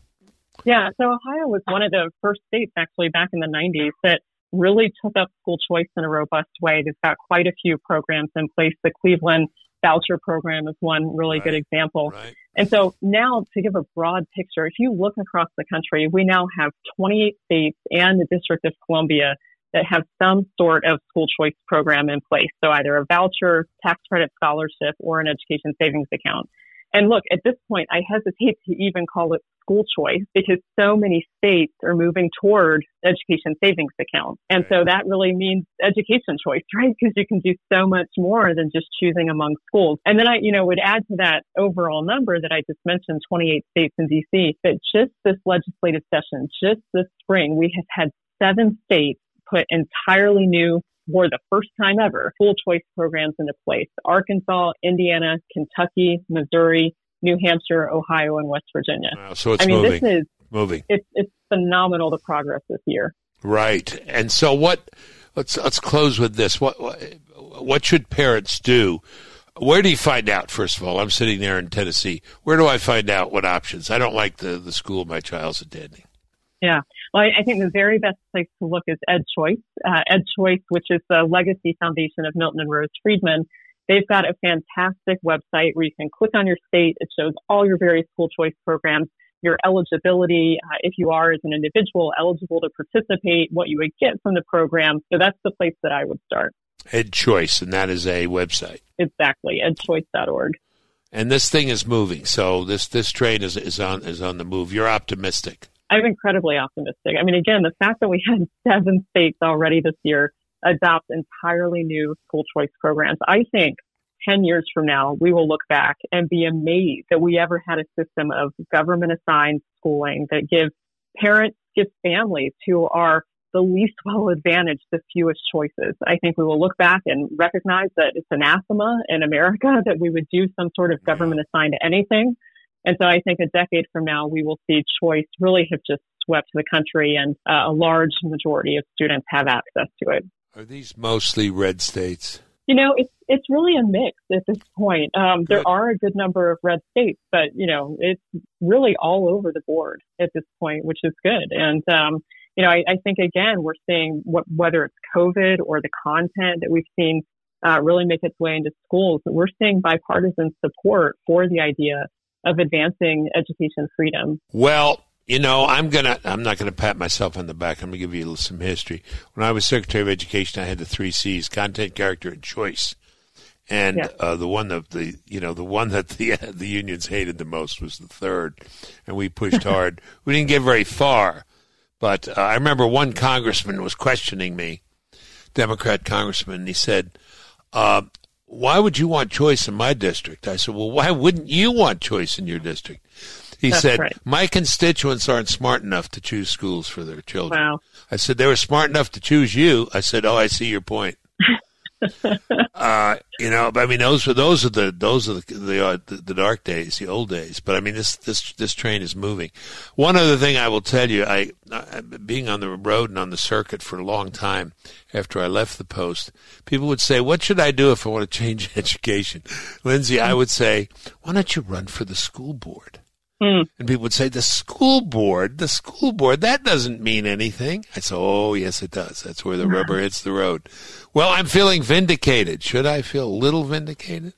Yeah, 0.64 0.90
so 1.01 1.05
Ohio 1.05 1.49
was 1.49 1.62
one 1.64 1.83
of 1.83 1.90
the 1.90 2.11
first 2.21 2.40
states 2.47 2.73
actually 2.77 3.09
back 3.09 3.31
in 3.33 3.40
the 3.40 3.49
90s 3.49 3.90
that 4.05 4.21
really 4.53 4.93
took 5.03 5.16
up 5.16 5.31
school 5.40 5.59
choice 5.59 5.88
in 5.97 6.05
a 6.05 6.09
robust 6.09 6.51
way. 6.61 6.83
They've 6.85 6.95
got 7.03 7.16
quite 7.19 7.47
a 7.47 7.53
few 7.61 7.77
programs 7.79 8.31
in 8.37 8.49
place. 8.55 8.75
The 8.85 8.93
Cleveland 9.01 9.49
voucher 9.83 10.19
program 10.23 10.69
is 10.69 10.75
one 10.81 11.16
really 11.16 11.38
right. 11.38 11.45
good 11.45 11.55
example. 11.55 12.11
Right. 12.11 12.35
And 12.57 12.69
so 12.69 12.95
now 13.01 13.45
to 13.55 13.62
give 13.62 13.75
a 13.77 13.83
broad 13.95 14.25
picture, 14.37 14.66
if 14.66 14.75
you 14.79 14.93
look 14.93 15.14
across 15.19 15.49
the 15.57 15.64
country, 15.71 16.09
we 16.11 16.25
now 16.25 16.47
have 16.59 16.73
28 16.97 17.37
states 17.45 17.79
and 17.90 18.21
the 18.21 18.27
District 18.31 18.64
of 18.64 18.73
Columbia 18.87 19.37
that 19.73 19.85
have 19.88 20.03
some 20.21 20.47
sort 20.59 20.85
of 20.85 20.99
school 21.09 21.27
choice 21.29 21.55
program 21.69 22.09
in 22.11 22.21
place. 22.29 22.49
So 22.62 22.71
either 22.71 22.97
a 22.97 23.05
voucher, 23.07 23.66
tax 23.87 24.01
credit 24.09 24.33
scholarship, 24.35 24.97
or 24.99 25.21
an 25.21 25.29
education 25.29 25.75
savings 25.81 26.09
account. 26.12 26.49
And 26.92 27.09
look, 27.09 27.24
at 27.33 27.40
this 27.44 27.55
point, 27.68 27.88
I 27.90 28.00
hesitate 28.09 28.59
to 28.66 28.74
even 28.79 29.07
call 29.07 29.35
it 29.35 29.42
school 29.62 29.85
choice 29.96 30.24
because 30.35 30.59
so 30.79 30.96
many 30.96 31.24
states 31.38 31.72
are 31.85 31.94
moving 31.94 32.31
toward 32.40 32.85
education 33.05 33.55
savings 33.62 33.92
accounts. 34.00 34.40
And 34.50 34.64
so 34.68 34.85
that 34.85 35.05
really 35.07 35.35
means 35.35 35.64
education 35.83 36.37
choice, 36.44 36.62
right? 36.74 36.94
Because 36.98 37.12
you 37.16 37.26
can 37.26 37.40
do 37.40 37.55
so 37.72 37.87
much 37.87 38.09
more 38.18 38.55
than 38.55 38.70
just 38.74 38.87
choosing 39.00 39.29
among 39.31 39.57
schools. 39.68 39.98
And 40.05 40.18
then 40.18 40.26
I, 40.26 40.38
you 40.40 40.53
know, 40.53 40.66
would 40.66 40.81
add 40.83 41.07
to 41.09 41.16
that 41.18 41.44
overall 41.57 42.05
number 42.05 42.40
that 42.40 42.53
I 42.53 42.62
just 42.68 42.81
mentioned, 42.85 43.20
28 43.29 43.64
states 43.70 43.94
in 43.98 44.09
DC, 44.09 44.55
that 44.64 44.79
just 44.94 45.12
this 45.24 45.37
legislative 45.46 46.03
session, 46.12 46.48
just 46.62 46.81
this 46.92 47.07
spring, 47.22 47.57
we 47.57 47.72
have 47.76 47.87
had 47.90 48.11
seven 48.42 48.79
states 48.85 49.20
put 49.48 49.66
entirely 49.68 50.46
new 50.46 50.81
for 51.12 51.29
the 51.29 51.38
first 51.51 51.68
time 51.81 51.96
ever, 52.01 52.33
school 52.37 52.55
choice 52.66 52.83
programs 52.96 53.35
into 53.38 53.53
place. 53.64 53.88
Arkansas, 54.05 54.73
Indiana, 54.83 55.37
Kentucky, 55.53 56.20
Missouri, 56.29 56.94
New 57.23 57.37
Hampshire, 57.42 57.90
Ohio, 57.90 58.38
and 58.38 58.49
West 58.49 58.66
Virginia. 58.75 59.11
Wow, 59.16 59.35
so 59.35 59.53
it's 59.53 59.64
I 59.64 59.66
mean, 59.66 59.83
moving. 59.83 60.01
this 60.01 60.03
is 60.03 60.27
moving. 60.51 60.83
It's 60.88 61.07
it's 61.14 61.31
phenomenal 61.49 62.11
the 62.11 62.18
progress 62.18 62.62
this 62.68 62.81
year. 62.87 63.14
Right, 63.42 64.01
and 64.07 64.31
so 64.31 64.55
what? 64.55 64.90
Let's 65.37 65.57
let's 65.57 65.81
close 65.81 66.18
with 66.18 66.35
this. 66.35 66.61
What 66.61 66.77
what 67.61 67.85
should 67.85 68.11
parents 68.11 68.59
do? 68.59 69.01
Where 69.59 69.83
do 69.83 69.90
you 69.90 69.96
find 69.96 70.29
out? 70.29 70.51
First 70.51 70.79
of 70.79 70.85
all, 70.85 70.99
I'm 71.01 71.11
sitting 71.11 71.40
there 71.40 71.59
in 71.59 71.68
Tennessee. 71.68 72.23
Where 72.42 72.57
do 72.57 72.66
I 72.66 72.79
find 72.79 73.11
out 73.11 73.31
what 73.31 73.44
options? 73.44 73.90
I 73.90 73.99
don't 73.99 74.14
like 74.14 74.38
the 74.38 74.59
the 74.59 74.73
school 74.73 75.05
my 75.05 75.20
child's 75.20 75.61
attending. 75.61 76.05
Yeah. 76.61 76.81
Well, 77.12 77.25
I, 77.25 77.40
I 77.40 77.42
think 77.44 77.61
the 77.61 77.70
very 77.70 77.99
best 77.99 78.18
place 78.33 78.49
to 78.61 78.68
look 78.68 78.85
is 78.87 78.99
Ed 79.09 79.23
Choice. 79.37 79.62
Uh, 79.85 80.03
Ed 80.09 80.23
Choice, 80.38 80.62
which 80.68 80.87
is 80.90 81.01
the 81.09 81.23
legacy 81.29 81.77
foundation 81.81 82.27
of 82.27 82.35
Milton 82.35 82.61
and 82.61 82.70
Rose 82.70 82.88
Friedman, 83.03 83.46
they've 83.88 84.07
got 84.07 84.25
a 84.25 84.35
fantastic 84.40 85.18
website 85.25 85.73
where 85.75 85.87
you 85.87 85.94
can 85.99 86.09
click 86.09 86.31
on 86.35 86.46
your 86.46 86.57
state. 86.68 86.96
It 87.01 87.09
shows 87.18 87.33
all 87.49 87.66
your 87.66 87.79
various 87.79 88.07
school 88.12 88.29
choice 88.29 88.55
programs, 88.64 89.09
your 89.42 89.59
eligibility, 89.64 90.59
uh, 90.62 90.77
if 90.81 90.94
you 90.99 91.11
are 91.11 91.33
as 91.33 91.40
an 91.44 91.53
individual 91.53 92.12
eligible 92.18 92.61
to 92.61 92.70
participate, 92.70 93.51
what 93.53 93.68
you 93.68 93.79
would 93.79 93.92
get 94.01 94.20
from 94.23 94.35
the 94.35 94.42
program. 94.46 95.01
So 95.12 95.18
that's 95.18 95.38
the 95.44 95.51
place 95.51 95.75
that 95.83 95.92
I 95.92 96.05
would 96.05 96.20
start. 96.27 96.55
Ed 96.92 97.12
Choice, 97.12 97.61
and 97.61 97.73
that 97.73 97.90
is 97.90 98.07
a 98.07 98.27
website. 98.27 98.81
Exactly, 98.99 99.61
edchoice.org. 99.64 100.53
And 101.12 101.31
this 101.31 101.51
thing 101.51 101.68
is 101.68 101.87
moving. 101.87 102.25
So 102.25 102.64
this 102.64 102.87
this 102.87 103.11
train 103.11 103.42
is 103.42 103.57
is 103.57 103.81
on 103.81 104.03
is 104.05 104.23
on 104.23 104.38
the 104.38 104.44
move. 104.44 104.73
You're 104.73 104.88
optimistic. 104.88 105.68
I'm 105.90 106.07
incredibly 106.07 106.57
optimistic. 106.57 107.16
I 107.20 107.24
mean, 107.24 107.35
again, 107.35 107.62
the 107.62 107.72
fact 107.79 108.00
that 108.00 108.09
we 108.09 108.22
had 108.26 108.46
seven 108.68 109.07
states 109.11 109.38
already 109.42 109.81
this 109.81 109.96
year 110.03 110.33
adopt 110.64 111.11
entirely 111.11 111.83
new 111.83 112.14
school 112.26 112.44
choice 112.57 112.70
programs, 112.81 113.18
I 113.26 113.44
think 113.50 113.76
10 114.29 114.44
years 114.44 114.64
from 114.72 114.87
now, 114.87 115.16
we 115.18 115.33
will 115.33 115.48
look 115.48 115.62
back 115.68 115.96
and 116.12 116.29
be 116.29 116.44
amazed 116.44 117.07
that 117.11 117.20
we 117.20 117.38
ever 117.38 117.62
had 117.66 117.79
a 117.79 117.85
system 117.98 118.31
of 118.31 118.53
government 118.70 119.12
assigned 119.12 119.62
schooling 119.79 120.26
that 120.31 120.48
gives 120.48 120.70
parents, 121.16 121.57
gives 121.74 121.90
families 122.03 122.53
who 122.66 122.87
are 122.87 123.24
the 123.53 123.61
least 123.61 123.94
well 124.05 124.29
advantaged 124.29 124.85
the 124.92 125.00
fewest 125.12 125.40
choices. 125.53 125.96
I 126.07 126.18
think 126.18 126.37
we 126.38 126.44
will 126.44 126.61
look 126.61 126.76
back 126.76 127.03
and 127.07 127.29
recognize 127.37 127.88
that 127.96 128.12
it's 128.14 128.26
anathema 128.31 129.00
in 129.09 129.22
America 129.22 129.83
that 129.85 129.98
we 129.98 130.11
would 130.11 130.26
do 130.31 130.46
some 130.59 130.70
sort 130.76 130.92
of 130.92 131.03
government 131.03 131.40
assigned 131.40 131.76
anything 131.83 132.37
and 132.85 132.97
so 133.01 133.07
I 133.07 133.21
think 133.21 133.40
a 133.40 133.47
decade 133.47 133.87
from 133.93 134.05
now, 134.05 134.27
we 134.27 134.43
will 134.43 134.59
see 134.69 134.83
choice 135.03 135.27
really 135.38 135.69
have 135.71 135.81
just 135.87 136.03
swept 136.25 136.49
the 136.55 136.64
country 136.71 137.16
and 137.16 137.37
uh, 137.49 137.71
a 137.71 137.73
large 137.73 138.12
majority 138.23 138.77
of 138.77 138.85
students 138.95 139.27
have 139.29 139.47
access 139.47 139.88
to 140.03 140.11
it. 140.11 140.25
Are 140.57 140.64
these 140.64 140.97
mostly 140.97 141.51
red 141.51 141.81
states? 141.81 142.40
You 142.66 142.75
know, 142.77 142.95
it's 142.97 143.11
it's 143.27 143.45
really 143.49 143.77
a 143.77 143.87
mix 143.87 144.16
at 144.33 144.43
this 144.47 144.59
point. 144.77 145.16
Um, 145.16 145.45
there 145.49 145.62
are 145.66 145.90
a 145.90 145.99
good 145.99 146.14
number 146.14 146.51
of 146.51 146.59
red 146.62 146.81
states, 146.90 147.21
but 147.33 147.51
you 147.55 147.66
know, 147.66 147.97
it's 147.99 148.23
really 148.61 148.95
all 148.99 149.29
over 149.29 149.53
the 149.53 149.62
board 149.66 150.03
at 150.21 150.31
this 150.35 150.45
point, 150.59 150.85
which 150.85 150.99
is 151.03 151.12
good. 151.23 151.51
And 151.51 151.83
um, 151.88 152.21
you 152.57 152.64
know, 152.64 152.71
I, 152.71 152.85
I 152.87 152.97
think 153.03 153.19
again, 153.19 153.62
we're 153.62 153.75
seeing 153.88 154.23
what, 154.25 154.45
whether 154.55 154.85
it's 154.85 154.95
COVID 155.16 155.59
or 155.64 155.81
the 155.81 155.90
content 156.05 156.61
that 156.61 156.71
we've 156.71 156.85
seen 156.99 157.23
uh, 157.66 157.81
really 157.83 158.05
make 158.05 158.21
its 158.23 158.38
way 158.38 158.57
into 158.57 158.71
schools, 158.85 159.21
we're 159.25 159.47
seeing 159.61 159.81
bipartisan 159.81 160.51
support 160.64 161.16
for 161.27 161.49
the 161.49 161.61
idea 161.61 162.07
of 162.44 162.59
advancing 162.59 163.29
education 163.35 163.88
freedom. 163.96 164.40
Well, 164.53 165.05
you 165.26 165.38
know, 165.38 165.64
I'm 165.64 165.90
gonna. 165.90 166.18
I'm 166.24 166.42
not 166.42 166.59
gonna 166.59 166.72
pat 166.72 166.96
myself 166.96 167.37
on 167.37 167.46
the 167.46 167.55
back. 167.55 167.83
I'm 167.83 167.90
gonna 167.90 167.98
give 167.98 168.14
you 168.14 168.35
some 168.37 168.61
history. 168.61 169.03
When 169.35 169.46
I 169.46 169.53
was 169.53 169.64
Secretary 169.64 170.03
of 170.03 170.09
Education, 170.09 170.62
I 170.62 170.66
had 170.66 170.79
the 170.79 170.85
three 170.85 171.12
C's: 171.12 171.48
content, 171.48 171.94
character, 171.94 172.31
and 172.31 172.42
choice. 172.42 172.94
And 173.68 173.98
yes. 173.98 174.11
uh, 174.18 174.35
the 174.35 174.48
one 174.48 174.68
that 174.68 174.90
the 174.90 175.14
you 175.26 175.38
know 175.38 175.55
the 175.55 175.64
one 175.64 175.90
that 175.90 176.09
the 176.09 176.35
the 176.53 176.66
unions 176.66 177.07
hated 177.07 177.38
the 177.38 177.44
most 177.44 177.81
was 177.81 177.98
the 177.98 178.09
third, 178.09 178.61
and 179.07 179.16
we 179.16 179.29
pushed 179.29 179.62
hard. 179.62 180.00
we 180.24 180.33
didn't 180.33 180.48
get 180.48 180.62
very 180.62 180.85
far, 180.85 181.44
but 182.00 182.26
uh, 182.26 182.40
I 182.40 182.55
remember 182.55 182.87
one 182.87 183.12
congressman 183.12 183.83
was 183.83 183.94
questioning 183.94 184.57
me, 184.57 184.83
Democrat 185.55 186.05
congressman. 186.05 186.61
And 186.61 186.68
he 186.68 186.74
said, 186.74 187.12
uh, 187.72 188.03
why 188.51 188.81
would 188.81 188.99
you 188.99 189.07
want 189.07 189.31
choice 189.31 189.69
in 189.69 189.75
my 189.75 189.95
district? 189.95 190.49
I 190.49 190.57
said, 190.57 190.75
well, 190.75 190.91
why 190.91 191.11
wouldn't 191.13 191.49
you 191.49 191.71
want 191.71 192.01
choice 192.01 192.37
in 192.37 192.49
your 192.49 192.59
district? 192.59 193.07
He 193.61 193.71
That's 193.71 193.83
said, 193.83 193.99
right. 194.01 194.17
my 194.25 194.49
constituents 194.49 195.29
aren't 195.29 195.49
smart 195.49 195.83
enough 195.83 196.09
to 196.11 196.21
choose 196.21 196.51
schools 196.51 196.89
for 196.89 197.05
their 197.05 197.21
children. 197.21 197.61
Wow. 197.61 197.81
I 198.11 198.17
said, 198.17 198.39
they 198.39 198.47
were 198.47 198.57
smart 198.57 198.91
enough 198.91 199.11
to 199.13 199.21
choose 199.21 199.55
you. 199.55 199.89
I 199.95 200.01
said, 200.01 200.25
oh, 200.25 200.37
I 200.37 200.49
see 200.49 200.67
your 200.67 200.81
point. 200.81 201.17
uh, 202.75 203.17
you 203.39 203.51
know, 203.51 203.71
I 203.75 203.87
mean, 203.87 203.99
those 203.99 204.27
are 204.27 204.35
those 204.35 204.65
are 204.65 204.71
the 204.71 204.93
those 204.97 205.29
are 205.29 205.35
the 205.35 205.55
the, 205.55 205.87
uh, 205.87 205.99
the 206.07 206.17
the, 206.17 206.35
dark 206.35 206.65
days, 206.65 206.99
the 206.99 207.07
old 207.07 207.29
days. 207.29 207.61
But 207.61 207.77
I 207.77 207.81
mean, 207.81 207.95
this 207.95 208.17
this 208.17 208.53
this 208.53 208.75
train 208.75 209.03
is 209.03 209.15
moving. 209.15 209.51
One 209.97 210.17
other 210.17 210.37
thing 210.37 210.57
I 210.57 210.69
will 210.69 210.81
tell 210.81 211.11
you, 211.11 211.25
I, 211.25 211.51
I 211.71 212.01
being 212.01 212.49
on 212.49 212.61
the 212.61 212.71
road 212.71 213.11
and 213.11 213.19
on 213.19 213.31
the 213.31 213.37
circuit 213.37 213.83
for 213.83 213.99
a 213.99 214.05
long 214.05 214.31
time 214.31 214.73
after 215.13 215.41
I 215.41 215.47
left 215.47 215.79
the 215.79 215.85
post, 215.85 216.33
people 216.65 216.89
would 216.89 217.01
say, 217.01 217.21
"What 217.21 217.43
should 217.43 217.61
I 217.61 217.71
do 217.71 217.93
if 217.93 218.07
I 218.07 218.11
want 218.11 218.31
to 218.31 218.39
change 218.39 218.71
education?" 218.77 219.43
Lindsey, 219.85 220.21
I 220.21 220.35
would 220.35 220.51
say, 220.51 220.89
"Why 221.23 221.33
don't 221.33 221.55
you 221.55 221.63
run 221.63 221.87
for 221.87 222.05
the 222.05 222.15
school 222.15 222.55
board?" 222.55 223.01
Mm. 223.42 223.64
And 223.79 223.88
people 223.88 224.03
would 224.03 224.12
say, 224.12 224.29
the 224.29 224.42
school 224.42 225.00
board, 225.00 225.59
the 225.59 225.68
school 225.68 226.12
board, 226.12 226.42
that 226.42 226.62
doesn't 226.62 227.00
mean 227.00 227.26
anything. 227.26 227.87
I 227.96 228.00
said, 228.00 228.16
oh, 228.18 228.55
yes, 228.55 228.83
it 228.83 228.90
does. 228.90 229.22
That's 229.22 229.44
where 229.44 229.57
the 229.57 229.66
rubber 229.66 229.98
hits 229.98 230.22
the 230.22 230.33
road. 230.33 230.68
Well, 231.14 231.31
I'm 231.31 231.46
feeling 231.46 231.83
vindicated. 231.83 232.62
Should 232.62 232.85
I 232.85 233.00
feel 233.00 233.26
a 233.26 233.31
little 233.31 233.64
vindicated? 233.64 234.35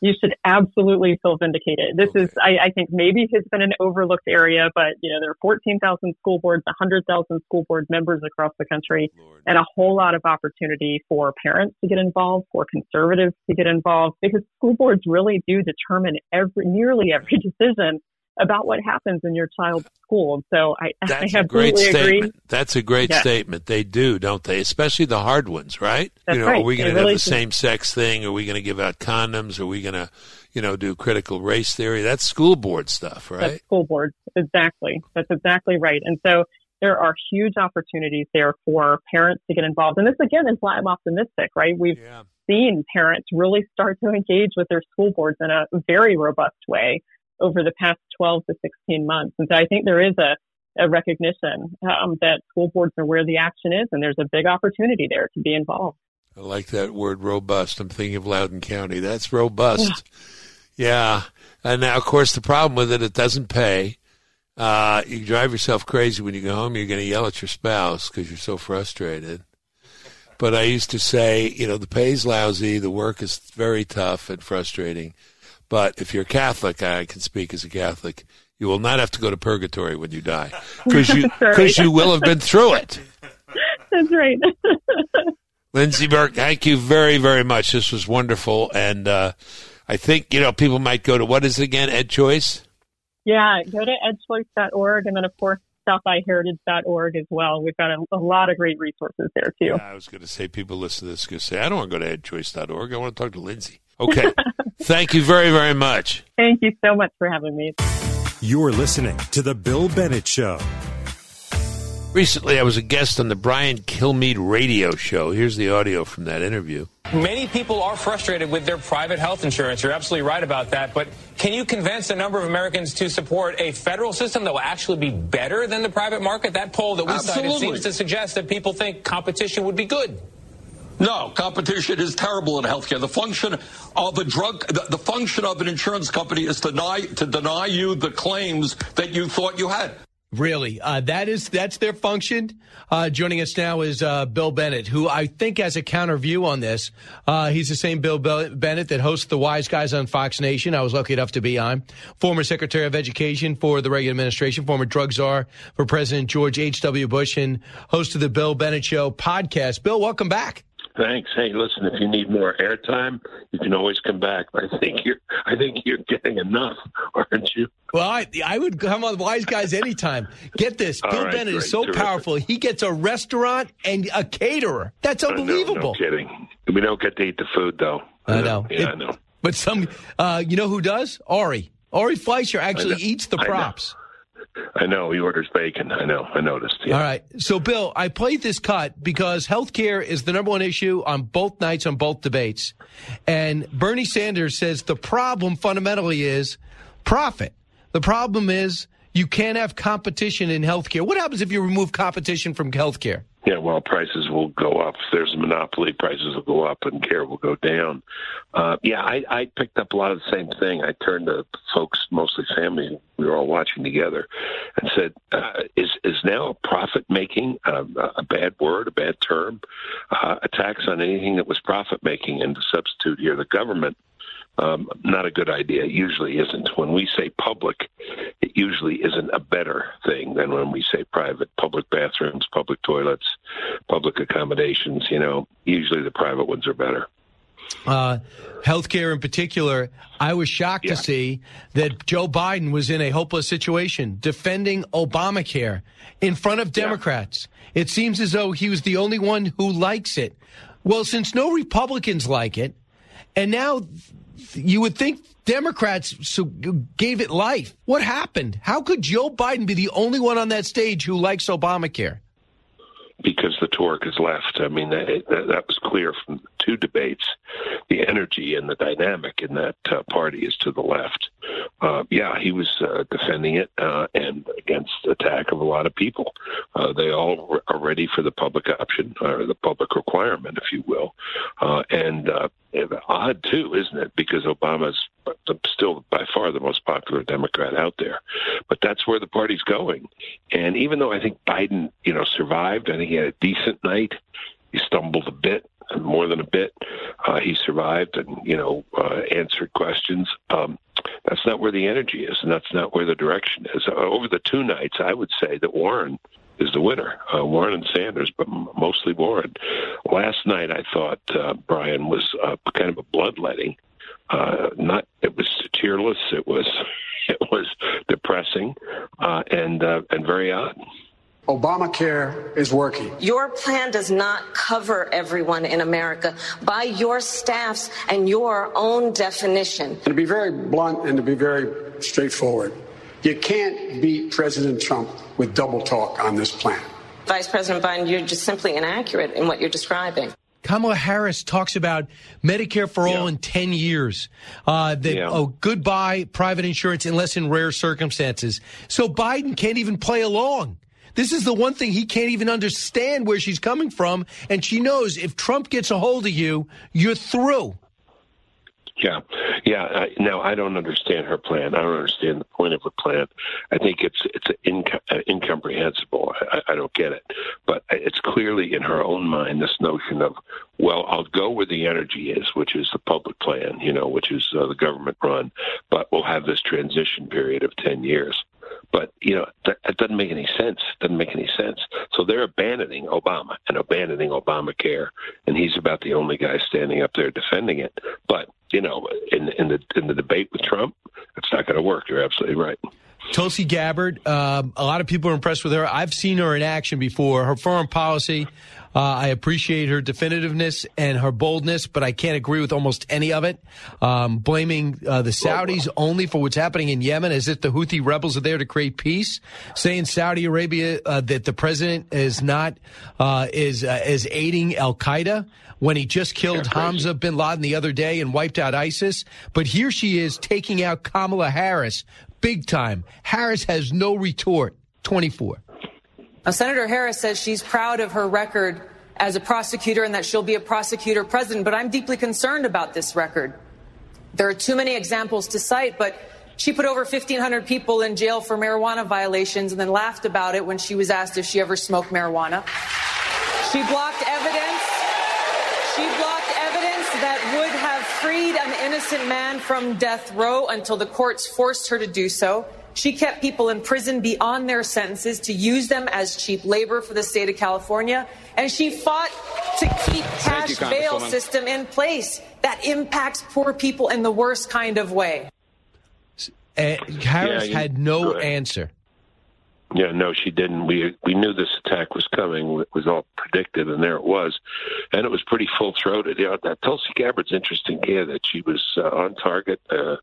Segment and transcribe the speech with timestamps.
[0.00, 1.96] You should absolutely feel vindicated.
[1.96, 2.24] This okay.
[2.24, 5.38] is, I, I, think, maybe has been an overlooked area, but you know there are
[5.40, 9.42] 14,000 school boards, 100,000 school board members across the country, Lord.
[9.46, 13.66] and a whole lot of opportunity for parents to get involved, for conservatives to get
[13.66, 18.00] involved, because school boards really do determine every, nearly every decision
[18.38, 20.42] about what happens in your child's school.
[20.52, 22.06] So I, That's I a great statement.
[22.06, 22.32] Agree.
[22.48, 23.66] That's a great statement.
[23.66, 24.60] They do, don't they?
[24.60, 26.12] Especially the hard ones, right?
[26.26, 26.60] That's you know, right.
[26.60, 28.24] are we going to really have the same sex thing?
[28.24, 29.58] Are we going to give out condoms?
[29.58, 30.10] Are we going to,
[30.52, 32.02] you know, do critical race theory?
[32.02, 33.40] That's school board stuff, right?
[33.40, 34.12] That's school board.
[34.36, 35.00] Exactly.
[35.14, 36.02] That's exactly right.
[36.04, 36.44] And so
[36.82, 39.98] there are huge opportunities there for parents to get involved.
[39.98, 41.74] And this again is why I'm optimistic, right?
[41.76, 42.24] We've yeah.
[42.48, 47.02] seen parents really start to engage with their school boards in a very robust way
[47.40, 49.34] over the past 12 to 16 months.
[49.38, 50.36] And so I think there is a,
[50.78, 54.46] a recognition um, that school boards are where the action is, and there's a big
[54.46, 55.98] opportunity there to be involved.
[56.36, 57.80] I like that word robust.
[57.80, 59.00] I'm thinking of Loudoun County.
[59.00, 60.04] That's robust.
[60.76, 60.86] Yeah.
[60.86, 61.22] yeah.
[61.64, 63.96] And now, of course, the problem with it, it doesn't pay.
[64.56, 66.76] Uh, you drive yourself crazy when you go home.
[66.76, 69.42] You're going to yell at your spouse because you're so frustrated.
[70.38, 74.28] But I used to say, you know, the pay's lousy, the work is very tough
[74.28, 75.14] and frustrating.
[75.68, 78.24] But if you're Catholic, I can speak as a Catholic,
[78.58, 80.52] you will not have to go to purgatory when you die
[80.84, 83.00] because you because you will have been through it.
[83.90, 84.38] That's right.
[85.72, 87.72] Lindsey Burke, thank you very very much.
[87.72, 89.32] This was wonderful, and uh,
[89.88, 92.62] I think you know people might go to what is it again, Ed Choice.
[93.24, 93.92] Yeah, go to
[94.30, 95.58] edchoice.org, and then of course
[95.88, 97.62] southiheritage.org as well.
[97.62, 99.66] We've got a, a, lot of great resources there too.
[99.66, 101.78] Yeah, I was going to say people listen to this going to say I don't
[101.78, 102.92] want to go to edchoice.org.
[102.92, 103.80] I want to talk to Lindsey.
[103.98, 104.32] Okay.
[104.82, 106.24] Thank you very, very much.
[106.36, 107.74] Thank you so much for having me.
[108.40, 110.58] You're listening to The Bill Bennett Show.
[112.12, 115.32] Recently, I was a guest on the Brian Kilmeade radio show.
[115.32, 116.86] Here's the audio from that interview.
[117.12, 119.82] Many people are frustrated with their private health insurance.
[119.82, 120.94] You're absolutely right about that.
[120.94, 124.60] But can you convince a number of Americans to support a federal system that will
[124.60, 126.54] actually be better than the private market?
[126.54, 127.50] That poll that we Absolutely.
[127.50, 130.18] cited seems to suggest that people think competition would be good.
[130.98, 132.98] No, competition is terrible in healthcare.
[132.98, 133.58] The function
[133.96, 137.66] of a drug, the, the, function of an insurance company is to deny to deny
[137.66, 139.92] you the claims that you thought you had.
[140.32, 142.60] Really, uh, that is that's their function.
[142.90, 146.46] Uh, joining us now is uh, Bill Bennett, who I think has a counter view
[146.46, 146.90] on this.
[147.26, 150.74] Uh, he's the same Bill Bennett that hosts the Wise Guys on Fox Nation.
[150.74, 151.84] I was lucky enough to be on.
[152.18, 156.80] Former Secretary of Education for the Reagan administration, former drug czar for President George H.
[156.80, 157.06] W.
[157.06, 159.82] Bush, and host of the Bill Bennett Show podcast.
[159.84, 160.65] Bill, welcome back.
[160.96, 161.30] Thanks.
[161.34, 163.20] Hey, listen, if you need more airtime,
[163.52, 164.46] you can always come back.
[164.54, 166.76] I think you're, I think you're getting enough,
[167.14, 167.68] aren't you?
[167.92, 170.26] Well, I, I would come on Wise Guys anytime.
[170.56, 172.02] Get this, Bill right, Bennett great, is so terrific.
[172.02, 172.34] powerful.
[172.36, 174.92] He gets a restaurant and a caterer.
[175.02, 175.92] That's unbelievable.
[175.92, 176.48] no kidding.
[176.72, 178.02] We don't get to eat the food though.
[178.26, 178.66] I know.
[178.70, 179.16] Yeah, it, I know.
[179.42, 179.88] But some,
[180.18, 181.20] uh, you know who does?
[181.26, 181.70] Ari.
[181.92, 183.94] Ari Fleischer actually eats the props.
[184.74, 185.92] I know he orders bacon.
[185.92, 186.24] I know.
[186.34, 186.78] I noticed.
[186.84, 186.96] Yeah.
[186.96, 187.22] All right.
[187.38, 191.22] So, Bill, I played this cut because health care is the number one issue on
[191.22, 192.74] both nights on both debates.
[193.26, 196.58] And Bernie Sanders says the problem fundamentally is
[197.04, 197.52] profit.
[197.92, 198.86] The problem is
[199.16, 201.00] you can't have competition in healthcare.
[201.00, 203.22] What happens if you remove competition from healthcare?
[203.46, 204.96] Yeah, well, prices will go up.
[204.96, 208.02] If there's a monopoly, prices will go up and care will go down.
[208.52, 210.82] Uh, yeah, I, I picked up a lot of the same thing.
[210.82, 214.26] I turned to folks, mostly family, we were all watching together,
[214.80, 217.84] and said, uh, "Is is now profit making uh,
[218.16, 219.60] a bad word, a bad term?
[220.10, 223.96] Uh, attacks on anything that was profit making, and to substitute here the government."
[224.58, 225.84] Um, not a good idea.
[225.84, 226.70] It usually isn't.
[226.76, 227.88] When we say public,
[228.40, 231.50] it usually isn't a better thing than when we say private.
[231.60, 233.26] Public bathrooms, public toilets,
[233.88, 237.08] public accommodations, you know, usually the private ones are better.
[237.86, 238.18] Uh,
[238.64, 239.90] healthcare in particular,
[240.20, 240.94] I was shocked yeah.
[240.94, 241.40] to see
[241.74, 245.82] that Joe Biden was in a hopeless situation defending Obamacare
[246.20, 247.48] in front of Democrats.
[247.74, 247.82] Yeah.
[247.82, 250.36] It seems as though he was the only one who likes it.
[250.84, 252.74] Well, since no Republicans like it,
[253.34, 253.82] and now
[254.54, 256.38] you would think Democrats
[256.96, 257.74] gave it life.
[257.84, 258.58] What happened?
[258.62, 262.18] How could Joe Biden be the only one on that stage who likes Obamacare?
[263.22, 264.60] Because the torque is left.
[264.60, 267.24] I mean, that, that was clear from two debates.
[267.88, 271.30] The energy and the dynamic in that uh, party is to the left.
[271.80, 275.94] Uh, yeah, he was uh, defending it uh, and against attack of a lot of
[275.94, 276.34] people.
[276.74, 280.84] Uh, they all are ready for the public option or the public requirement, if you
[280.86, 281.14] will.
[281.60, 282.28] Uh, and
[283.06, 284.12] odd too, isn't it?
[284.16, 284.98] Because Obama's
[285.66, 288.20] still by far the most popular Democrat out there,
[288.68, 290.08] but that's where the party's going.
[290.52, 293.82] And even though I think Biden, you know, survived, I think he had a decent
[293.84, 294.14] night.
[294.72, 295.68] He stumbled a bit,
[296.00, 296.72] more than a bit.
[297.26, 300.28] Uh, he survived and you know uh, answered questions.
[300.50, 300.78] Um,
[301.24, 303.86] that's not where the energy is, and that's not where the direction is.
[303.86, 306.18] Uh, over the two nights, I would say that Warren
[306.58, 307.18] is the winner.
[307.32, 309.54] Uh, Warren and Sanders, but mostly Warren.
[310.10, 313.76] Last night, I thought uh, Brian was uh, kind of a bloodletting.
[314.28, 316.18] Uh, not it was tearless.
[316.32, 316.66] It was
[317.28, 317.66] it was
[318.08, 318.74] depressing
[319.18, 320.76] uh, and uh, and very odd.
[321.48, 323.12] Obamacare is working.
[323.20, 329.92] Your plan does not cover everyone in America by your staff's and your own definition.
[329.92, 332.72] And to be very blunt and to be very straightforward,
[333.26, 336.80] You can't beat President Trump with double talk on this plan.
[337.26, 340.32] Vice President Biden, you're just simply inaccurate in what you're describing.
[340.62, 342.06] Kamala Harris talks about
[342.44, 344.28] Medicare for all in 10 years.
[344.64, 345.28] Uh, that, Yeah.
[345.28, 348.60] oh, goodbye private insurance unless in rare circumstances.
[348.86, 350.76] So Biden can't even play along.
[351.16, 354.24] This is the one thing he can't even understand where she's coming from.
[354.48, 357.74] And she knows if Trump gets a hold of you, you're through.
[358.96, 359.20] Yeah,
[359.66, 359.84] yeah.
[359.84, 361.74] I, now I don't understand her plan.
[361.74, 363.26] I don't understand the point of her plan.
[363.70, 366.32] I think it's it's inco- uh, incomprehensible.
[366.50, 367.22] I, I don't get it.
[367.66, 370.36] But it's clearly in her own mind this notion of,
[370.78, 374.30] well, I'll go where the energy is, which is the public plan, you know, which
[374.30, 375.52] is uh, the government run,
[375.90, 378.44] but we'll have this transition period of ten years.
[378.92, 380.80] But you know that, that doesn't make any sense.
[381.00, 381.80] Doesn't make any sense.
[382.14, 385.08] So they're abandoning Obama and abandoning Obamacare,
[385.46, 387.98] and he's about the only guy standing up there defending it.
[388.26, 390.94] But you know, in in the in the debate with Trump,
[391.36, 392.08] it's not going to work.
[392.08, 392.78] You're absolutely right.
[393.32, 395.86] Tulsi Gabbard, um, a lot of people are impressed with her.
[395.86, 397.44] I've seen her in action before.
[397.44, 398.46] Her foreign policy,
[398.94, 403.32] uh, I appreciate her definitiveness and her boldness, but I can't agree with almost any
[403.32, 403.62] of it.
[404.00, 408.04] Um, blaming uh, the Saudis only for what's happening in Yemen as if the Houthi
[408.04, 409.40] rebels are there to create peace.
[409.74, 412.78] Saying Saudi Arabia uh, that the president is not
[413.20, 415.46] uh, is uh, is aiding Al Qaeda
[415.78, 419.24] when he just killed Hamza bin Laden the other day and wiped out ISIS.
[419.52, 422.04] But here she is taking out Kamala Harris
[422.40, 423.04] big time.
[423.22, 424.76] Harris has no retort.
[425.06, 425.62] 24.
[426.44, 428.82] Now, Senator Harris says she's proud of her record
[429.16, 432.92] as a prosecutor and that she'll be a prosecutor president, but I'm deeply concerned about
[432.92, 433.54] this record.
[434.34, 436.20] There are too many examples to cite, but
[436.56, 440.66] she put over 1,500 people in jail for marijuana violations and then laughed about it
[440.66, 442.66] when she was asked if she ever smoked marijuana.
[443.72, 444.82] She blocked evidence.
[445.94, 451.04] She blocked evidence that would have freed an innocent man from death row until the
[451.04, 452.64] courts forced her to do so.
[452.94, 457.12] She kept people in prison beyond their sentences to use them as cheap labor for
[457.12, 458.26] the state of California.
[458.56, 459.28] And she fought
[459.80, 464.70] to keep cash you, bail system in place that impacts poor people in the worst
[464.70, 465.50] kind of way.
[466.78, 468.90] Uh, Harris Yeah, you- had no answer.
[469.96, 470.86] Yeah, no, she didn't.
[470.86, 472.80] We we knew this attack was coming.
[472.80, 474.60] It was all predicted, and there it was,
[475.10, 476.38] and it was pretty full throated.
[476.38, 478.44] You know, that Tulsi Gabbard's interesting candidate.
[478.44, 480.16] She was uh, on target, uh,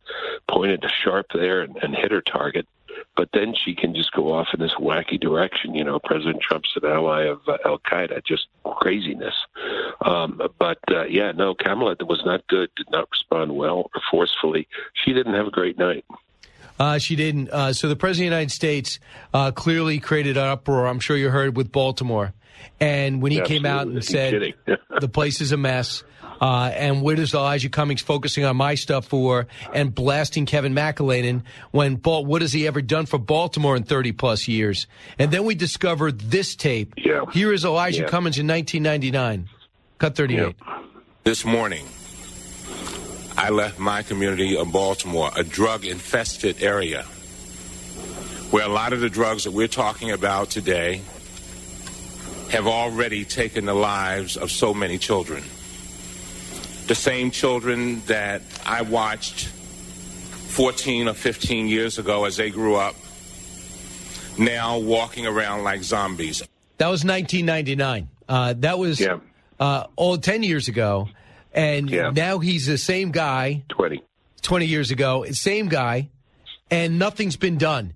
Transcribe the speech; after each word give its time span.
pointed 0.48 0.86
sharp 1.04 1.26
there, 1.34 1.62
and, 1.62 1.76
and 1.78 1.96
hit 1.96 2.12
her 2.12 2.22
target. 2.22 2.68
But 3.16 3.30
then 3.34 3.56
she 3.56 3.74
can 3.74 3.96
just 3.96 4.12
go 4.12 4.32
off 4.32 4.50
in 4.54 4.60
this 4.60 4.76
wacky 4.76 5.20
direction. 5.20 5.74
You 5.74 5.84
know, 5.84 5.98
President 5.98 6.42
Trump's 6.42 6.76
an 6.76 6.86
ally 6.86 7.24
of 7.24 7.42
uh, 7.48 7.58
Al 7.66 7.80
Qaeda. 7.80 8.24
Just 8.24 8.46
craziness. 8.64 9.36
Um, 10.06 10.40
but 10.60 10.78
uh, 10.92 11.06
yeah, 11.06 11.32
no, 11.32 11.56
Kamala 11.56 11.96
was 12.02 12.22
not 12.26 12.46
good. 12.48 12.70
Did 12.76 12.92
not 12.92 13.10
respond 13.12 13.56
well 13.56 13.90
or 13.96 14.02
forcefully. 14.12 14.68
She 14.94 15.14
didn't 15.14 15.34
have 15.34 15.48
a 15.48 15.52
great 15.52 15.80
night. 15.80 16.06
Uh, 16.80 16.98
she 16.98 17.16
didn't. 17.16 17.50
Uh, 17.50 17.74
so 17.74 17.88
the 17.88 17.96
president 17.96 18.28
of 18.28 18.32
the 18.32 18.36
United 18.36 18.52
States 18.52 19.00
uh, 19.34 19.52
clearly 19.52 20.00
created 20.00 20.38
an 20.38 20.48
uproar. 20.48 20.88
I'm 20.88 21.00
sure 21.00 21.16
you 21.16 21.30
heard 21.30 21.56
with 21.56 21.72
Baltimore, 21.72 22.34
and 22.80 23.22
when 23.22 23.32
he 23.32 23.42
came 23.42 23.66
out 23.66 23.88
and 23.88 24.04
said 24.04 24.54
the 25.00 25.08
place 25.08 25.42
is 25.42 25.52
a 25.52 25.58
mess. 25.58 26.04
Uh, 26.42 26.70
and 26.76 27.02
what 27.02 27.20
is 27.20 27.34
Elijah 27.34 27.70
Cummings 27.70 28.02
focusing 28.02 28.44
on 28.44 28.58
my 28.58 28.76
stuff 28.76 29.06
for 29.06 29.48
and 29.74 29.96
blasting 29.96 30.46
Kevin 30.46 30.74
McAleenan 30.74 31.44
when 31.72 31.96
Bal- 31.96 32.26
what 32.26 32.42
has 32.42 32.52
he 32.52 32.68
ever 32.68 32.82
done 32.82 33.06
for 33.06 33.18
Baltimore 33.18 33.78
in 33.78 33.84
30 33.84 34.12
plus 34.12 34.46
years? 34.50 34.88
And 35.18 35.32
then 35.32 35.46
we 35.46 35.56
discovered 35.56 36.20
this 36.20 36.58
tape. 36.58 36.96
Yeah. 36.98 37.24
Here 37.32 37.54
is 37.54 37.64
Elijah 37.64 38.02
Yeah. 38.02 38.08
Cummings 38.10 38.40
in 38.40 38.48
1999. 38.48 39.48
Cut 40.00 40.16
38. 40.18 40.56
This 41.24 41.46
morning, 41.46 41.86
I 43.38 43.50
left 43.50 43.80
my 43.80 44.04
community 44.04 44.56
of 44.58 44.72
Baltimore, 44.72 45.32
a 45.36 45.44
drug 45.44 45.86
infested 45.86 46.62
area, 46.62 47.04
where 48.52 48.64
a 48.66 48.70
lot 48.70 48.94
of 48.94 49.00
the 49.02 49.10
drugs 49.10 49.44
that 49.46 49.52
we're 49.52 49.68
talking 49.68 50.12
about 50.12 50.50
today 50.50 51.02
have 52.52 52.68
already 52.68 53.26
taken 53.26 53.66
the 53.66 53.74
lives 53.74 54.38
of 54.38 54.52
so 54.52 54.74
many 54.74 54.98
children. 54.98 55.44
The 56.88 56.96
same 56.96 57.32
children 57.32 58.02
that 58.06 58.42
I 58.66 58.84
watched 58.84 59.48
14 59.48 61.08
or 61.08 61.14
15 61.14 61.68
years 61.68 61.98
ago 61.98 62.26
as 62.26 62.38
they 62.38 62.52
grew 62.52 62.76
up, 62.76 62.96
now 64.38 64.78
walking 64.78 65.26
around 65.26 65.64
like 65.64 65.82
zombies. 65.82 66.44
That 66.78 66.90
was 66.90 67.04
1999. 67.04 68.08
Uh, 68.30 68.54
that 68.60 68.78
was 68.78 69.00
Yeah. 69.00 69.18
uh, 69.60 69.88
all 69.96 70.18
10 70.18 70.44
years 70.44 70.68
ago. 70.68 71.10
And 71.54 71.90
Yeah. 71.90 72.10
now 72.10 72.40
he's 72.40 72.66
the 72.66 72.78
same 72.78 73.12
guy 73.12 73.64
Twenty. 73.70 74.02
20 74.42 74.66
years 74.66 74.92
ago, 74.92 75.26
same 75.32 75.68
guy, 75.70 76.10
and 76.72 76.98
nothing's 77.00 77.36
been 77.38 77.58
done. 77.58 77.94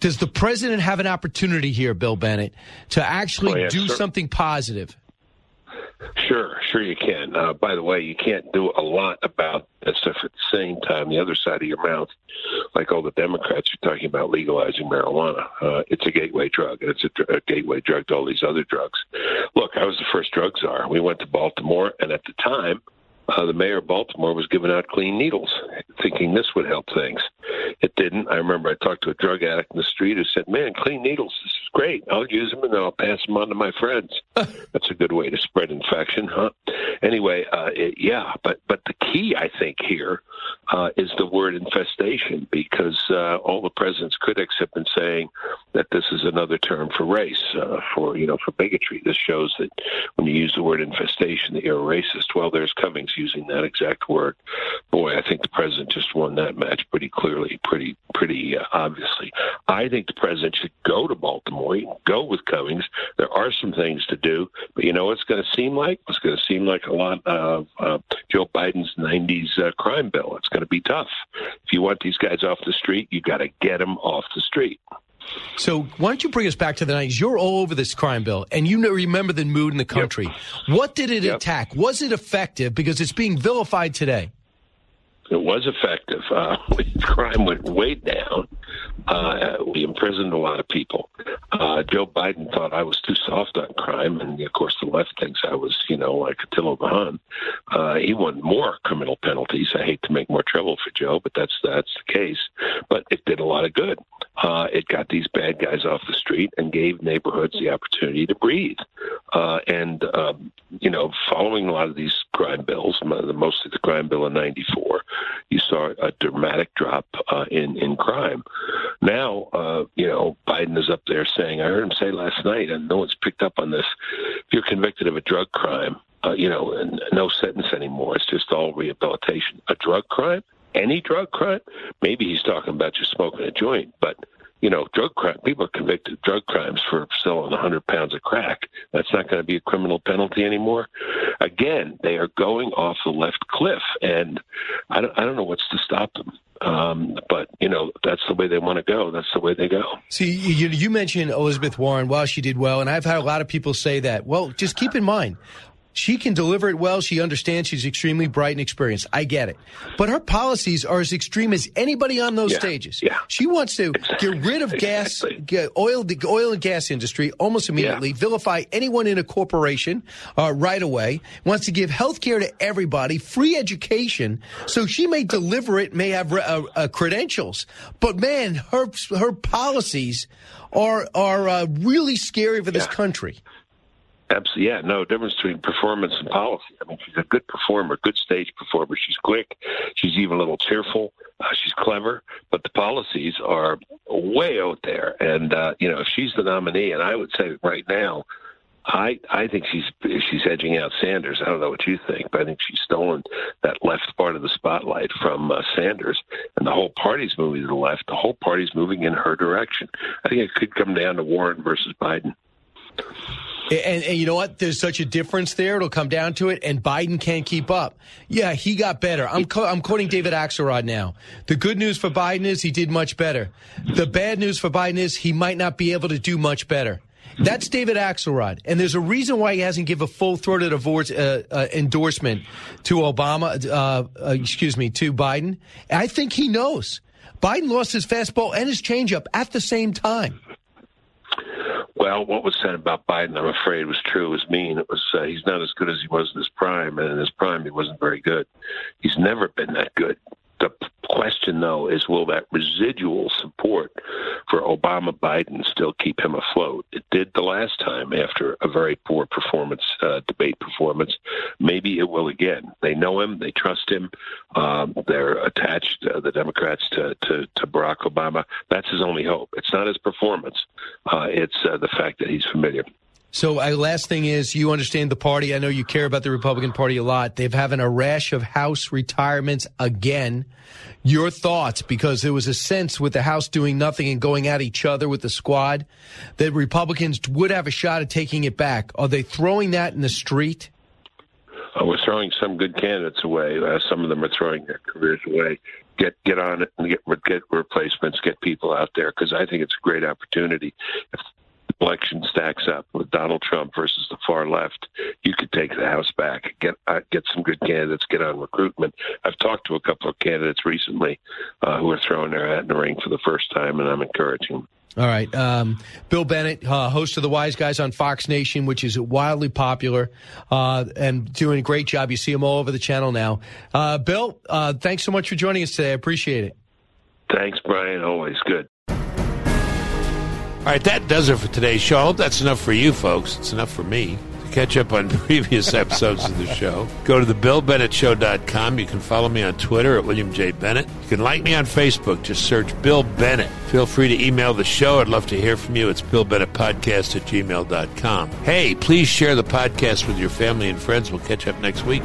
Does 0.00 0.16
the 0.18 0.26
president 0.26 0.82
have 0.82 1.00
an 1.00 1.06
opportunity 1.06 1.72
here, 1.72 1.94
Bill 1.94 2.16
Bennett, 2.16 2.52
to 2.90 3.04
actually 3.06 3.52
Oh, 3.52 3.56
yeah, 3.64 3.68
do 3.68 3.86
sir. 3.88 3.94
something 3.94 4.28
positive? 4.28 4.96
Sure, 6.28 6.56
sure 6.70 6.82
you 6.82 6.96
can. 6.96 7.34
Uh, 7.34 7.52
by 7.54 7.74
the 7.74 7.82
way, 7.82 8.00
you 8.00 8.14
can't 8.14 8.52
do 8.52 8.70
a 8.76 8.82
lot 8.82 9.18
about 9.22 9.68
this 9.82 9.96
if 10.04 10.16
at 10.22 10.32
the 10.32 10.56
same 10.56 10.80
time 10.82 11.08
the 11.08 11.18
other 11.18 11.34
side 11.34 11.62
of 11.62 11.68
your 11.68 11.82
mouth, 11.82 12.08
like 12.74 12.92
all 12.92 13.02
the 13.02 13.12
Democrats 13.12 13.72
are 13.72 13.88
talking 13.88 14.06
about 14.06 14.30
legalizing 14.30 14.88
marijuana. 14.90 15.46
Uh, 15.62 15.82
it's 15.88 16.06
a 16.06 16.10
gateway 16.10 16.48
drug, 16.50 16.82
and 16.82 16.90
it's 16.90 17.04
a, 17.04 17.34
a 17.34 17.40
gateway 17.46 17.80
drug 17.80 18.06
to 18.06 18.14
all 18.14 18.26
these 18.26 18.42
other 18.42 18.64
drugs. 18.64 18.98
Look, 19.54 19.72
I 19.76 19.84
was 19.84 19.96
the 19.96 20.04
first 20.12 20.32
drug 20.32 20.52
czar. 20.58 20.88
We 20.88 21.00
went 21.00 21.20
to 21.20 21.26
Baltimore, 21.26 21.92
and 21.98 22.12
at 22.12 22.24
the 22.24 22.34
time, 22.42 22.82
uh, 23.28 23.46
the 23.46 23.52
mayor 23.52 23.78
of 23.78 23.86
Baltimore 23.86 24.34
was 24.34 24.46
giving 24.48 24.70
out 24.70 24.86
clean 24.88 25.18
needles, 25.18 25.52
thinking 26.02 26.34
this 26.34 26.54
would 26.54 26.66
help 26.66 26.86
things. 26.94 27.20
It 27.80 27.94
didn't. 27.96 28.28
I 28.28 28.36
remember 28.36 28.70
I 28.70 28.84
talked 28.84 29.04
to 29.04 29.10
a 29.10 29.14
drug 29.14 29.42
addict 29.42 29.72
in 29.72 29.78
the 29.78 29.84
street 29.84 30.16
who 30.16 30.24
said, 30.24 30.48
"Man, 30.48 30.72
clean 30.74 31.02
needles, 31.02 31.34
this 31.44 31.52
is 31.52 31.68
great. 31.72 32.04
I'll 32.10 32.26
use 32.26 32.50
them 32.50 32.62
and 32.64 32.72
then 32.72 32.80
I'll 32.80 32.92
pass 32.92 33.24
them 33.26 33.36
on 33.36 33.48
to 33.48 33.54
my 33.54 33.72
friends." 33.78 34.20
That's 34.34 34.90
a 34.90 34.94
good 34.94 35.12
way 35.12 35.30
to 35.30 35.36
spread 35.36 35.70
infection, 35.70 36.28
huh? 36.28 36.50
Anyway, 37.02 37.44
uh, 37.52 37.70
it, 37.74 37.94
yeah, 37.98 38.34
but 38.42 38.60
but 38.68 38.80
the 38.86 38.94
key 38.94 39.34
I 39.36 39.50
think 39.58 39.76
here 39.80 40.22
uh, 40.72 40.90
is 40.96 41.10
the 41.18 41.26
word 41.26 41.54
infestation 41.54 42.46
because 42.50 43.00
uh, 43.10 43.36
all 43.36 43.62
the 43.62 43.70
president's 43.70 44.16
critics 44.16 44.56
have 44.58 44.70
been 44.72 44.86
saying 44.96 45.28
that 45.72 45.86
this 45.92 46.04
is 46.12 46.24
another 46.24 46.58
term 46.58 46.88
for 46.96 47.04
race, 47.04 47.42
uh, 47.54 47.80
for 47.94 48.16
you 48.16 48.26
know, 48.26 48.38
for 48.44 48.52
bigotry. 48.52 49.02
This 49.04 49.16
shows 49.16 49.54
that 49.58 49.70
when 50.16 50.26
you 50.26 50.34
use 50.34 50.54
the 50.54 50.62
word 50.62 50.80
infestation, 50.80 51.54
that 51.54 51.64
you're 51.64 51.80
a 51.80 52.02
racist. 52.02 52.34
Well, 52.34 52.50
there's 52.50 52.72
Cummings 52.72 53.14
using 53.16 53.46
that 53.48 53.64
exact 53.64 54.08
word. 54.08 54.36
Boy, 54.90 55.16
I 55.16 55.22
think 55.22 55.42
the 55.42 55.48
president 55.48 55.90
just 55.90 56.14
won 56.14 56.34
that 56.36 56.56
match 56.56 56.86
pretty 56.90 57.08
clearly, 57.08 57.35
pretty 57.64 57.96
pretty 58.14 58.56
uh, 58.56 58.64
obviously. 58.72 59.32
I 59.68 59.88
think 59.88 60.06
the 60.06 60.14
president 60.14 60.56
should 60.56 60.72
go 60.84 61.06
to 61.06 61.14
Baltimore, 61.14 61.76
go 62.04 62.24
with 62.24 62.44
Cummings. 62.44 62.84
There 63.18 63.32
are 63.32 63.52
some 63.52 63.72
things 63.72 64.04
to 64.06 64.16
do, 64.16 64.50
but 64.74 64.84
you 64.84 64.92
know 64.92 65.06
what 65.06 65.12
it's 65.12 65.24
going 65.24 65.42
to 65.42 65.56
seem 65.56 65.76
like? 65.76 66.00
It's 66.08 66.18
going 66.18 66.36
to 66.36 66.42
seem 66.42 66.66
like 66.66 66.86
a 66.86 66.92
lot 66.94 67.26
of 67.26 67.66
uh, 67.78 67.98
Joe 68.30 68.46
Biden's 68.54 68.94
'90s 68.98 69.58
uh, 69.58 69.72
crime 69.72 70.10
bill. 70.10 70.36
It's 70.36 70.48
going 70.48 70.62
to 70.62 70.66
be 70.66 70.80
tough. 70.80 71.08
If 71.34 71.72
you 71.72 71.82
want 71.82 72.00
these 72.00 72.16
guys 72.16 72.42
off 72.42 72.58
the 72.64 72.72
street, 72.72 73.08
you 73.10 73.20
got 73.20 73.38
to 73.38 73.48
get 73.60 73.78
them 73.78 73.96
off 73.98 74.24
the 74.34 74.40
street. 74.40 74.80
So 75.56 75.82
why 75.98 76.10
don't 76.10 76.22
you 76.22 76.30
bring 76.30 76.46
us 76.46 76.54
back 76.54 76.76
to 76.76 76.84
the 76.84 76.92
90s? 76.92 77.18
You're 77.18 77.38
all 77.38 77.60
over 77.60 77.74
this 77.74 77.94
crime 77.94 78.24
bill, 78.24 78.46
and 78.52 78.66
you 78.66 78.80
remember 78.92 79.32
the 79.32 79.44
mood 79.44 79.72
in 79.72 79.78
the 79.78 79.84
country. 79.84 80.26
Yep. 80.26 80.78
What 80.78 80.94
did 80.94 81.10
it 81.10 81.24
yep. 81.24 81.36
attack? 81.36 81.74
Was 81.74 82.02
it 82.02 82.12
effective? 82.12 82.74
Because 82.74 83.00
it's 83.00 83.12
being 83.12 83.38
vilified 83.38 83.94
today. 83.94 84.30
It 85.30 85.42
was 85.42 85.66
effective. 85.66 86.22
Uh, 86.36 86.58
crime 87.02 87.46
went 87.46 87.62
way 87.64 87.94
down. 87.94 88.46
Uh, 89.08 89.56
we 89.66 89.82
imprisoned 89.84 90.32
a 90.32 90.36
lot 90.36 90.60
of 90.60 90.68
people. 90.68 91.08
Uh, 91.52 91.82
Joe 91.82 92.06
Biden 92.06 92.52
thought 92.52 92.74
I 92.74 92.82
was 92.82 93.00
too 93.00 93.14
soft 93.14 93.56
on 93.56 93.72
crime, 93.78 94.20
and 94.20 94.38
of 94.40 94.52
course 94.52 94.76
the 94.80 94.88
left 94.88 95.18
thinks 95.18 95.40
I 95.48 95.54
was, 95.54 95.76
you 95.88 95.96
know, 95.96 96.14
like 96.14 96.38
Attila 96.42 96.76
the. 96.76 97.20
Uh, 97.70 97.94
he 97.94 98.12
wanted 98.12 98.44
more 98.44 98.78
criminal 98.84 99.16
penalties. 99.22 99.70
I 99.74 99.82
hate 99.84 100.02
to 100.02 100.12
make 100.12 100.28
more 100.28 100.42
trouble 100.42 100.76
for 100.82 100.90
Joe, 100.90 101.20
but 101.20 101.32
that's 101.34 101.58
that's 101.62 101.94
the 102.06 102.12
case. 102.12 102.48
But 102.90 103.04
it 103.10 103.24
did 103.24 103.40
a 103.40 103.44
lot 103.44 103.64
of 103.64 103.72
good. 103.72 103.98
Uh, 104.38 104.66
it 104.72 104.86
got 104.88 105.08
these 105.08 105.26
bad 105.28 105.58
guys 105.58 105.84
off 105.84 106.02
the 106.06 106.14
street 106.14 106.52
and 106.58 106.72
gave 106.72 107.02
neighborhoods 107.02 107.58
the 107.58 107.70
opportunity 107.70 108.26
to 108.26 108.34
breathe. 108.34 108.76
Uh, 109.32 109.60
and 109.66 110.04
um, 110.14 110.52
you 110.80 110.90
know, 110.90 111.12
following 111.28 111.68
a 111.68 111.72
lot 111.72 111.88
of 111.88 111.96
these 111.96 112.24
crime 112.32 112.62
bills, 112.64 113.00
mostly 113.04 113.70
the 113.72 113.78
crime 113.78 114.08
bill 114.08 114.26
in 114.26 114.32
'94, 114.34 115.02
you 115.50 115.58
saw 115.58 115.92
a 116.02 116.12
dramatic 116.20 116.74
drop 116.74 117.06
uh, 117.28 117.44
in 117.50 117.76
in 117.76 117.96
crime. 117.96 118.42
Now, 119.00 119.48
uh, 119.52 119.84
you 119.94 120.06
know, 120.06 120.36
Biden 120.46 120.78
is 120.78 120.90
up 120.90 121.02
there 121.06 121.26
saying, 121.26 121.60
I 121.60 121.66
heard 121.66 121.84
him 121.84 121.92
say 121.98 122.10
last 122.10 122.44
night, 122.44 122.70
and 122.70 122.88
no 122.88 122.98
one's 122.98 123.14
picked 123.14 123.42
up 123.42 123.54
on 123.58 123.70
this. 123.70 123.86
If 124.38 124.44
you're 124.52 124.62
convicted 124.62 125.06
of 125.06 125.16
a 125.16 125.20
drug 125.20 125.52
crime, 125.52 125.96
uh, 126.24 126.32
you 126.32 126.48
know, 126.48 126.72
no 127.12 127.28
sentence 127.28 127.72
anymore. 127.72 128.16
It's 128.16 128.26
just 128.26 128.50
all 128.50 128.72
rehabilitation. 128.72 129.60
A 129.68 129.74
drug 129.76 130.08
crime, 130.08 130.42
any 130.76 131.00
drug 131.00 131.30
crime, 131.30 131.60
maybe 132.02 132.26
he's 132.26 132.42
talking 132.42 132.74
about 132.74 132.94
just 132.94 133.10
smoking 133.12 133.40
a 133.40 133.50
joint, 133.50 133.94
but 134.00 134.16
you 134.60 134.70
know, 134.70 134.86
drug 134.94 135.14
crime. 135.14 135.38
People 135.44 135.64
are 135.64 135.68
convicted 135.68 136.14
of 136.14 136.22
drug 136.22 136.46
crimes 136.46 136.82
for 136.88 137.06
selling 137.22 137.52
a 137.52 137.56
100 137.56 137.86
pounds 137.86 138.14
of 138.14 138.22
crack. 138.22 138.62
That's 138.92 139.12
not 139.12 139.28
going 139.28 139.40
to 139.40 139.46
be 139.46 139.56
a 139.56 139.60
criminal 139.60 140.00
penalty 140.00 140.44
anymore. 140.44 140.88
Again, 141.40 141.98
they 142.02 142.16
are 142.16 142.28
going 142.38 142.70
off 142.70 142.96
the 143.04 143.10
left 143.10 143.46
cliff, 143.48 143.82
and 144.00 144.40
I 144.88 145.02
don't, 145.02 145.18
I 145.18 145.24
don't 145.24 145.36
know 145.36 145.44
what's 145.44 145.68
to 145.68 145.78
stop 145.78 146.12
them. 146.14 146.32
Um, 146.62 147.18
but 147.28 147.48
you 147.60 147.68
know, 147.68 147.92
that's 148.02 148.22
the 148.28 148.34
way 148.34 148.48
they 148.48 148.58
want 148.58 148.78
to 148.78 148.82
go. 148.82 149.10
That's 149.10 149.30
the 149.34 149.40
way 149.40 149.52
they 149.52 149.68
go. 149.68 149.82
See, 150.08 150.32
you, 150.32 150.68
you 150.68 150.88
mentioned 150.88 151.30
Elizabeth 151.30 151.78
Warren. 151.78 152.08
Well, 152.08 152.24
she 152.24 152.40
did 152.40 152.56
well, 152.56 152.80
and 152.80 152.88
I've 152.88 153.04
had 153.04 153.18
a 153.18 153.22
lot 153.22 153.42
of 153.42 153.48
people 153.48 153.74
say 153.74 154.00
that. 154.00 154.26
Well, 154.26 154.48
just 154.50 154.74
keep 154.74 154.94
in 154.94 155.04
mind, 155.04 155.36
she 155.96 156.18
can 156.18 156.34
deliver 156.34 156.68
it 156.68 156.78
well. 156.78 157.00
She 157.00 157.22
understands 157.22 157.70
she's 157.70 157.86
extremely 157.86 158.26
bright 158.26 158.52
and 158.52 158.60
experienced. 158.60 159.06
I 159.14 159.24
get 159.24 159.48
it. 159.48 159.56
But 159.96 160.10
her 160.10 160.20
policies 160.20 160.84
are 160.84 161.00
as 161.00 161.10
extreme 161.10 161.54
as 161.54 161.70
anybody 161.74 162.20
on 162.20 162.34
those 162.34 162.52
yeah, 162.52 162.58
stages. 162.58 163.00
Yeah. 163.02 163.18
She 163.28 163.46
wants 163.46 163.76
to 163.76 163.92
exactly. 163.94 164.32
get 164.32 164.44
rid 164.44 164.62
of 164.62 164.72
gas, 164.72 165.24
get 165.46 165.70
oil, 165.74 166.04
the 166.04 166.20
oil 166.26 166.52
and 166.52 166.60
gas 166.60 166.90
industry 166.90 167.32
almost 167.38 167.70
immediately, 167.70 168.10
yeah. 168.10 168.14
vilify 168.14 168.64
anyone 168.72 169.06
in 169.06 169.16
a 169.16 169.24
corporation 169.24 170.02
uh, 170.36 170.52
right 170.54 170.82
away, 170.82 171.22
wants 171.44 171.64
to 171.64 171.72
give 171.72 171.88
health 171.88 172.20
care 172.20 172.40
to 172.40 172.62
everybody, 172.62 173.16
free 173.16 173.56
education. 173.56 174.42
So 174.66 174.84
she 174.84 175.06
may 175.06 175.24
deliver 175.24 175.78
it, 175.78 175.94
may 175.94 176.10
have 176.10 176.30
uh, 176.30 176.62
uh, 176.76 176.88
credentials. 176.88 177.66
But 178.00 178.18
man, 178.18 178.56
her, 178.70 178.88
her 179.16 179.32
policies 179.32 180.26
are, 180.74 181.08
are 181.14 181.48
uh, 181.48 181.66
really 181.70 182.16
scary 182.16 182.62
for 182.62 182.70
this 182.70 182.86
country. 182.86 183.38
Absolutely, 184.28 184.66
yeah. 184.66 184.80
No 184.80 185.04
difference 185.04 185.34
between 185.34 185.58
performance 185.58 186.14
and 186.18 186.28
policy. 186.28 186.74
I 186.82 186.88
mean, 186.88 186.98
she's 187.04 187.16
a 187.16 187.22
good 187.22 187.46
performer, 187.46 187.98
good 188.02 188.16
stage 188.16 188.52
performer. 188.56 188.96
She's 188.96 189.16
quick. 189.16 189.56
She's 189.94 190.16
even 190.16 190.36
a 190.36 190.38
little 190.40 190.56
cheerful. 190.56 191.12
Uh, 191.38 191.46
she's 191.62 191.72
clever, 191.74 192.22
but 192.50 192.62
the 192.62 192.70
policies 192.70 193.34
are 193.44 193.78
way 194.08 194.60
out 194.60 194.80
there. 194.82 195.14
And 195.20 195.54
uh, 195.54 195.74
you 195.78 195.88
know, 195.88 196.00
if 196.00 196.08
she's 196.08 196.32
the 196.34 196.42
nominee, 196.42 196.92
and 196.92 197.02
I 197.02 197.14
would 197.14 197.30
say 197.36 197.56
right 197.62 197.84
now, 197.88 198.24
I 198.86 199.20
I 199.30 199.46
think 199.46 199.64
she's 199.66 199.84
she's 200.02 200.46
edging 200.48 200.76
out 200.76 200.92
Sanders. 201.00 201.40
I 201.40 201.46
don't 201.46 201.60
know 201.60 201.70
what 201.70 201.86
you 201.86 201.98
think, 202.08 202.30
but 202.32 202.40
I 202.40 202.44
think 202.44 202.58
she's 202.60 202.80
stolen 202.80 203.22
that 203.62 203.76
left 203.82 204.16
part 204.16 204.34
of 204.34 204.42
the 204.42 204.48
spotlight 204.48 205.12
from 205.20 205.52
uh, 205.52 205.62
Sanders, 205.76 206.20
and 206.56 206.66
the 206.66 206.72
whole 206.72 206.90
party's 206.90 207.36
moving 207.38 207.62
to 207.62 207.68
the 207.68 207.74
left. 207.74 208.06
The 208.08 208.16
whole 208.16 208.34
party's 208.34 208.74
moving 208.74 209.02
in 209.02 209.12
her 209.12 209.36
direction. 209.36 209.88
I 210.24 210.28
think 210.28 210.40
it 210.40 210.54
could 210.54 210.74
come 210.74 210.94
down 210.94 211.16
to 211.16 211.22
Warren 211.22 211.62
versus 211.62 211.92
Biden. 212.00 212.34
And, 213.70 214.04
and, 214.04 214.16
you 214.16 214.26
know 214.26 214.36
what? 214.36 214.58
There's 214.58 214.78
such 214.78 215.00
a 215.00 215.04
difference 215.04 215.54
there. 215.54 215.76
It'll 215.76 215.88
come 215.88 216.08
down 216.08 216.34
to 216.34 216.50
it, 216.50 216.60
and 216.62 216.80
Biden 216.80 217.20
can't 217.20 217.44
keep 217.44 217.68
up. 217.68 217.98
Yeah, 218.28 218.52
he 218.52 218.76
got 218.76 219.00
better. 219.00 219.28
I'm 219.28 219.44
co- 219.44 219.66
I'm 219.66 219.80
quoting 219.80 220.06
David 220.06 220.32
Axelrod 220.32 220.84
now. 220.84 221.14
The 221.46 221.56
good 221.56 221.76
news 221.76 221.98
for 221.98 222.08
Biden 222.08 222.44
is 222.44 222.62
he 222.62 222.70
did 222.70 222.90
much 222.90 223.16
better. 223.16 223.50
The 223.94 224.06
bad 224.06 224.38
news 224.38 224.60
for 224.60 224.70
Biden 224.70 224.98
is 224.98 225.16
he 225.16 225.32
might 225.32 225.56
not 225.56 225.76
be 225.76 225.92
able 225.94 226.08
to 226.10 226.18
do 226.18 226.38
much 226.38 226.68
better. 226.68 227.00
That's 227.38 227.68
David 227.68 227.96
Axelrod, 227.96 228.60
and 228.64 228.80
there's 228.80 228.94
a 228.94 229.00
reason 229.00 229.38
why 229.38 229.54
he 229.54 229.60
hasn't 229.60 229.86
given 229.86 230.04
a 230.04 230.06
full-throated 230.06 230.72
uh, 230.72 231.42
uh, 231.50 231.66
endorsement 231.74 232.42
to 232.84 232.96
Obama. 232.96 233.66
Uh, 233.66 234.04
uh, 234.18 234.30
excuse 234.30 234.76
me, 234.76 234.90
to 234.90 235.12
Biden. 235.12 235.58
I 235.90 236.06
think 236.06 236.32
he 236.32 236.48
knows. 236.48 237.00
Biden 237.42 237.68
lost 237.68 237.92
his 237.92 238.06
fastball 238.06 238.56
and 238.56 238.68
his 238.68 238.80
changeup 238.80 239.26
at 239.34 239.52
the 239.52 239.60
same 239.60 239.92
time. 239.92 240.40
Well, 241.96 242.26
what 242.26 242.44
was 242.44 242.54
said 242.60 242.74
about 242.74 243.06
Biden, 243.06 243.38
I'm 243.38 243.46
afraid, 243.46 243.86
was 243.86 244.00
true. 244.02 244.26
It 244.26 244.28
was 244.28 244.50
mean. 244.50 244.78
It 244.78 244.88
was 244.90 245.02
uh, 245.14 245.22
he's 245.22 245.46
not 245.46 245.62
as 245.62 245.72
good 245.72 245.88
as 245.88 246.00
he 246.02 246.08
was 246.08 246.30
in 246.34 246.38
his 246.38 246.50
prime, 246.50 246.98
and 246.98 247.10
in 247.10 247.18
his 247.18 247.30
prime, 247.30 247.64
he 247.64 247.70
wasn't 247.70 248.00
very 248.00 248.20
good. 248.20 248.46
He's 249.00 249.16
never 249.16 249.48
been 249.48 249.72
that 249.72 249.94
good. 249.94 250.18
The 250.58 250.70
question, 251.08 251.60
though, 251.60 251.88
is 251.88 252.08
will 252.08 252.26
that 252.26 252.46
residual 252.50 253.30
support 253.40 253.92
for 254.48 254.60
Obama 254.60 255.12
Biden 255.12 255.64
still 255.66 255.92
keep 255.94 256.20
him 256.20 256.34
afloat? 256.34 256.86
It 256.92 257.04
did 257.10 257.30
the 257.34 257.42
last 257.42 257.78
time 257.80 258.12
after 258.12 258.56
a 258.60 258.68
very 258.68 258.96
poor 258.96 259.26
performance, 259.26 259.82
uh, 260.02 260.20
debate 260.26 260.58
performance. 260.58 261.16
Maybe 261.60 261.98
it 261.98 262.08
will 262.08 262.28
again. 262.28 262.72
They 262.80 262.94
know 262.94 263.20
him, 263.20 263.38
they 263.38 263.50
trust 263.52 263.90
him, 263.90 264.10
um, 264.54 264.94
they're 265.06 265.44
attached, 265.44 266.06
uh, 266.06 266.20
the 266.20 266.32
Democrats, 266.32 266.88
to, 266.92 267.14
to, 267.22 267.46
to, 267.56 267.66
Barack 267.66 267.98
Obama. 267.98 268.44
That's 268.70 268.88
his 268.88 269.02
only 269.02 269.24
hope. 269.24 269.50
It's 269.56 269.72
not 269.72 269.86
his 269.86 269.98
performance, 269.98 270.64
uh, 271.12 271.26
it's 271.30 271.56
uh, 271.64 271.76
the 271.76 271.88
fact 271.88 272.18
that 272.20 272.30
he's 272.30 272.44
familiar. 272.44 272.84
So, 273.36 273.60
uh, 273.60 273.76
last 273.76 274.06
thing 274.06 274.24
is, 274.24 274.54
you 274.54 274.72
understand 274.72 275.10
the 275.10 275.16
party. 275.16 275.54
I 275.54 275.58
know 275.58 275.68
you 275.68 275.84
care 275.84 276.06
about 276.06 276.22
the 276.22 276.30
Republican 276.30 276.72
Party 276.72 276.96
a 276.96 277.02
lot. 277.02 277.36
They've 277.36 277.52
having 277.52 277.80
a 277.80 277.90
rash 277.90 278.32
of 278.32 278.42
House 278.42 278.92
retirements 278.92 279.66
again. 279.78 280.46
Your 281.02 281.30
thoughts, 281.30 281.82
because 281.82 282.22
there 282.22 282.32
was 282.32 282.46
a 282.46 282.54
sense 282.54 282.98
with 282.98 283.12
the 283.12 283.20
House 283.20 283.48
doing 283.48 283.76
nothing 283.76 284.08
and 284.08 284.22
going 284.22 284.48
at 284.48 284.62
each 284.62 284.86
other 284.86 285.06
with 285.06 285.20
the 285.20 285.28
squad, 285.28 285.84
that 286.38 286.52
Republicans 286.52 287.20
would 287.28 287.50
have 287.50 287.66
a 287.66 287.70
shot 287.70 288.00
at 288.00 288.08
taking 288.08 288.44
it 288.44 288.56
back. 288.56 288.90
Are 288.94 289.06
they 289.06 289.20
throwing 289.20 289.72
that 289.72 289.92
in 289.92 290.00
the 290.00 290.08
street? 290.08 290.70
Uh, 291.78 291.84
we're 291.84 292.02
throwing 292.02 292.32
some 292.40 292.56
good 292.56 292.74
candidates 292.80 293.22
away. 293.22 293.58
Uh, 293.58 293.78
some 293.86 294.02
of 294.02 294.08
them 294.08 294.24
are 294.24 294.30
throwing 294.34 294.64
their 294.64 294.80
careers 294.86 295.20
away. 295.26 295.60
Get 295.98 296.16
get 296.24 296.38
on 296.38 296.62
it 296.62 296.72
and 296.78 296.88
get 296.88 297.00
get 297.26 297.42
replacements. 297.50 298.18
Get 298.24 298.40
people 298.40 298.72
out 298.72 298.92
there 298.96 299.12
because 299.14 299.34
I 299.34 299.44
think 299.44 299.62
it's 299.62 299.74
a 299.78 299.82
great 299.82 300.04
opportunity. 300.04 300.72
If 301.12 301.20
election 301.80 302.22
stacks 302.30 302.66
up 302.68 302.86
with 302.92 303.10
Donald 303.10 303.42
Trump 303.42 303.72
versus 303.74 304.06
the 304.10 304.16
far 304.26 304.48
left, 304.48 304.88
you 305.22 305.34
could 305.36 305.52
take 305.52 305.70
the 305.70 305.86
House 305.86 306.10
back, 306.16 306.54
get 306.60 306.74
uh, 306.86 307.00
get 307.10 307.24
some 307.32 307.42
good 307.42 307.60
candidates, 307.60 308.06
get 308.08 308.22
on 308.22 308.38
recruitment. 308.38 308.94
I've 309.24 309.38
talked 309.38 309.66
to 309.68 309.74
a 309.74 309.80
couple 309.80 310.08
of 310.08 310.18
candidates 310.18 310.64
recently 310.64 311.20
uh, 311.62 311.78
who 311.78 311.90
are 311.90 312.00
throwing 312.06 312.30
their 312.30 312.48
hat 312.48 312.62
in 312.62 312.68
the 312.68 312.76
ring 312.76 312.96
for 313.02 313.10
the 313.10 313.18
first 313.24 313.52
time, 313.52 313.80
and 313.80 313.88
I'm 313.88 314.02
encouraging 314.02 314.56
them. 314.56 314.68
All 314.96 315.06
right. 315.06 315.32
Um, 315.34 315.78
Bill 316.08 316.24
Bennett, 316.24 316.64
uh, 316.64 316.88
host 316.88 317.18
of 317.18 317.22
The 317.22 317.28
Wise 317.28 317.54
Guys 317.54 317.80
on 317.80 317.92
Fox 317.92 318.28
Nation, 318.28 318.64
which 318.64 318.82
is 318.82 318.98
wildly 318.98 319.50
popular 319.50 320.10
uh, 320.50 320.86
and 320.96 321.30
doing 321.30 321.58
a 321.58 321.62
great 321.62 321.86
job. 321.86 322.10
You 322.10 322.16
see 322.16 322.32
him 322.32 322.42
all 322.42 322.58
over 322.60 322.72
the 322.72 322.78
channel 322.78 323.12
now. 323.12 323.40
Uh, 323.74 323.98
Bill, 323.98 324.40
uh, 324.48 324.72
thanks 324.72 325.02
so 325.02 325.12
much 325.12 325.28
for 325.28 325.34
joining 325.34 325.62
us 325.62 325.72
today. 325.72 325.90
I 325.90 325.94
appreciate 325.94 326.44
it. 326.44 326.56
Thanks, 327.30 327.58
Brian. 327.62 328.02
Always 328.02 328.36
good. 328.46 328.68
All 330.66 330.72
right, 330.72 330.82
that 330.82 331.06
does 331.06 331.28
it 331.28 331.38
for 331.38 331.46
today's 331.46 331.80
show. 331.80 331.96
I 331.96 332.02
hope 332.02 332.16
that's 332.16 332.40
enough 332.40 332.60
for 332.60 332.72
you 332.72 332.92
folks. 332.92 333.38
It's 333.38 333.52
enough 333.52 333.70
for 333.70 333.84
me. 333.84 334.18
To 334.46 334.52
catch 334.52 334.76
up 334.76 334.92
on 334.92 335.08
previous 335.26 335.72
episodes 335.74 336.24
of 336.24 336.36
the 336.38 336.46
show, 336.54 336.88
go 337.04 337.24
to 337.24 337.34
thebillbennettshow.com. 337.34 338.80
You 338.80 338.86
can 338.86 338.98
follow 338.98 339.28
me 339.28 339.44
on 339.44 339.56
Twitter 339.58 339.96
at 339.96 340.04
William 340.04 340.32
J. 340.32 340.50
Bennett. 340.50 340.88
You 341.02 341.08
can 341.08 341.20
like 341.20 341.44
me 341.44 341.54
on 341.54 341.66
Facebook. 341.66 342.20
Just 342.24 342.46
search 342.46 342.82
Bill 342.82 343.04
Bennett. 343.04 343.48
Feel 343.68 343.86
free 343.86 344.08
to 344.08 344.20
email 344.24 344.54
the 344.54 344.64
show. 344.64 344.98
I'd 344.98 345.06
love 345.06 345.26
to 345.28 345.40
hear 345.40 345.56
from 345.56 345.76
you. 345.76 345.88
It's 345.88 346.02
BillBennettPodcast 346.02 347.14
at 347.14 347.22
gmail.com. 347.22 348.30
Hey, 348.42 348.74
please 348.74 349.06
share 349.06 349.36
the 349.36 349.44
podcast 349.44 350.08
with 350.08 350.18
your 350.18 350.30
family 350.30 350.68
and 350.68 350.80
friends. 350.80 351.12
We'll 351.12 351.20
catch 351.20 351.46
up 351.46 351.60
next 351.60 351.86
week. 351.86 352.02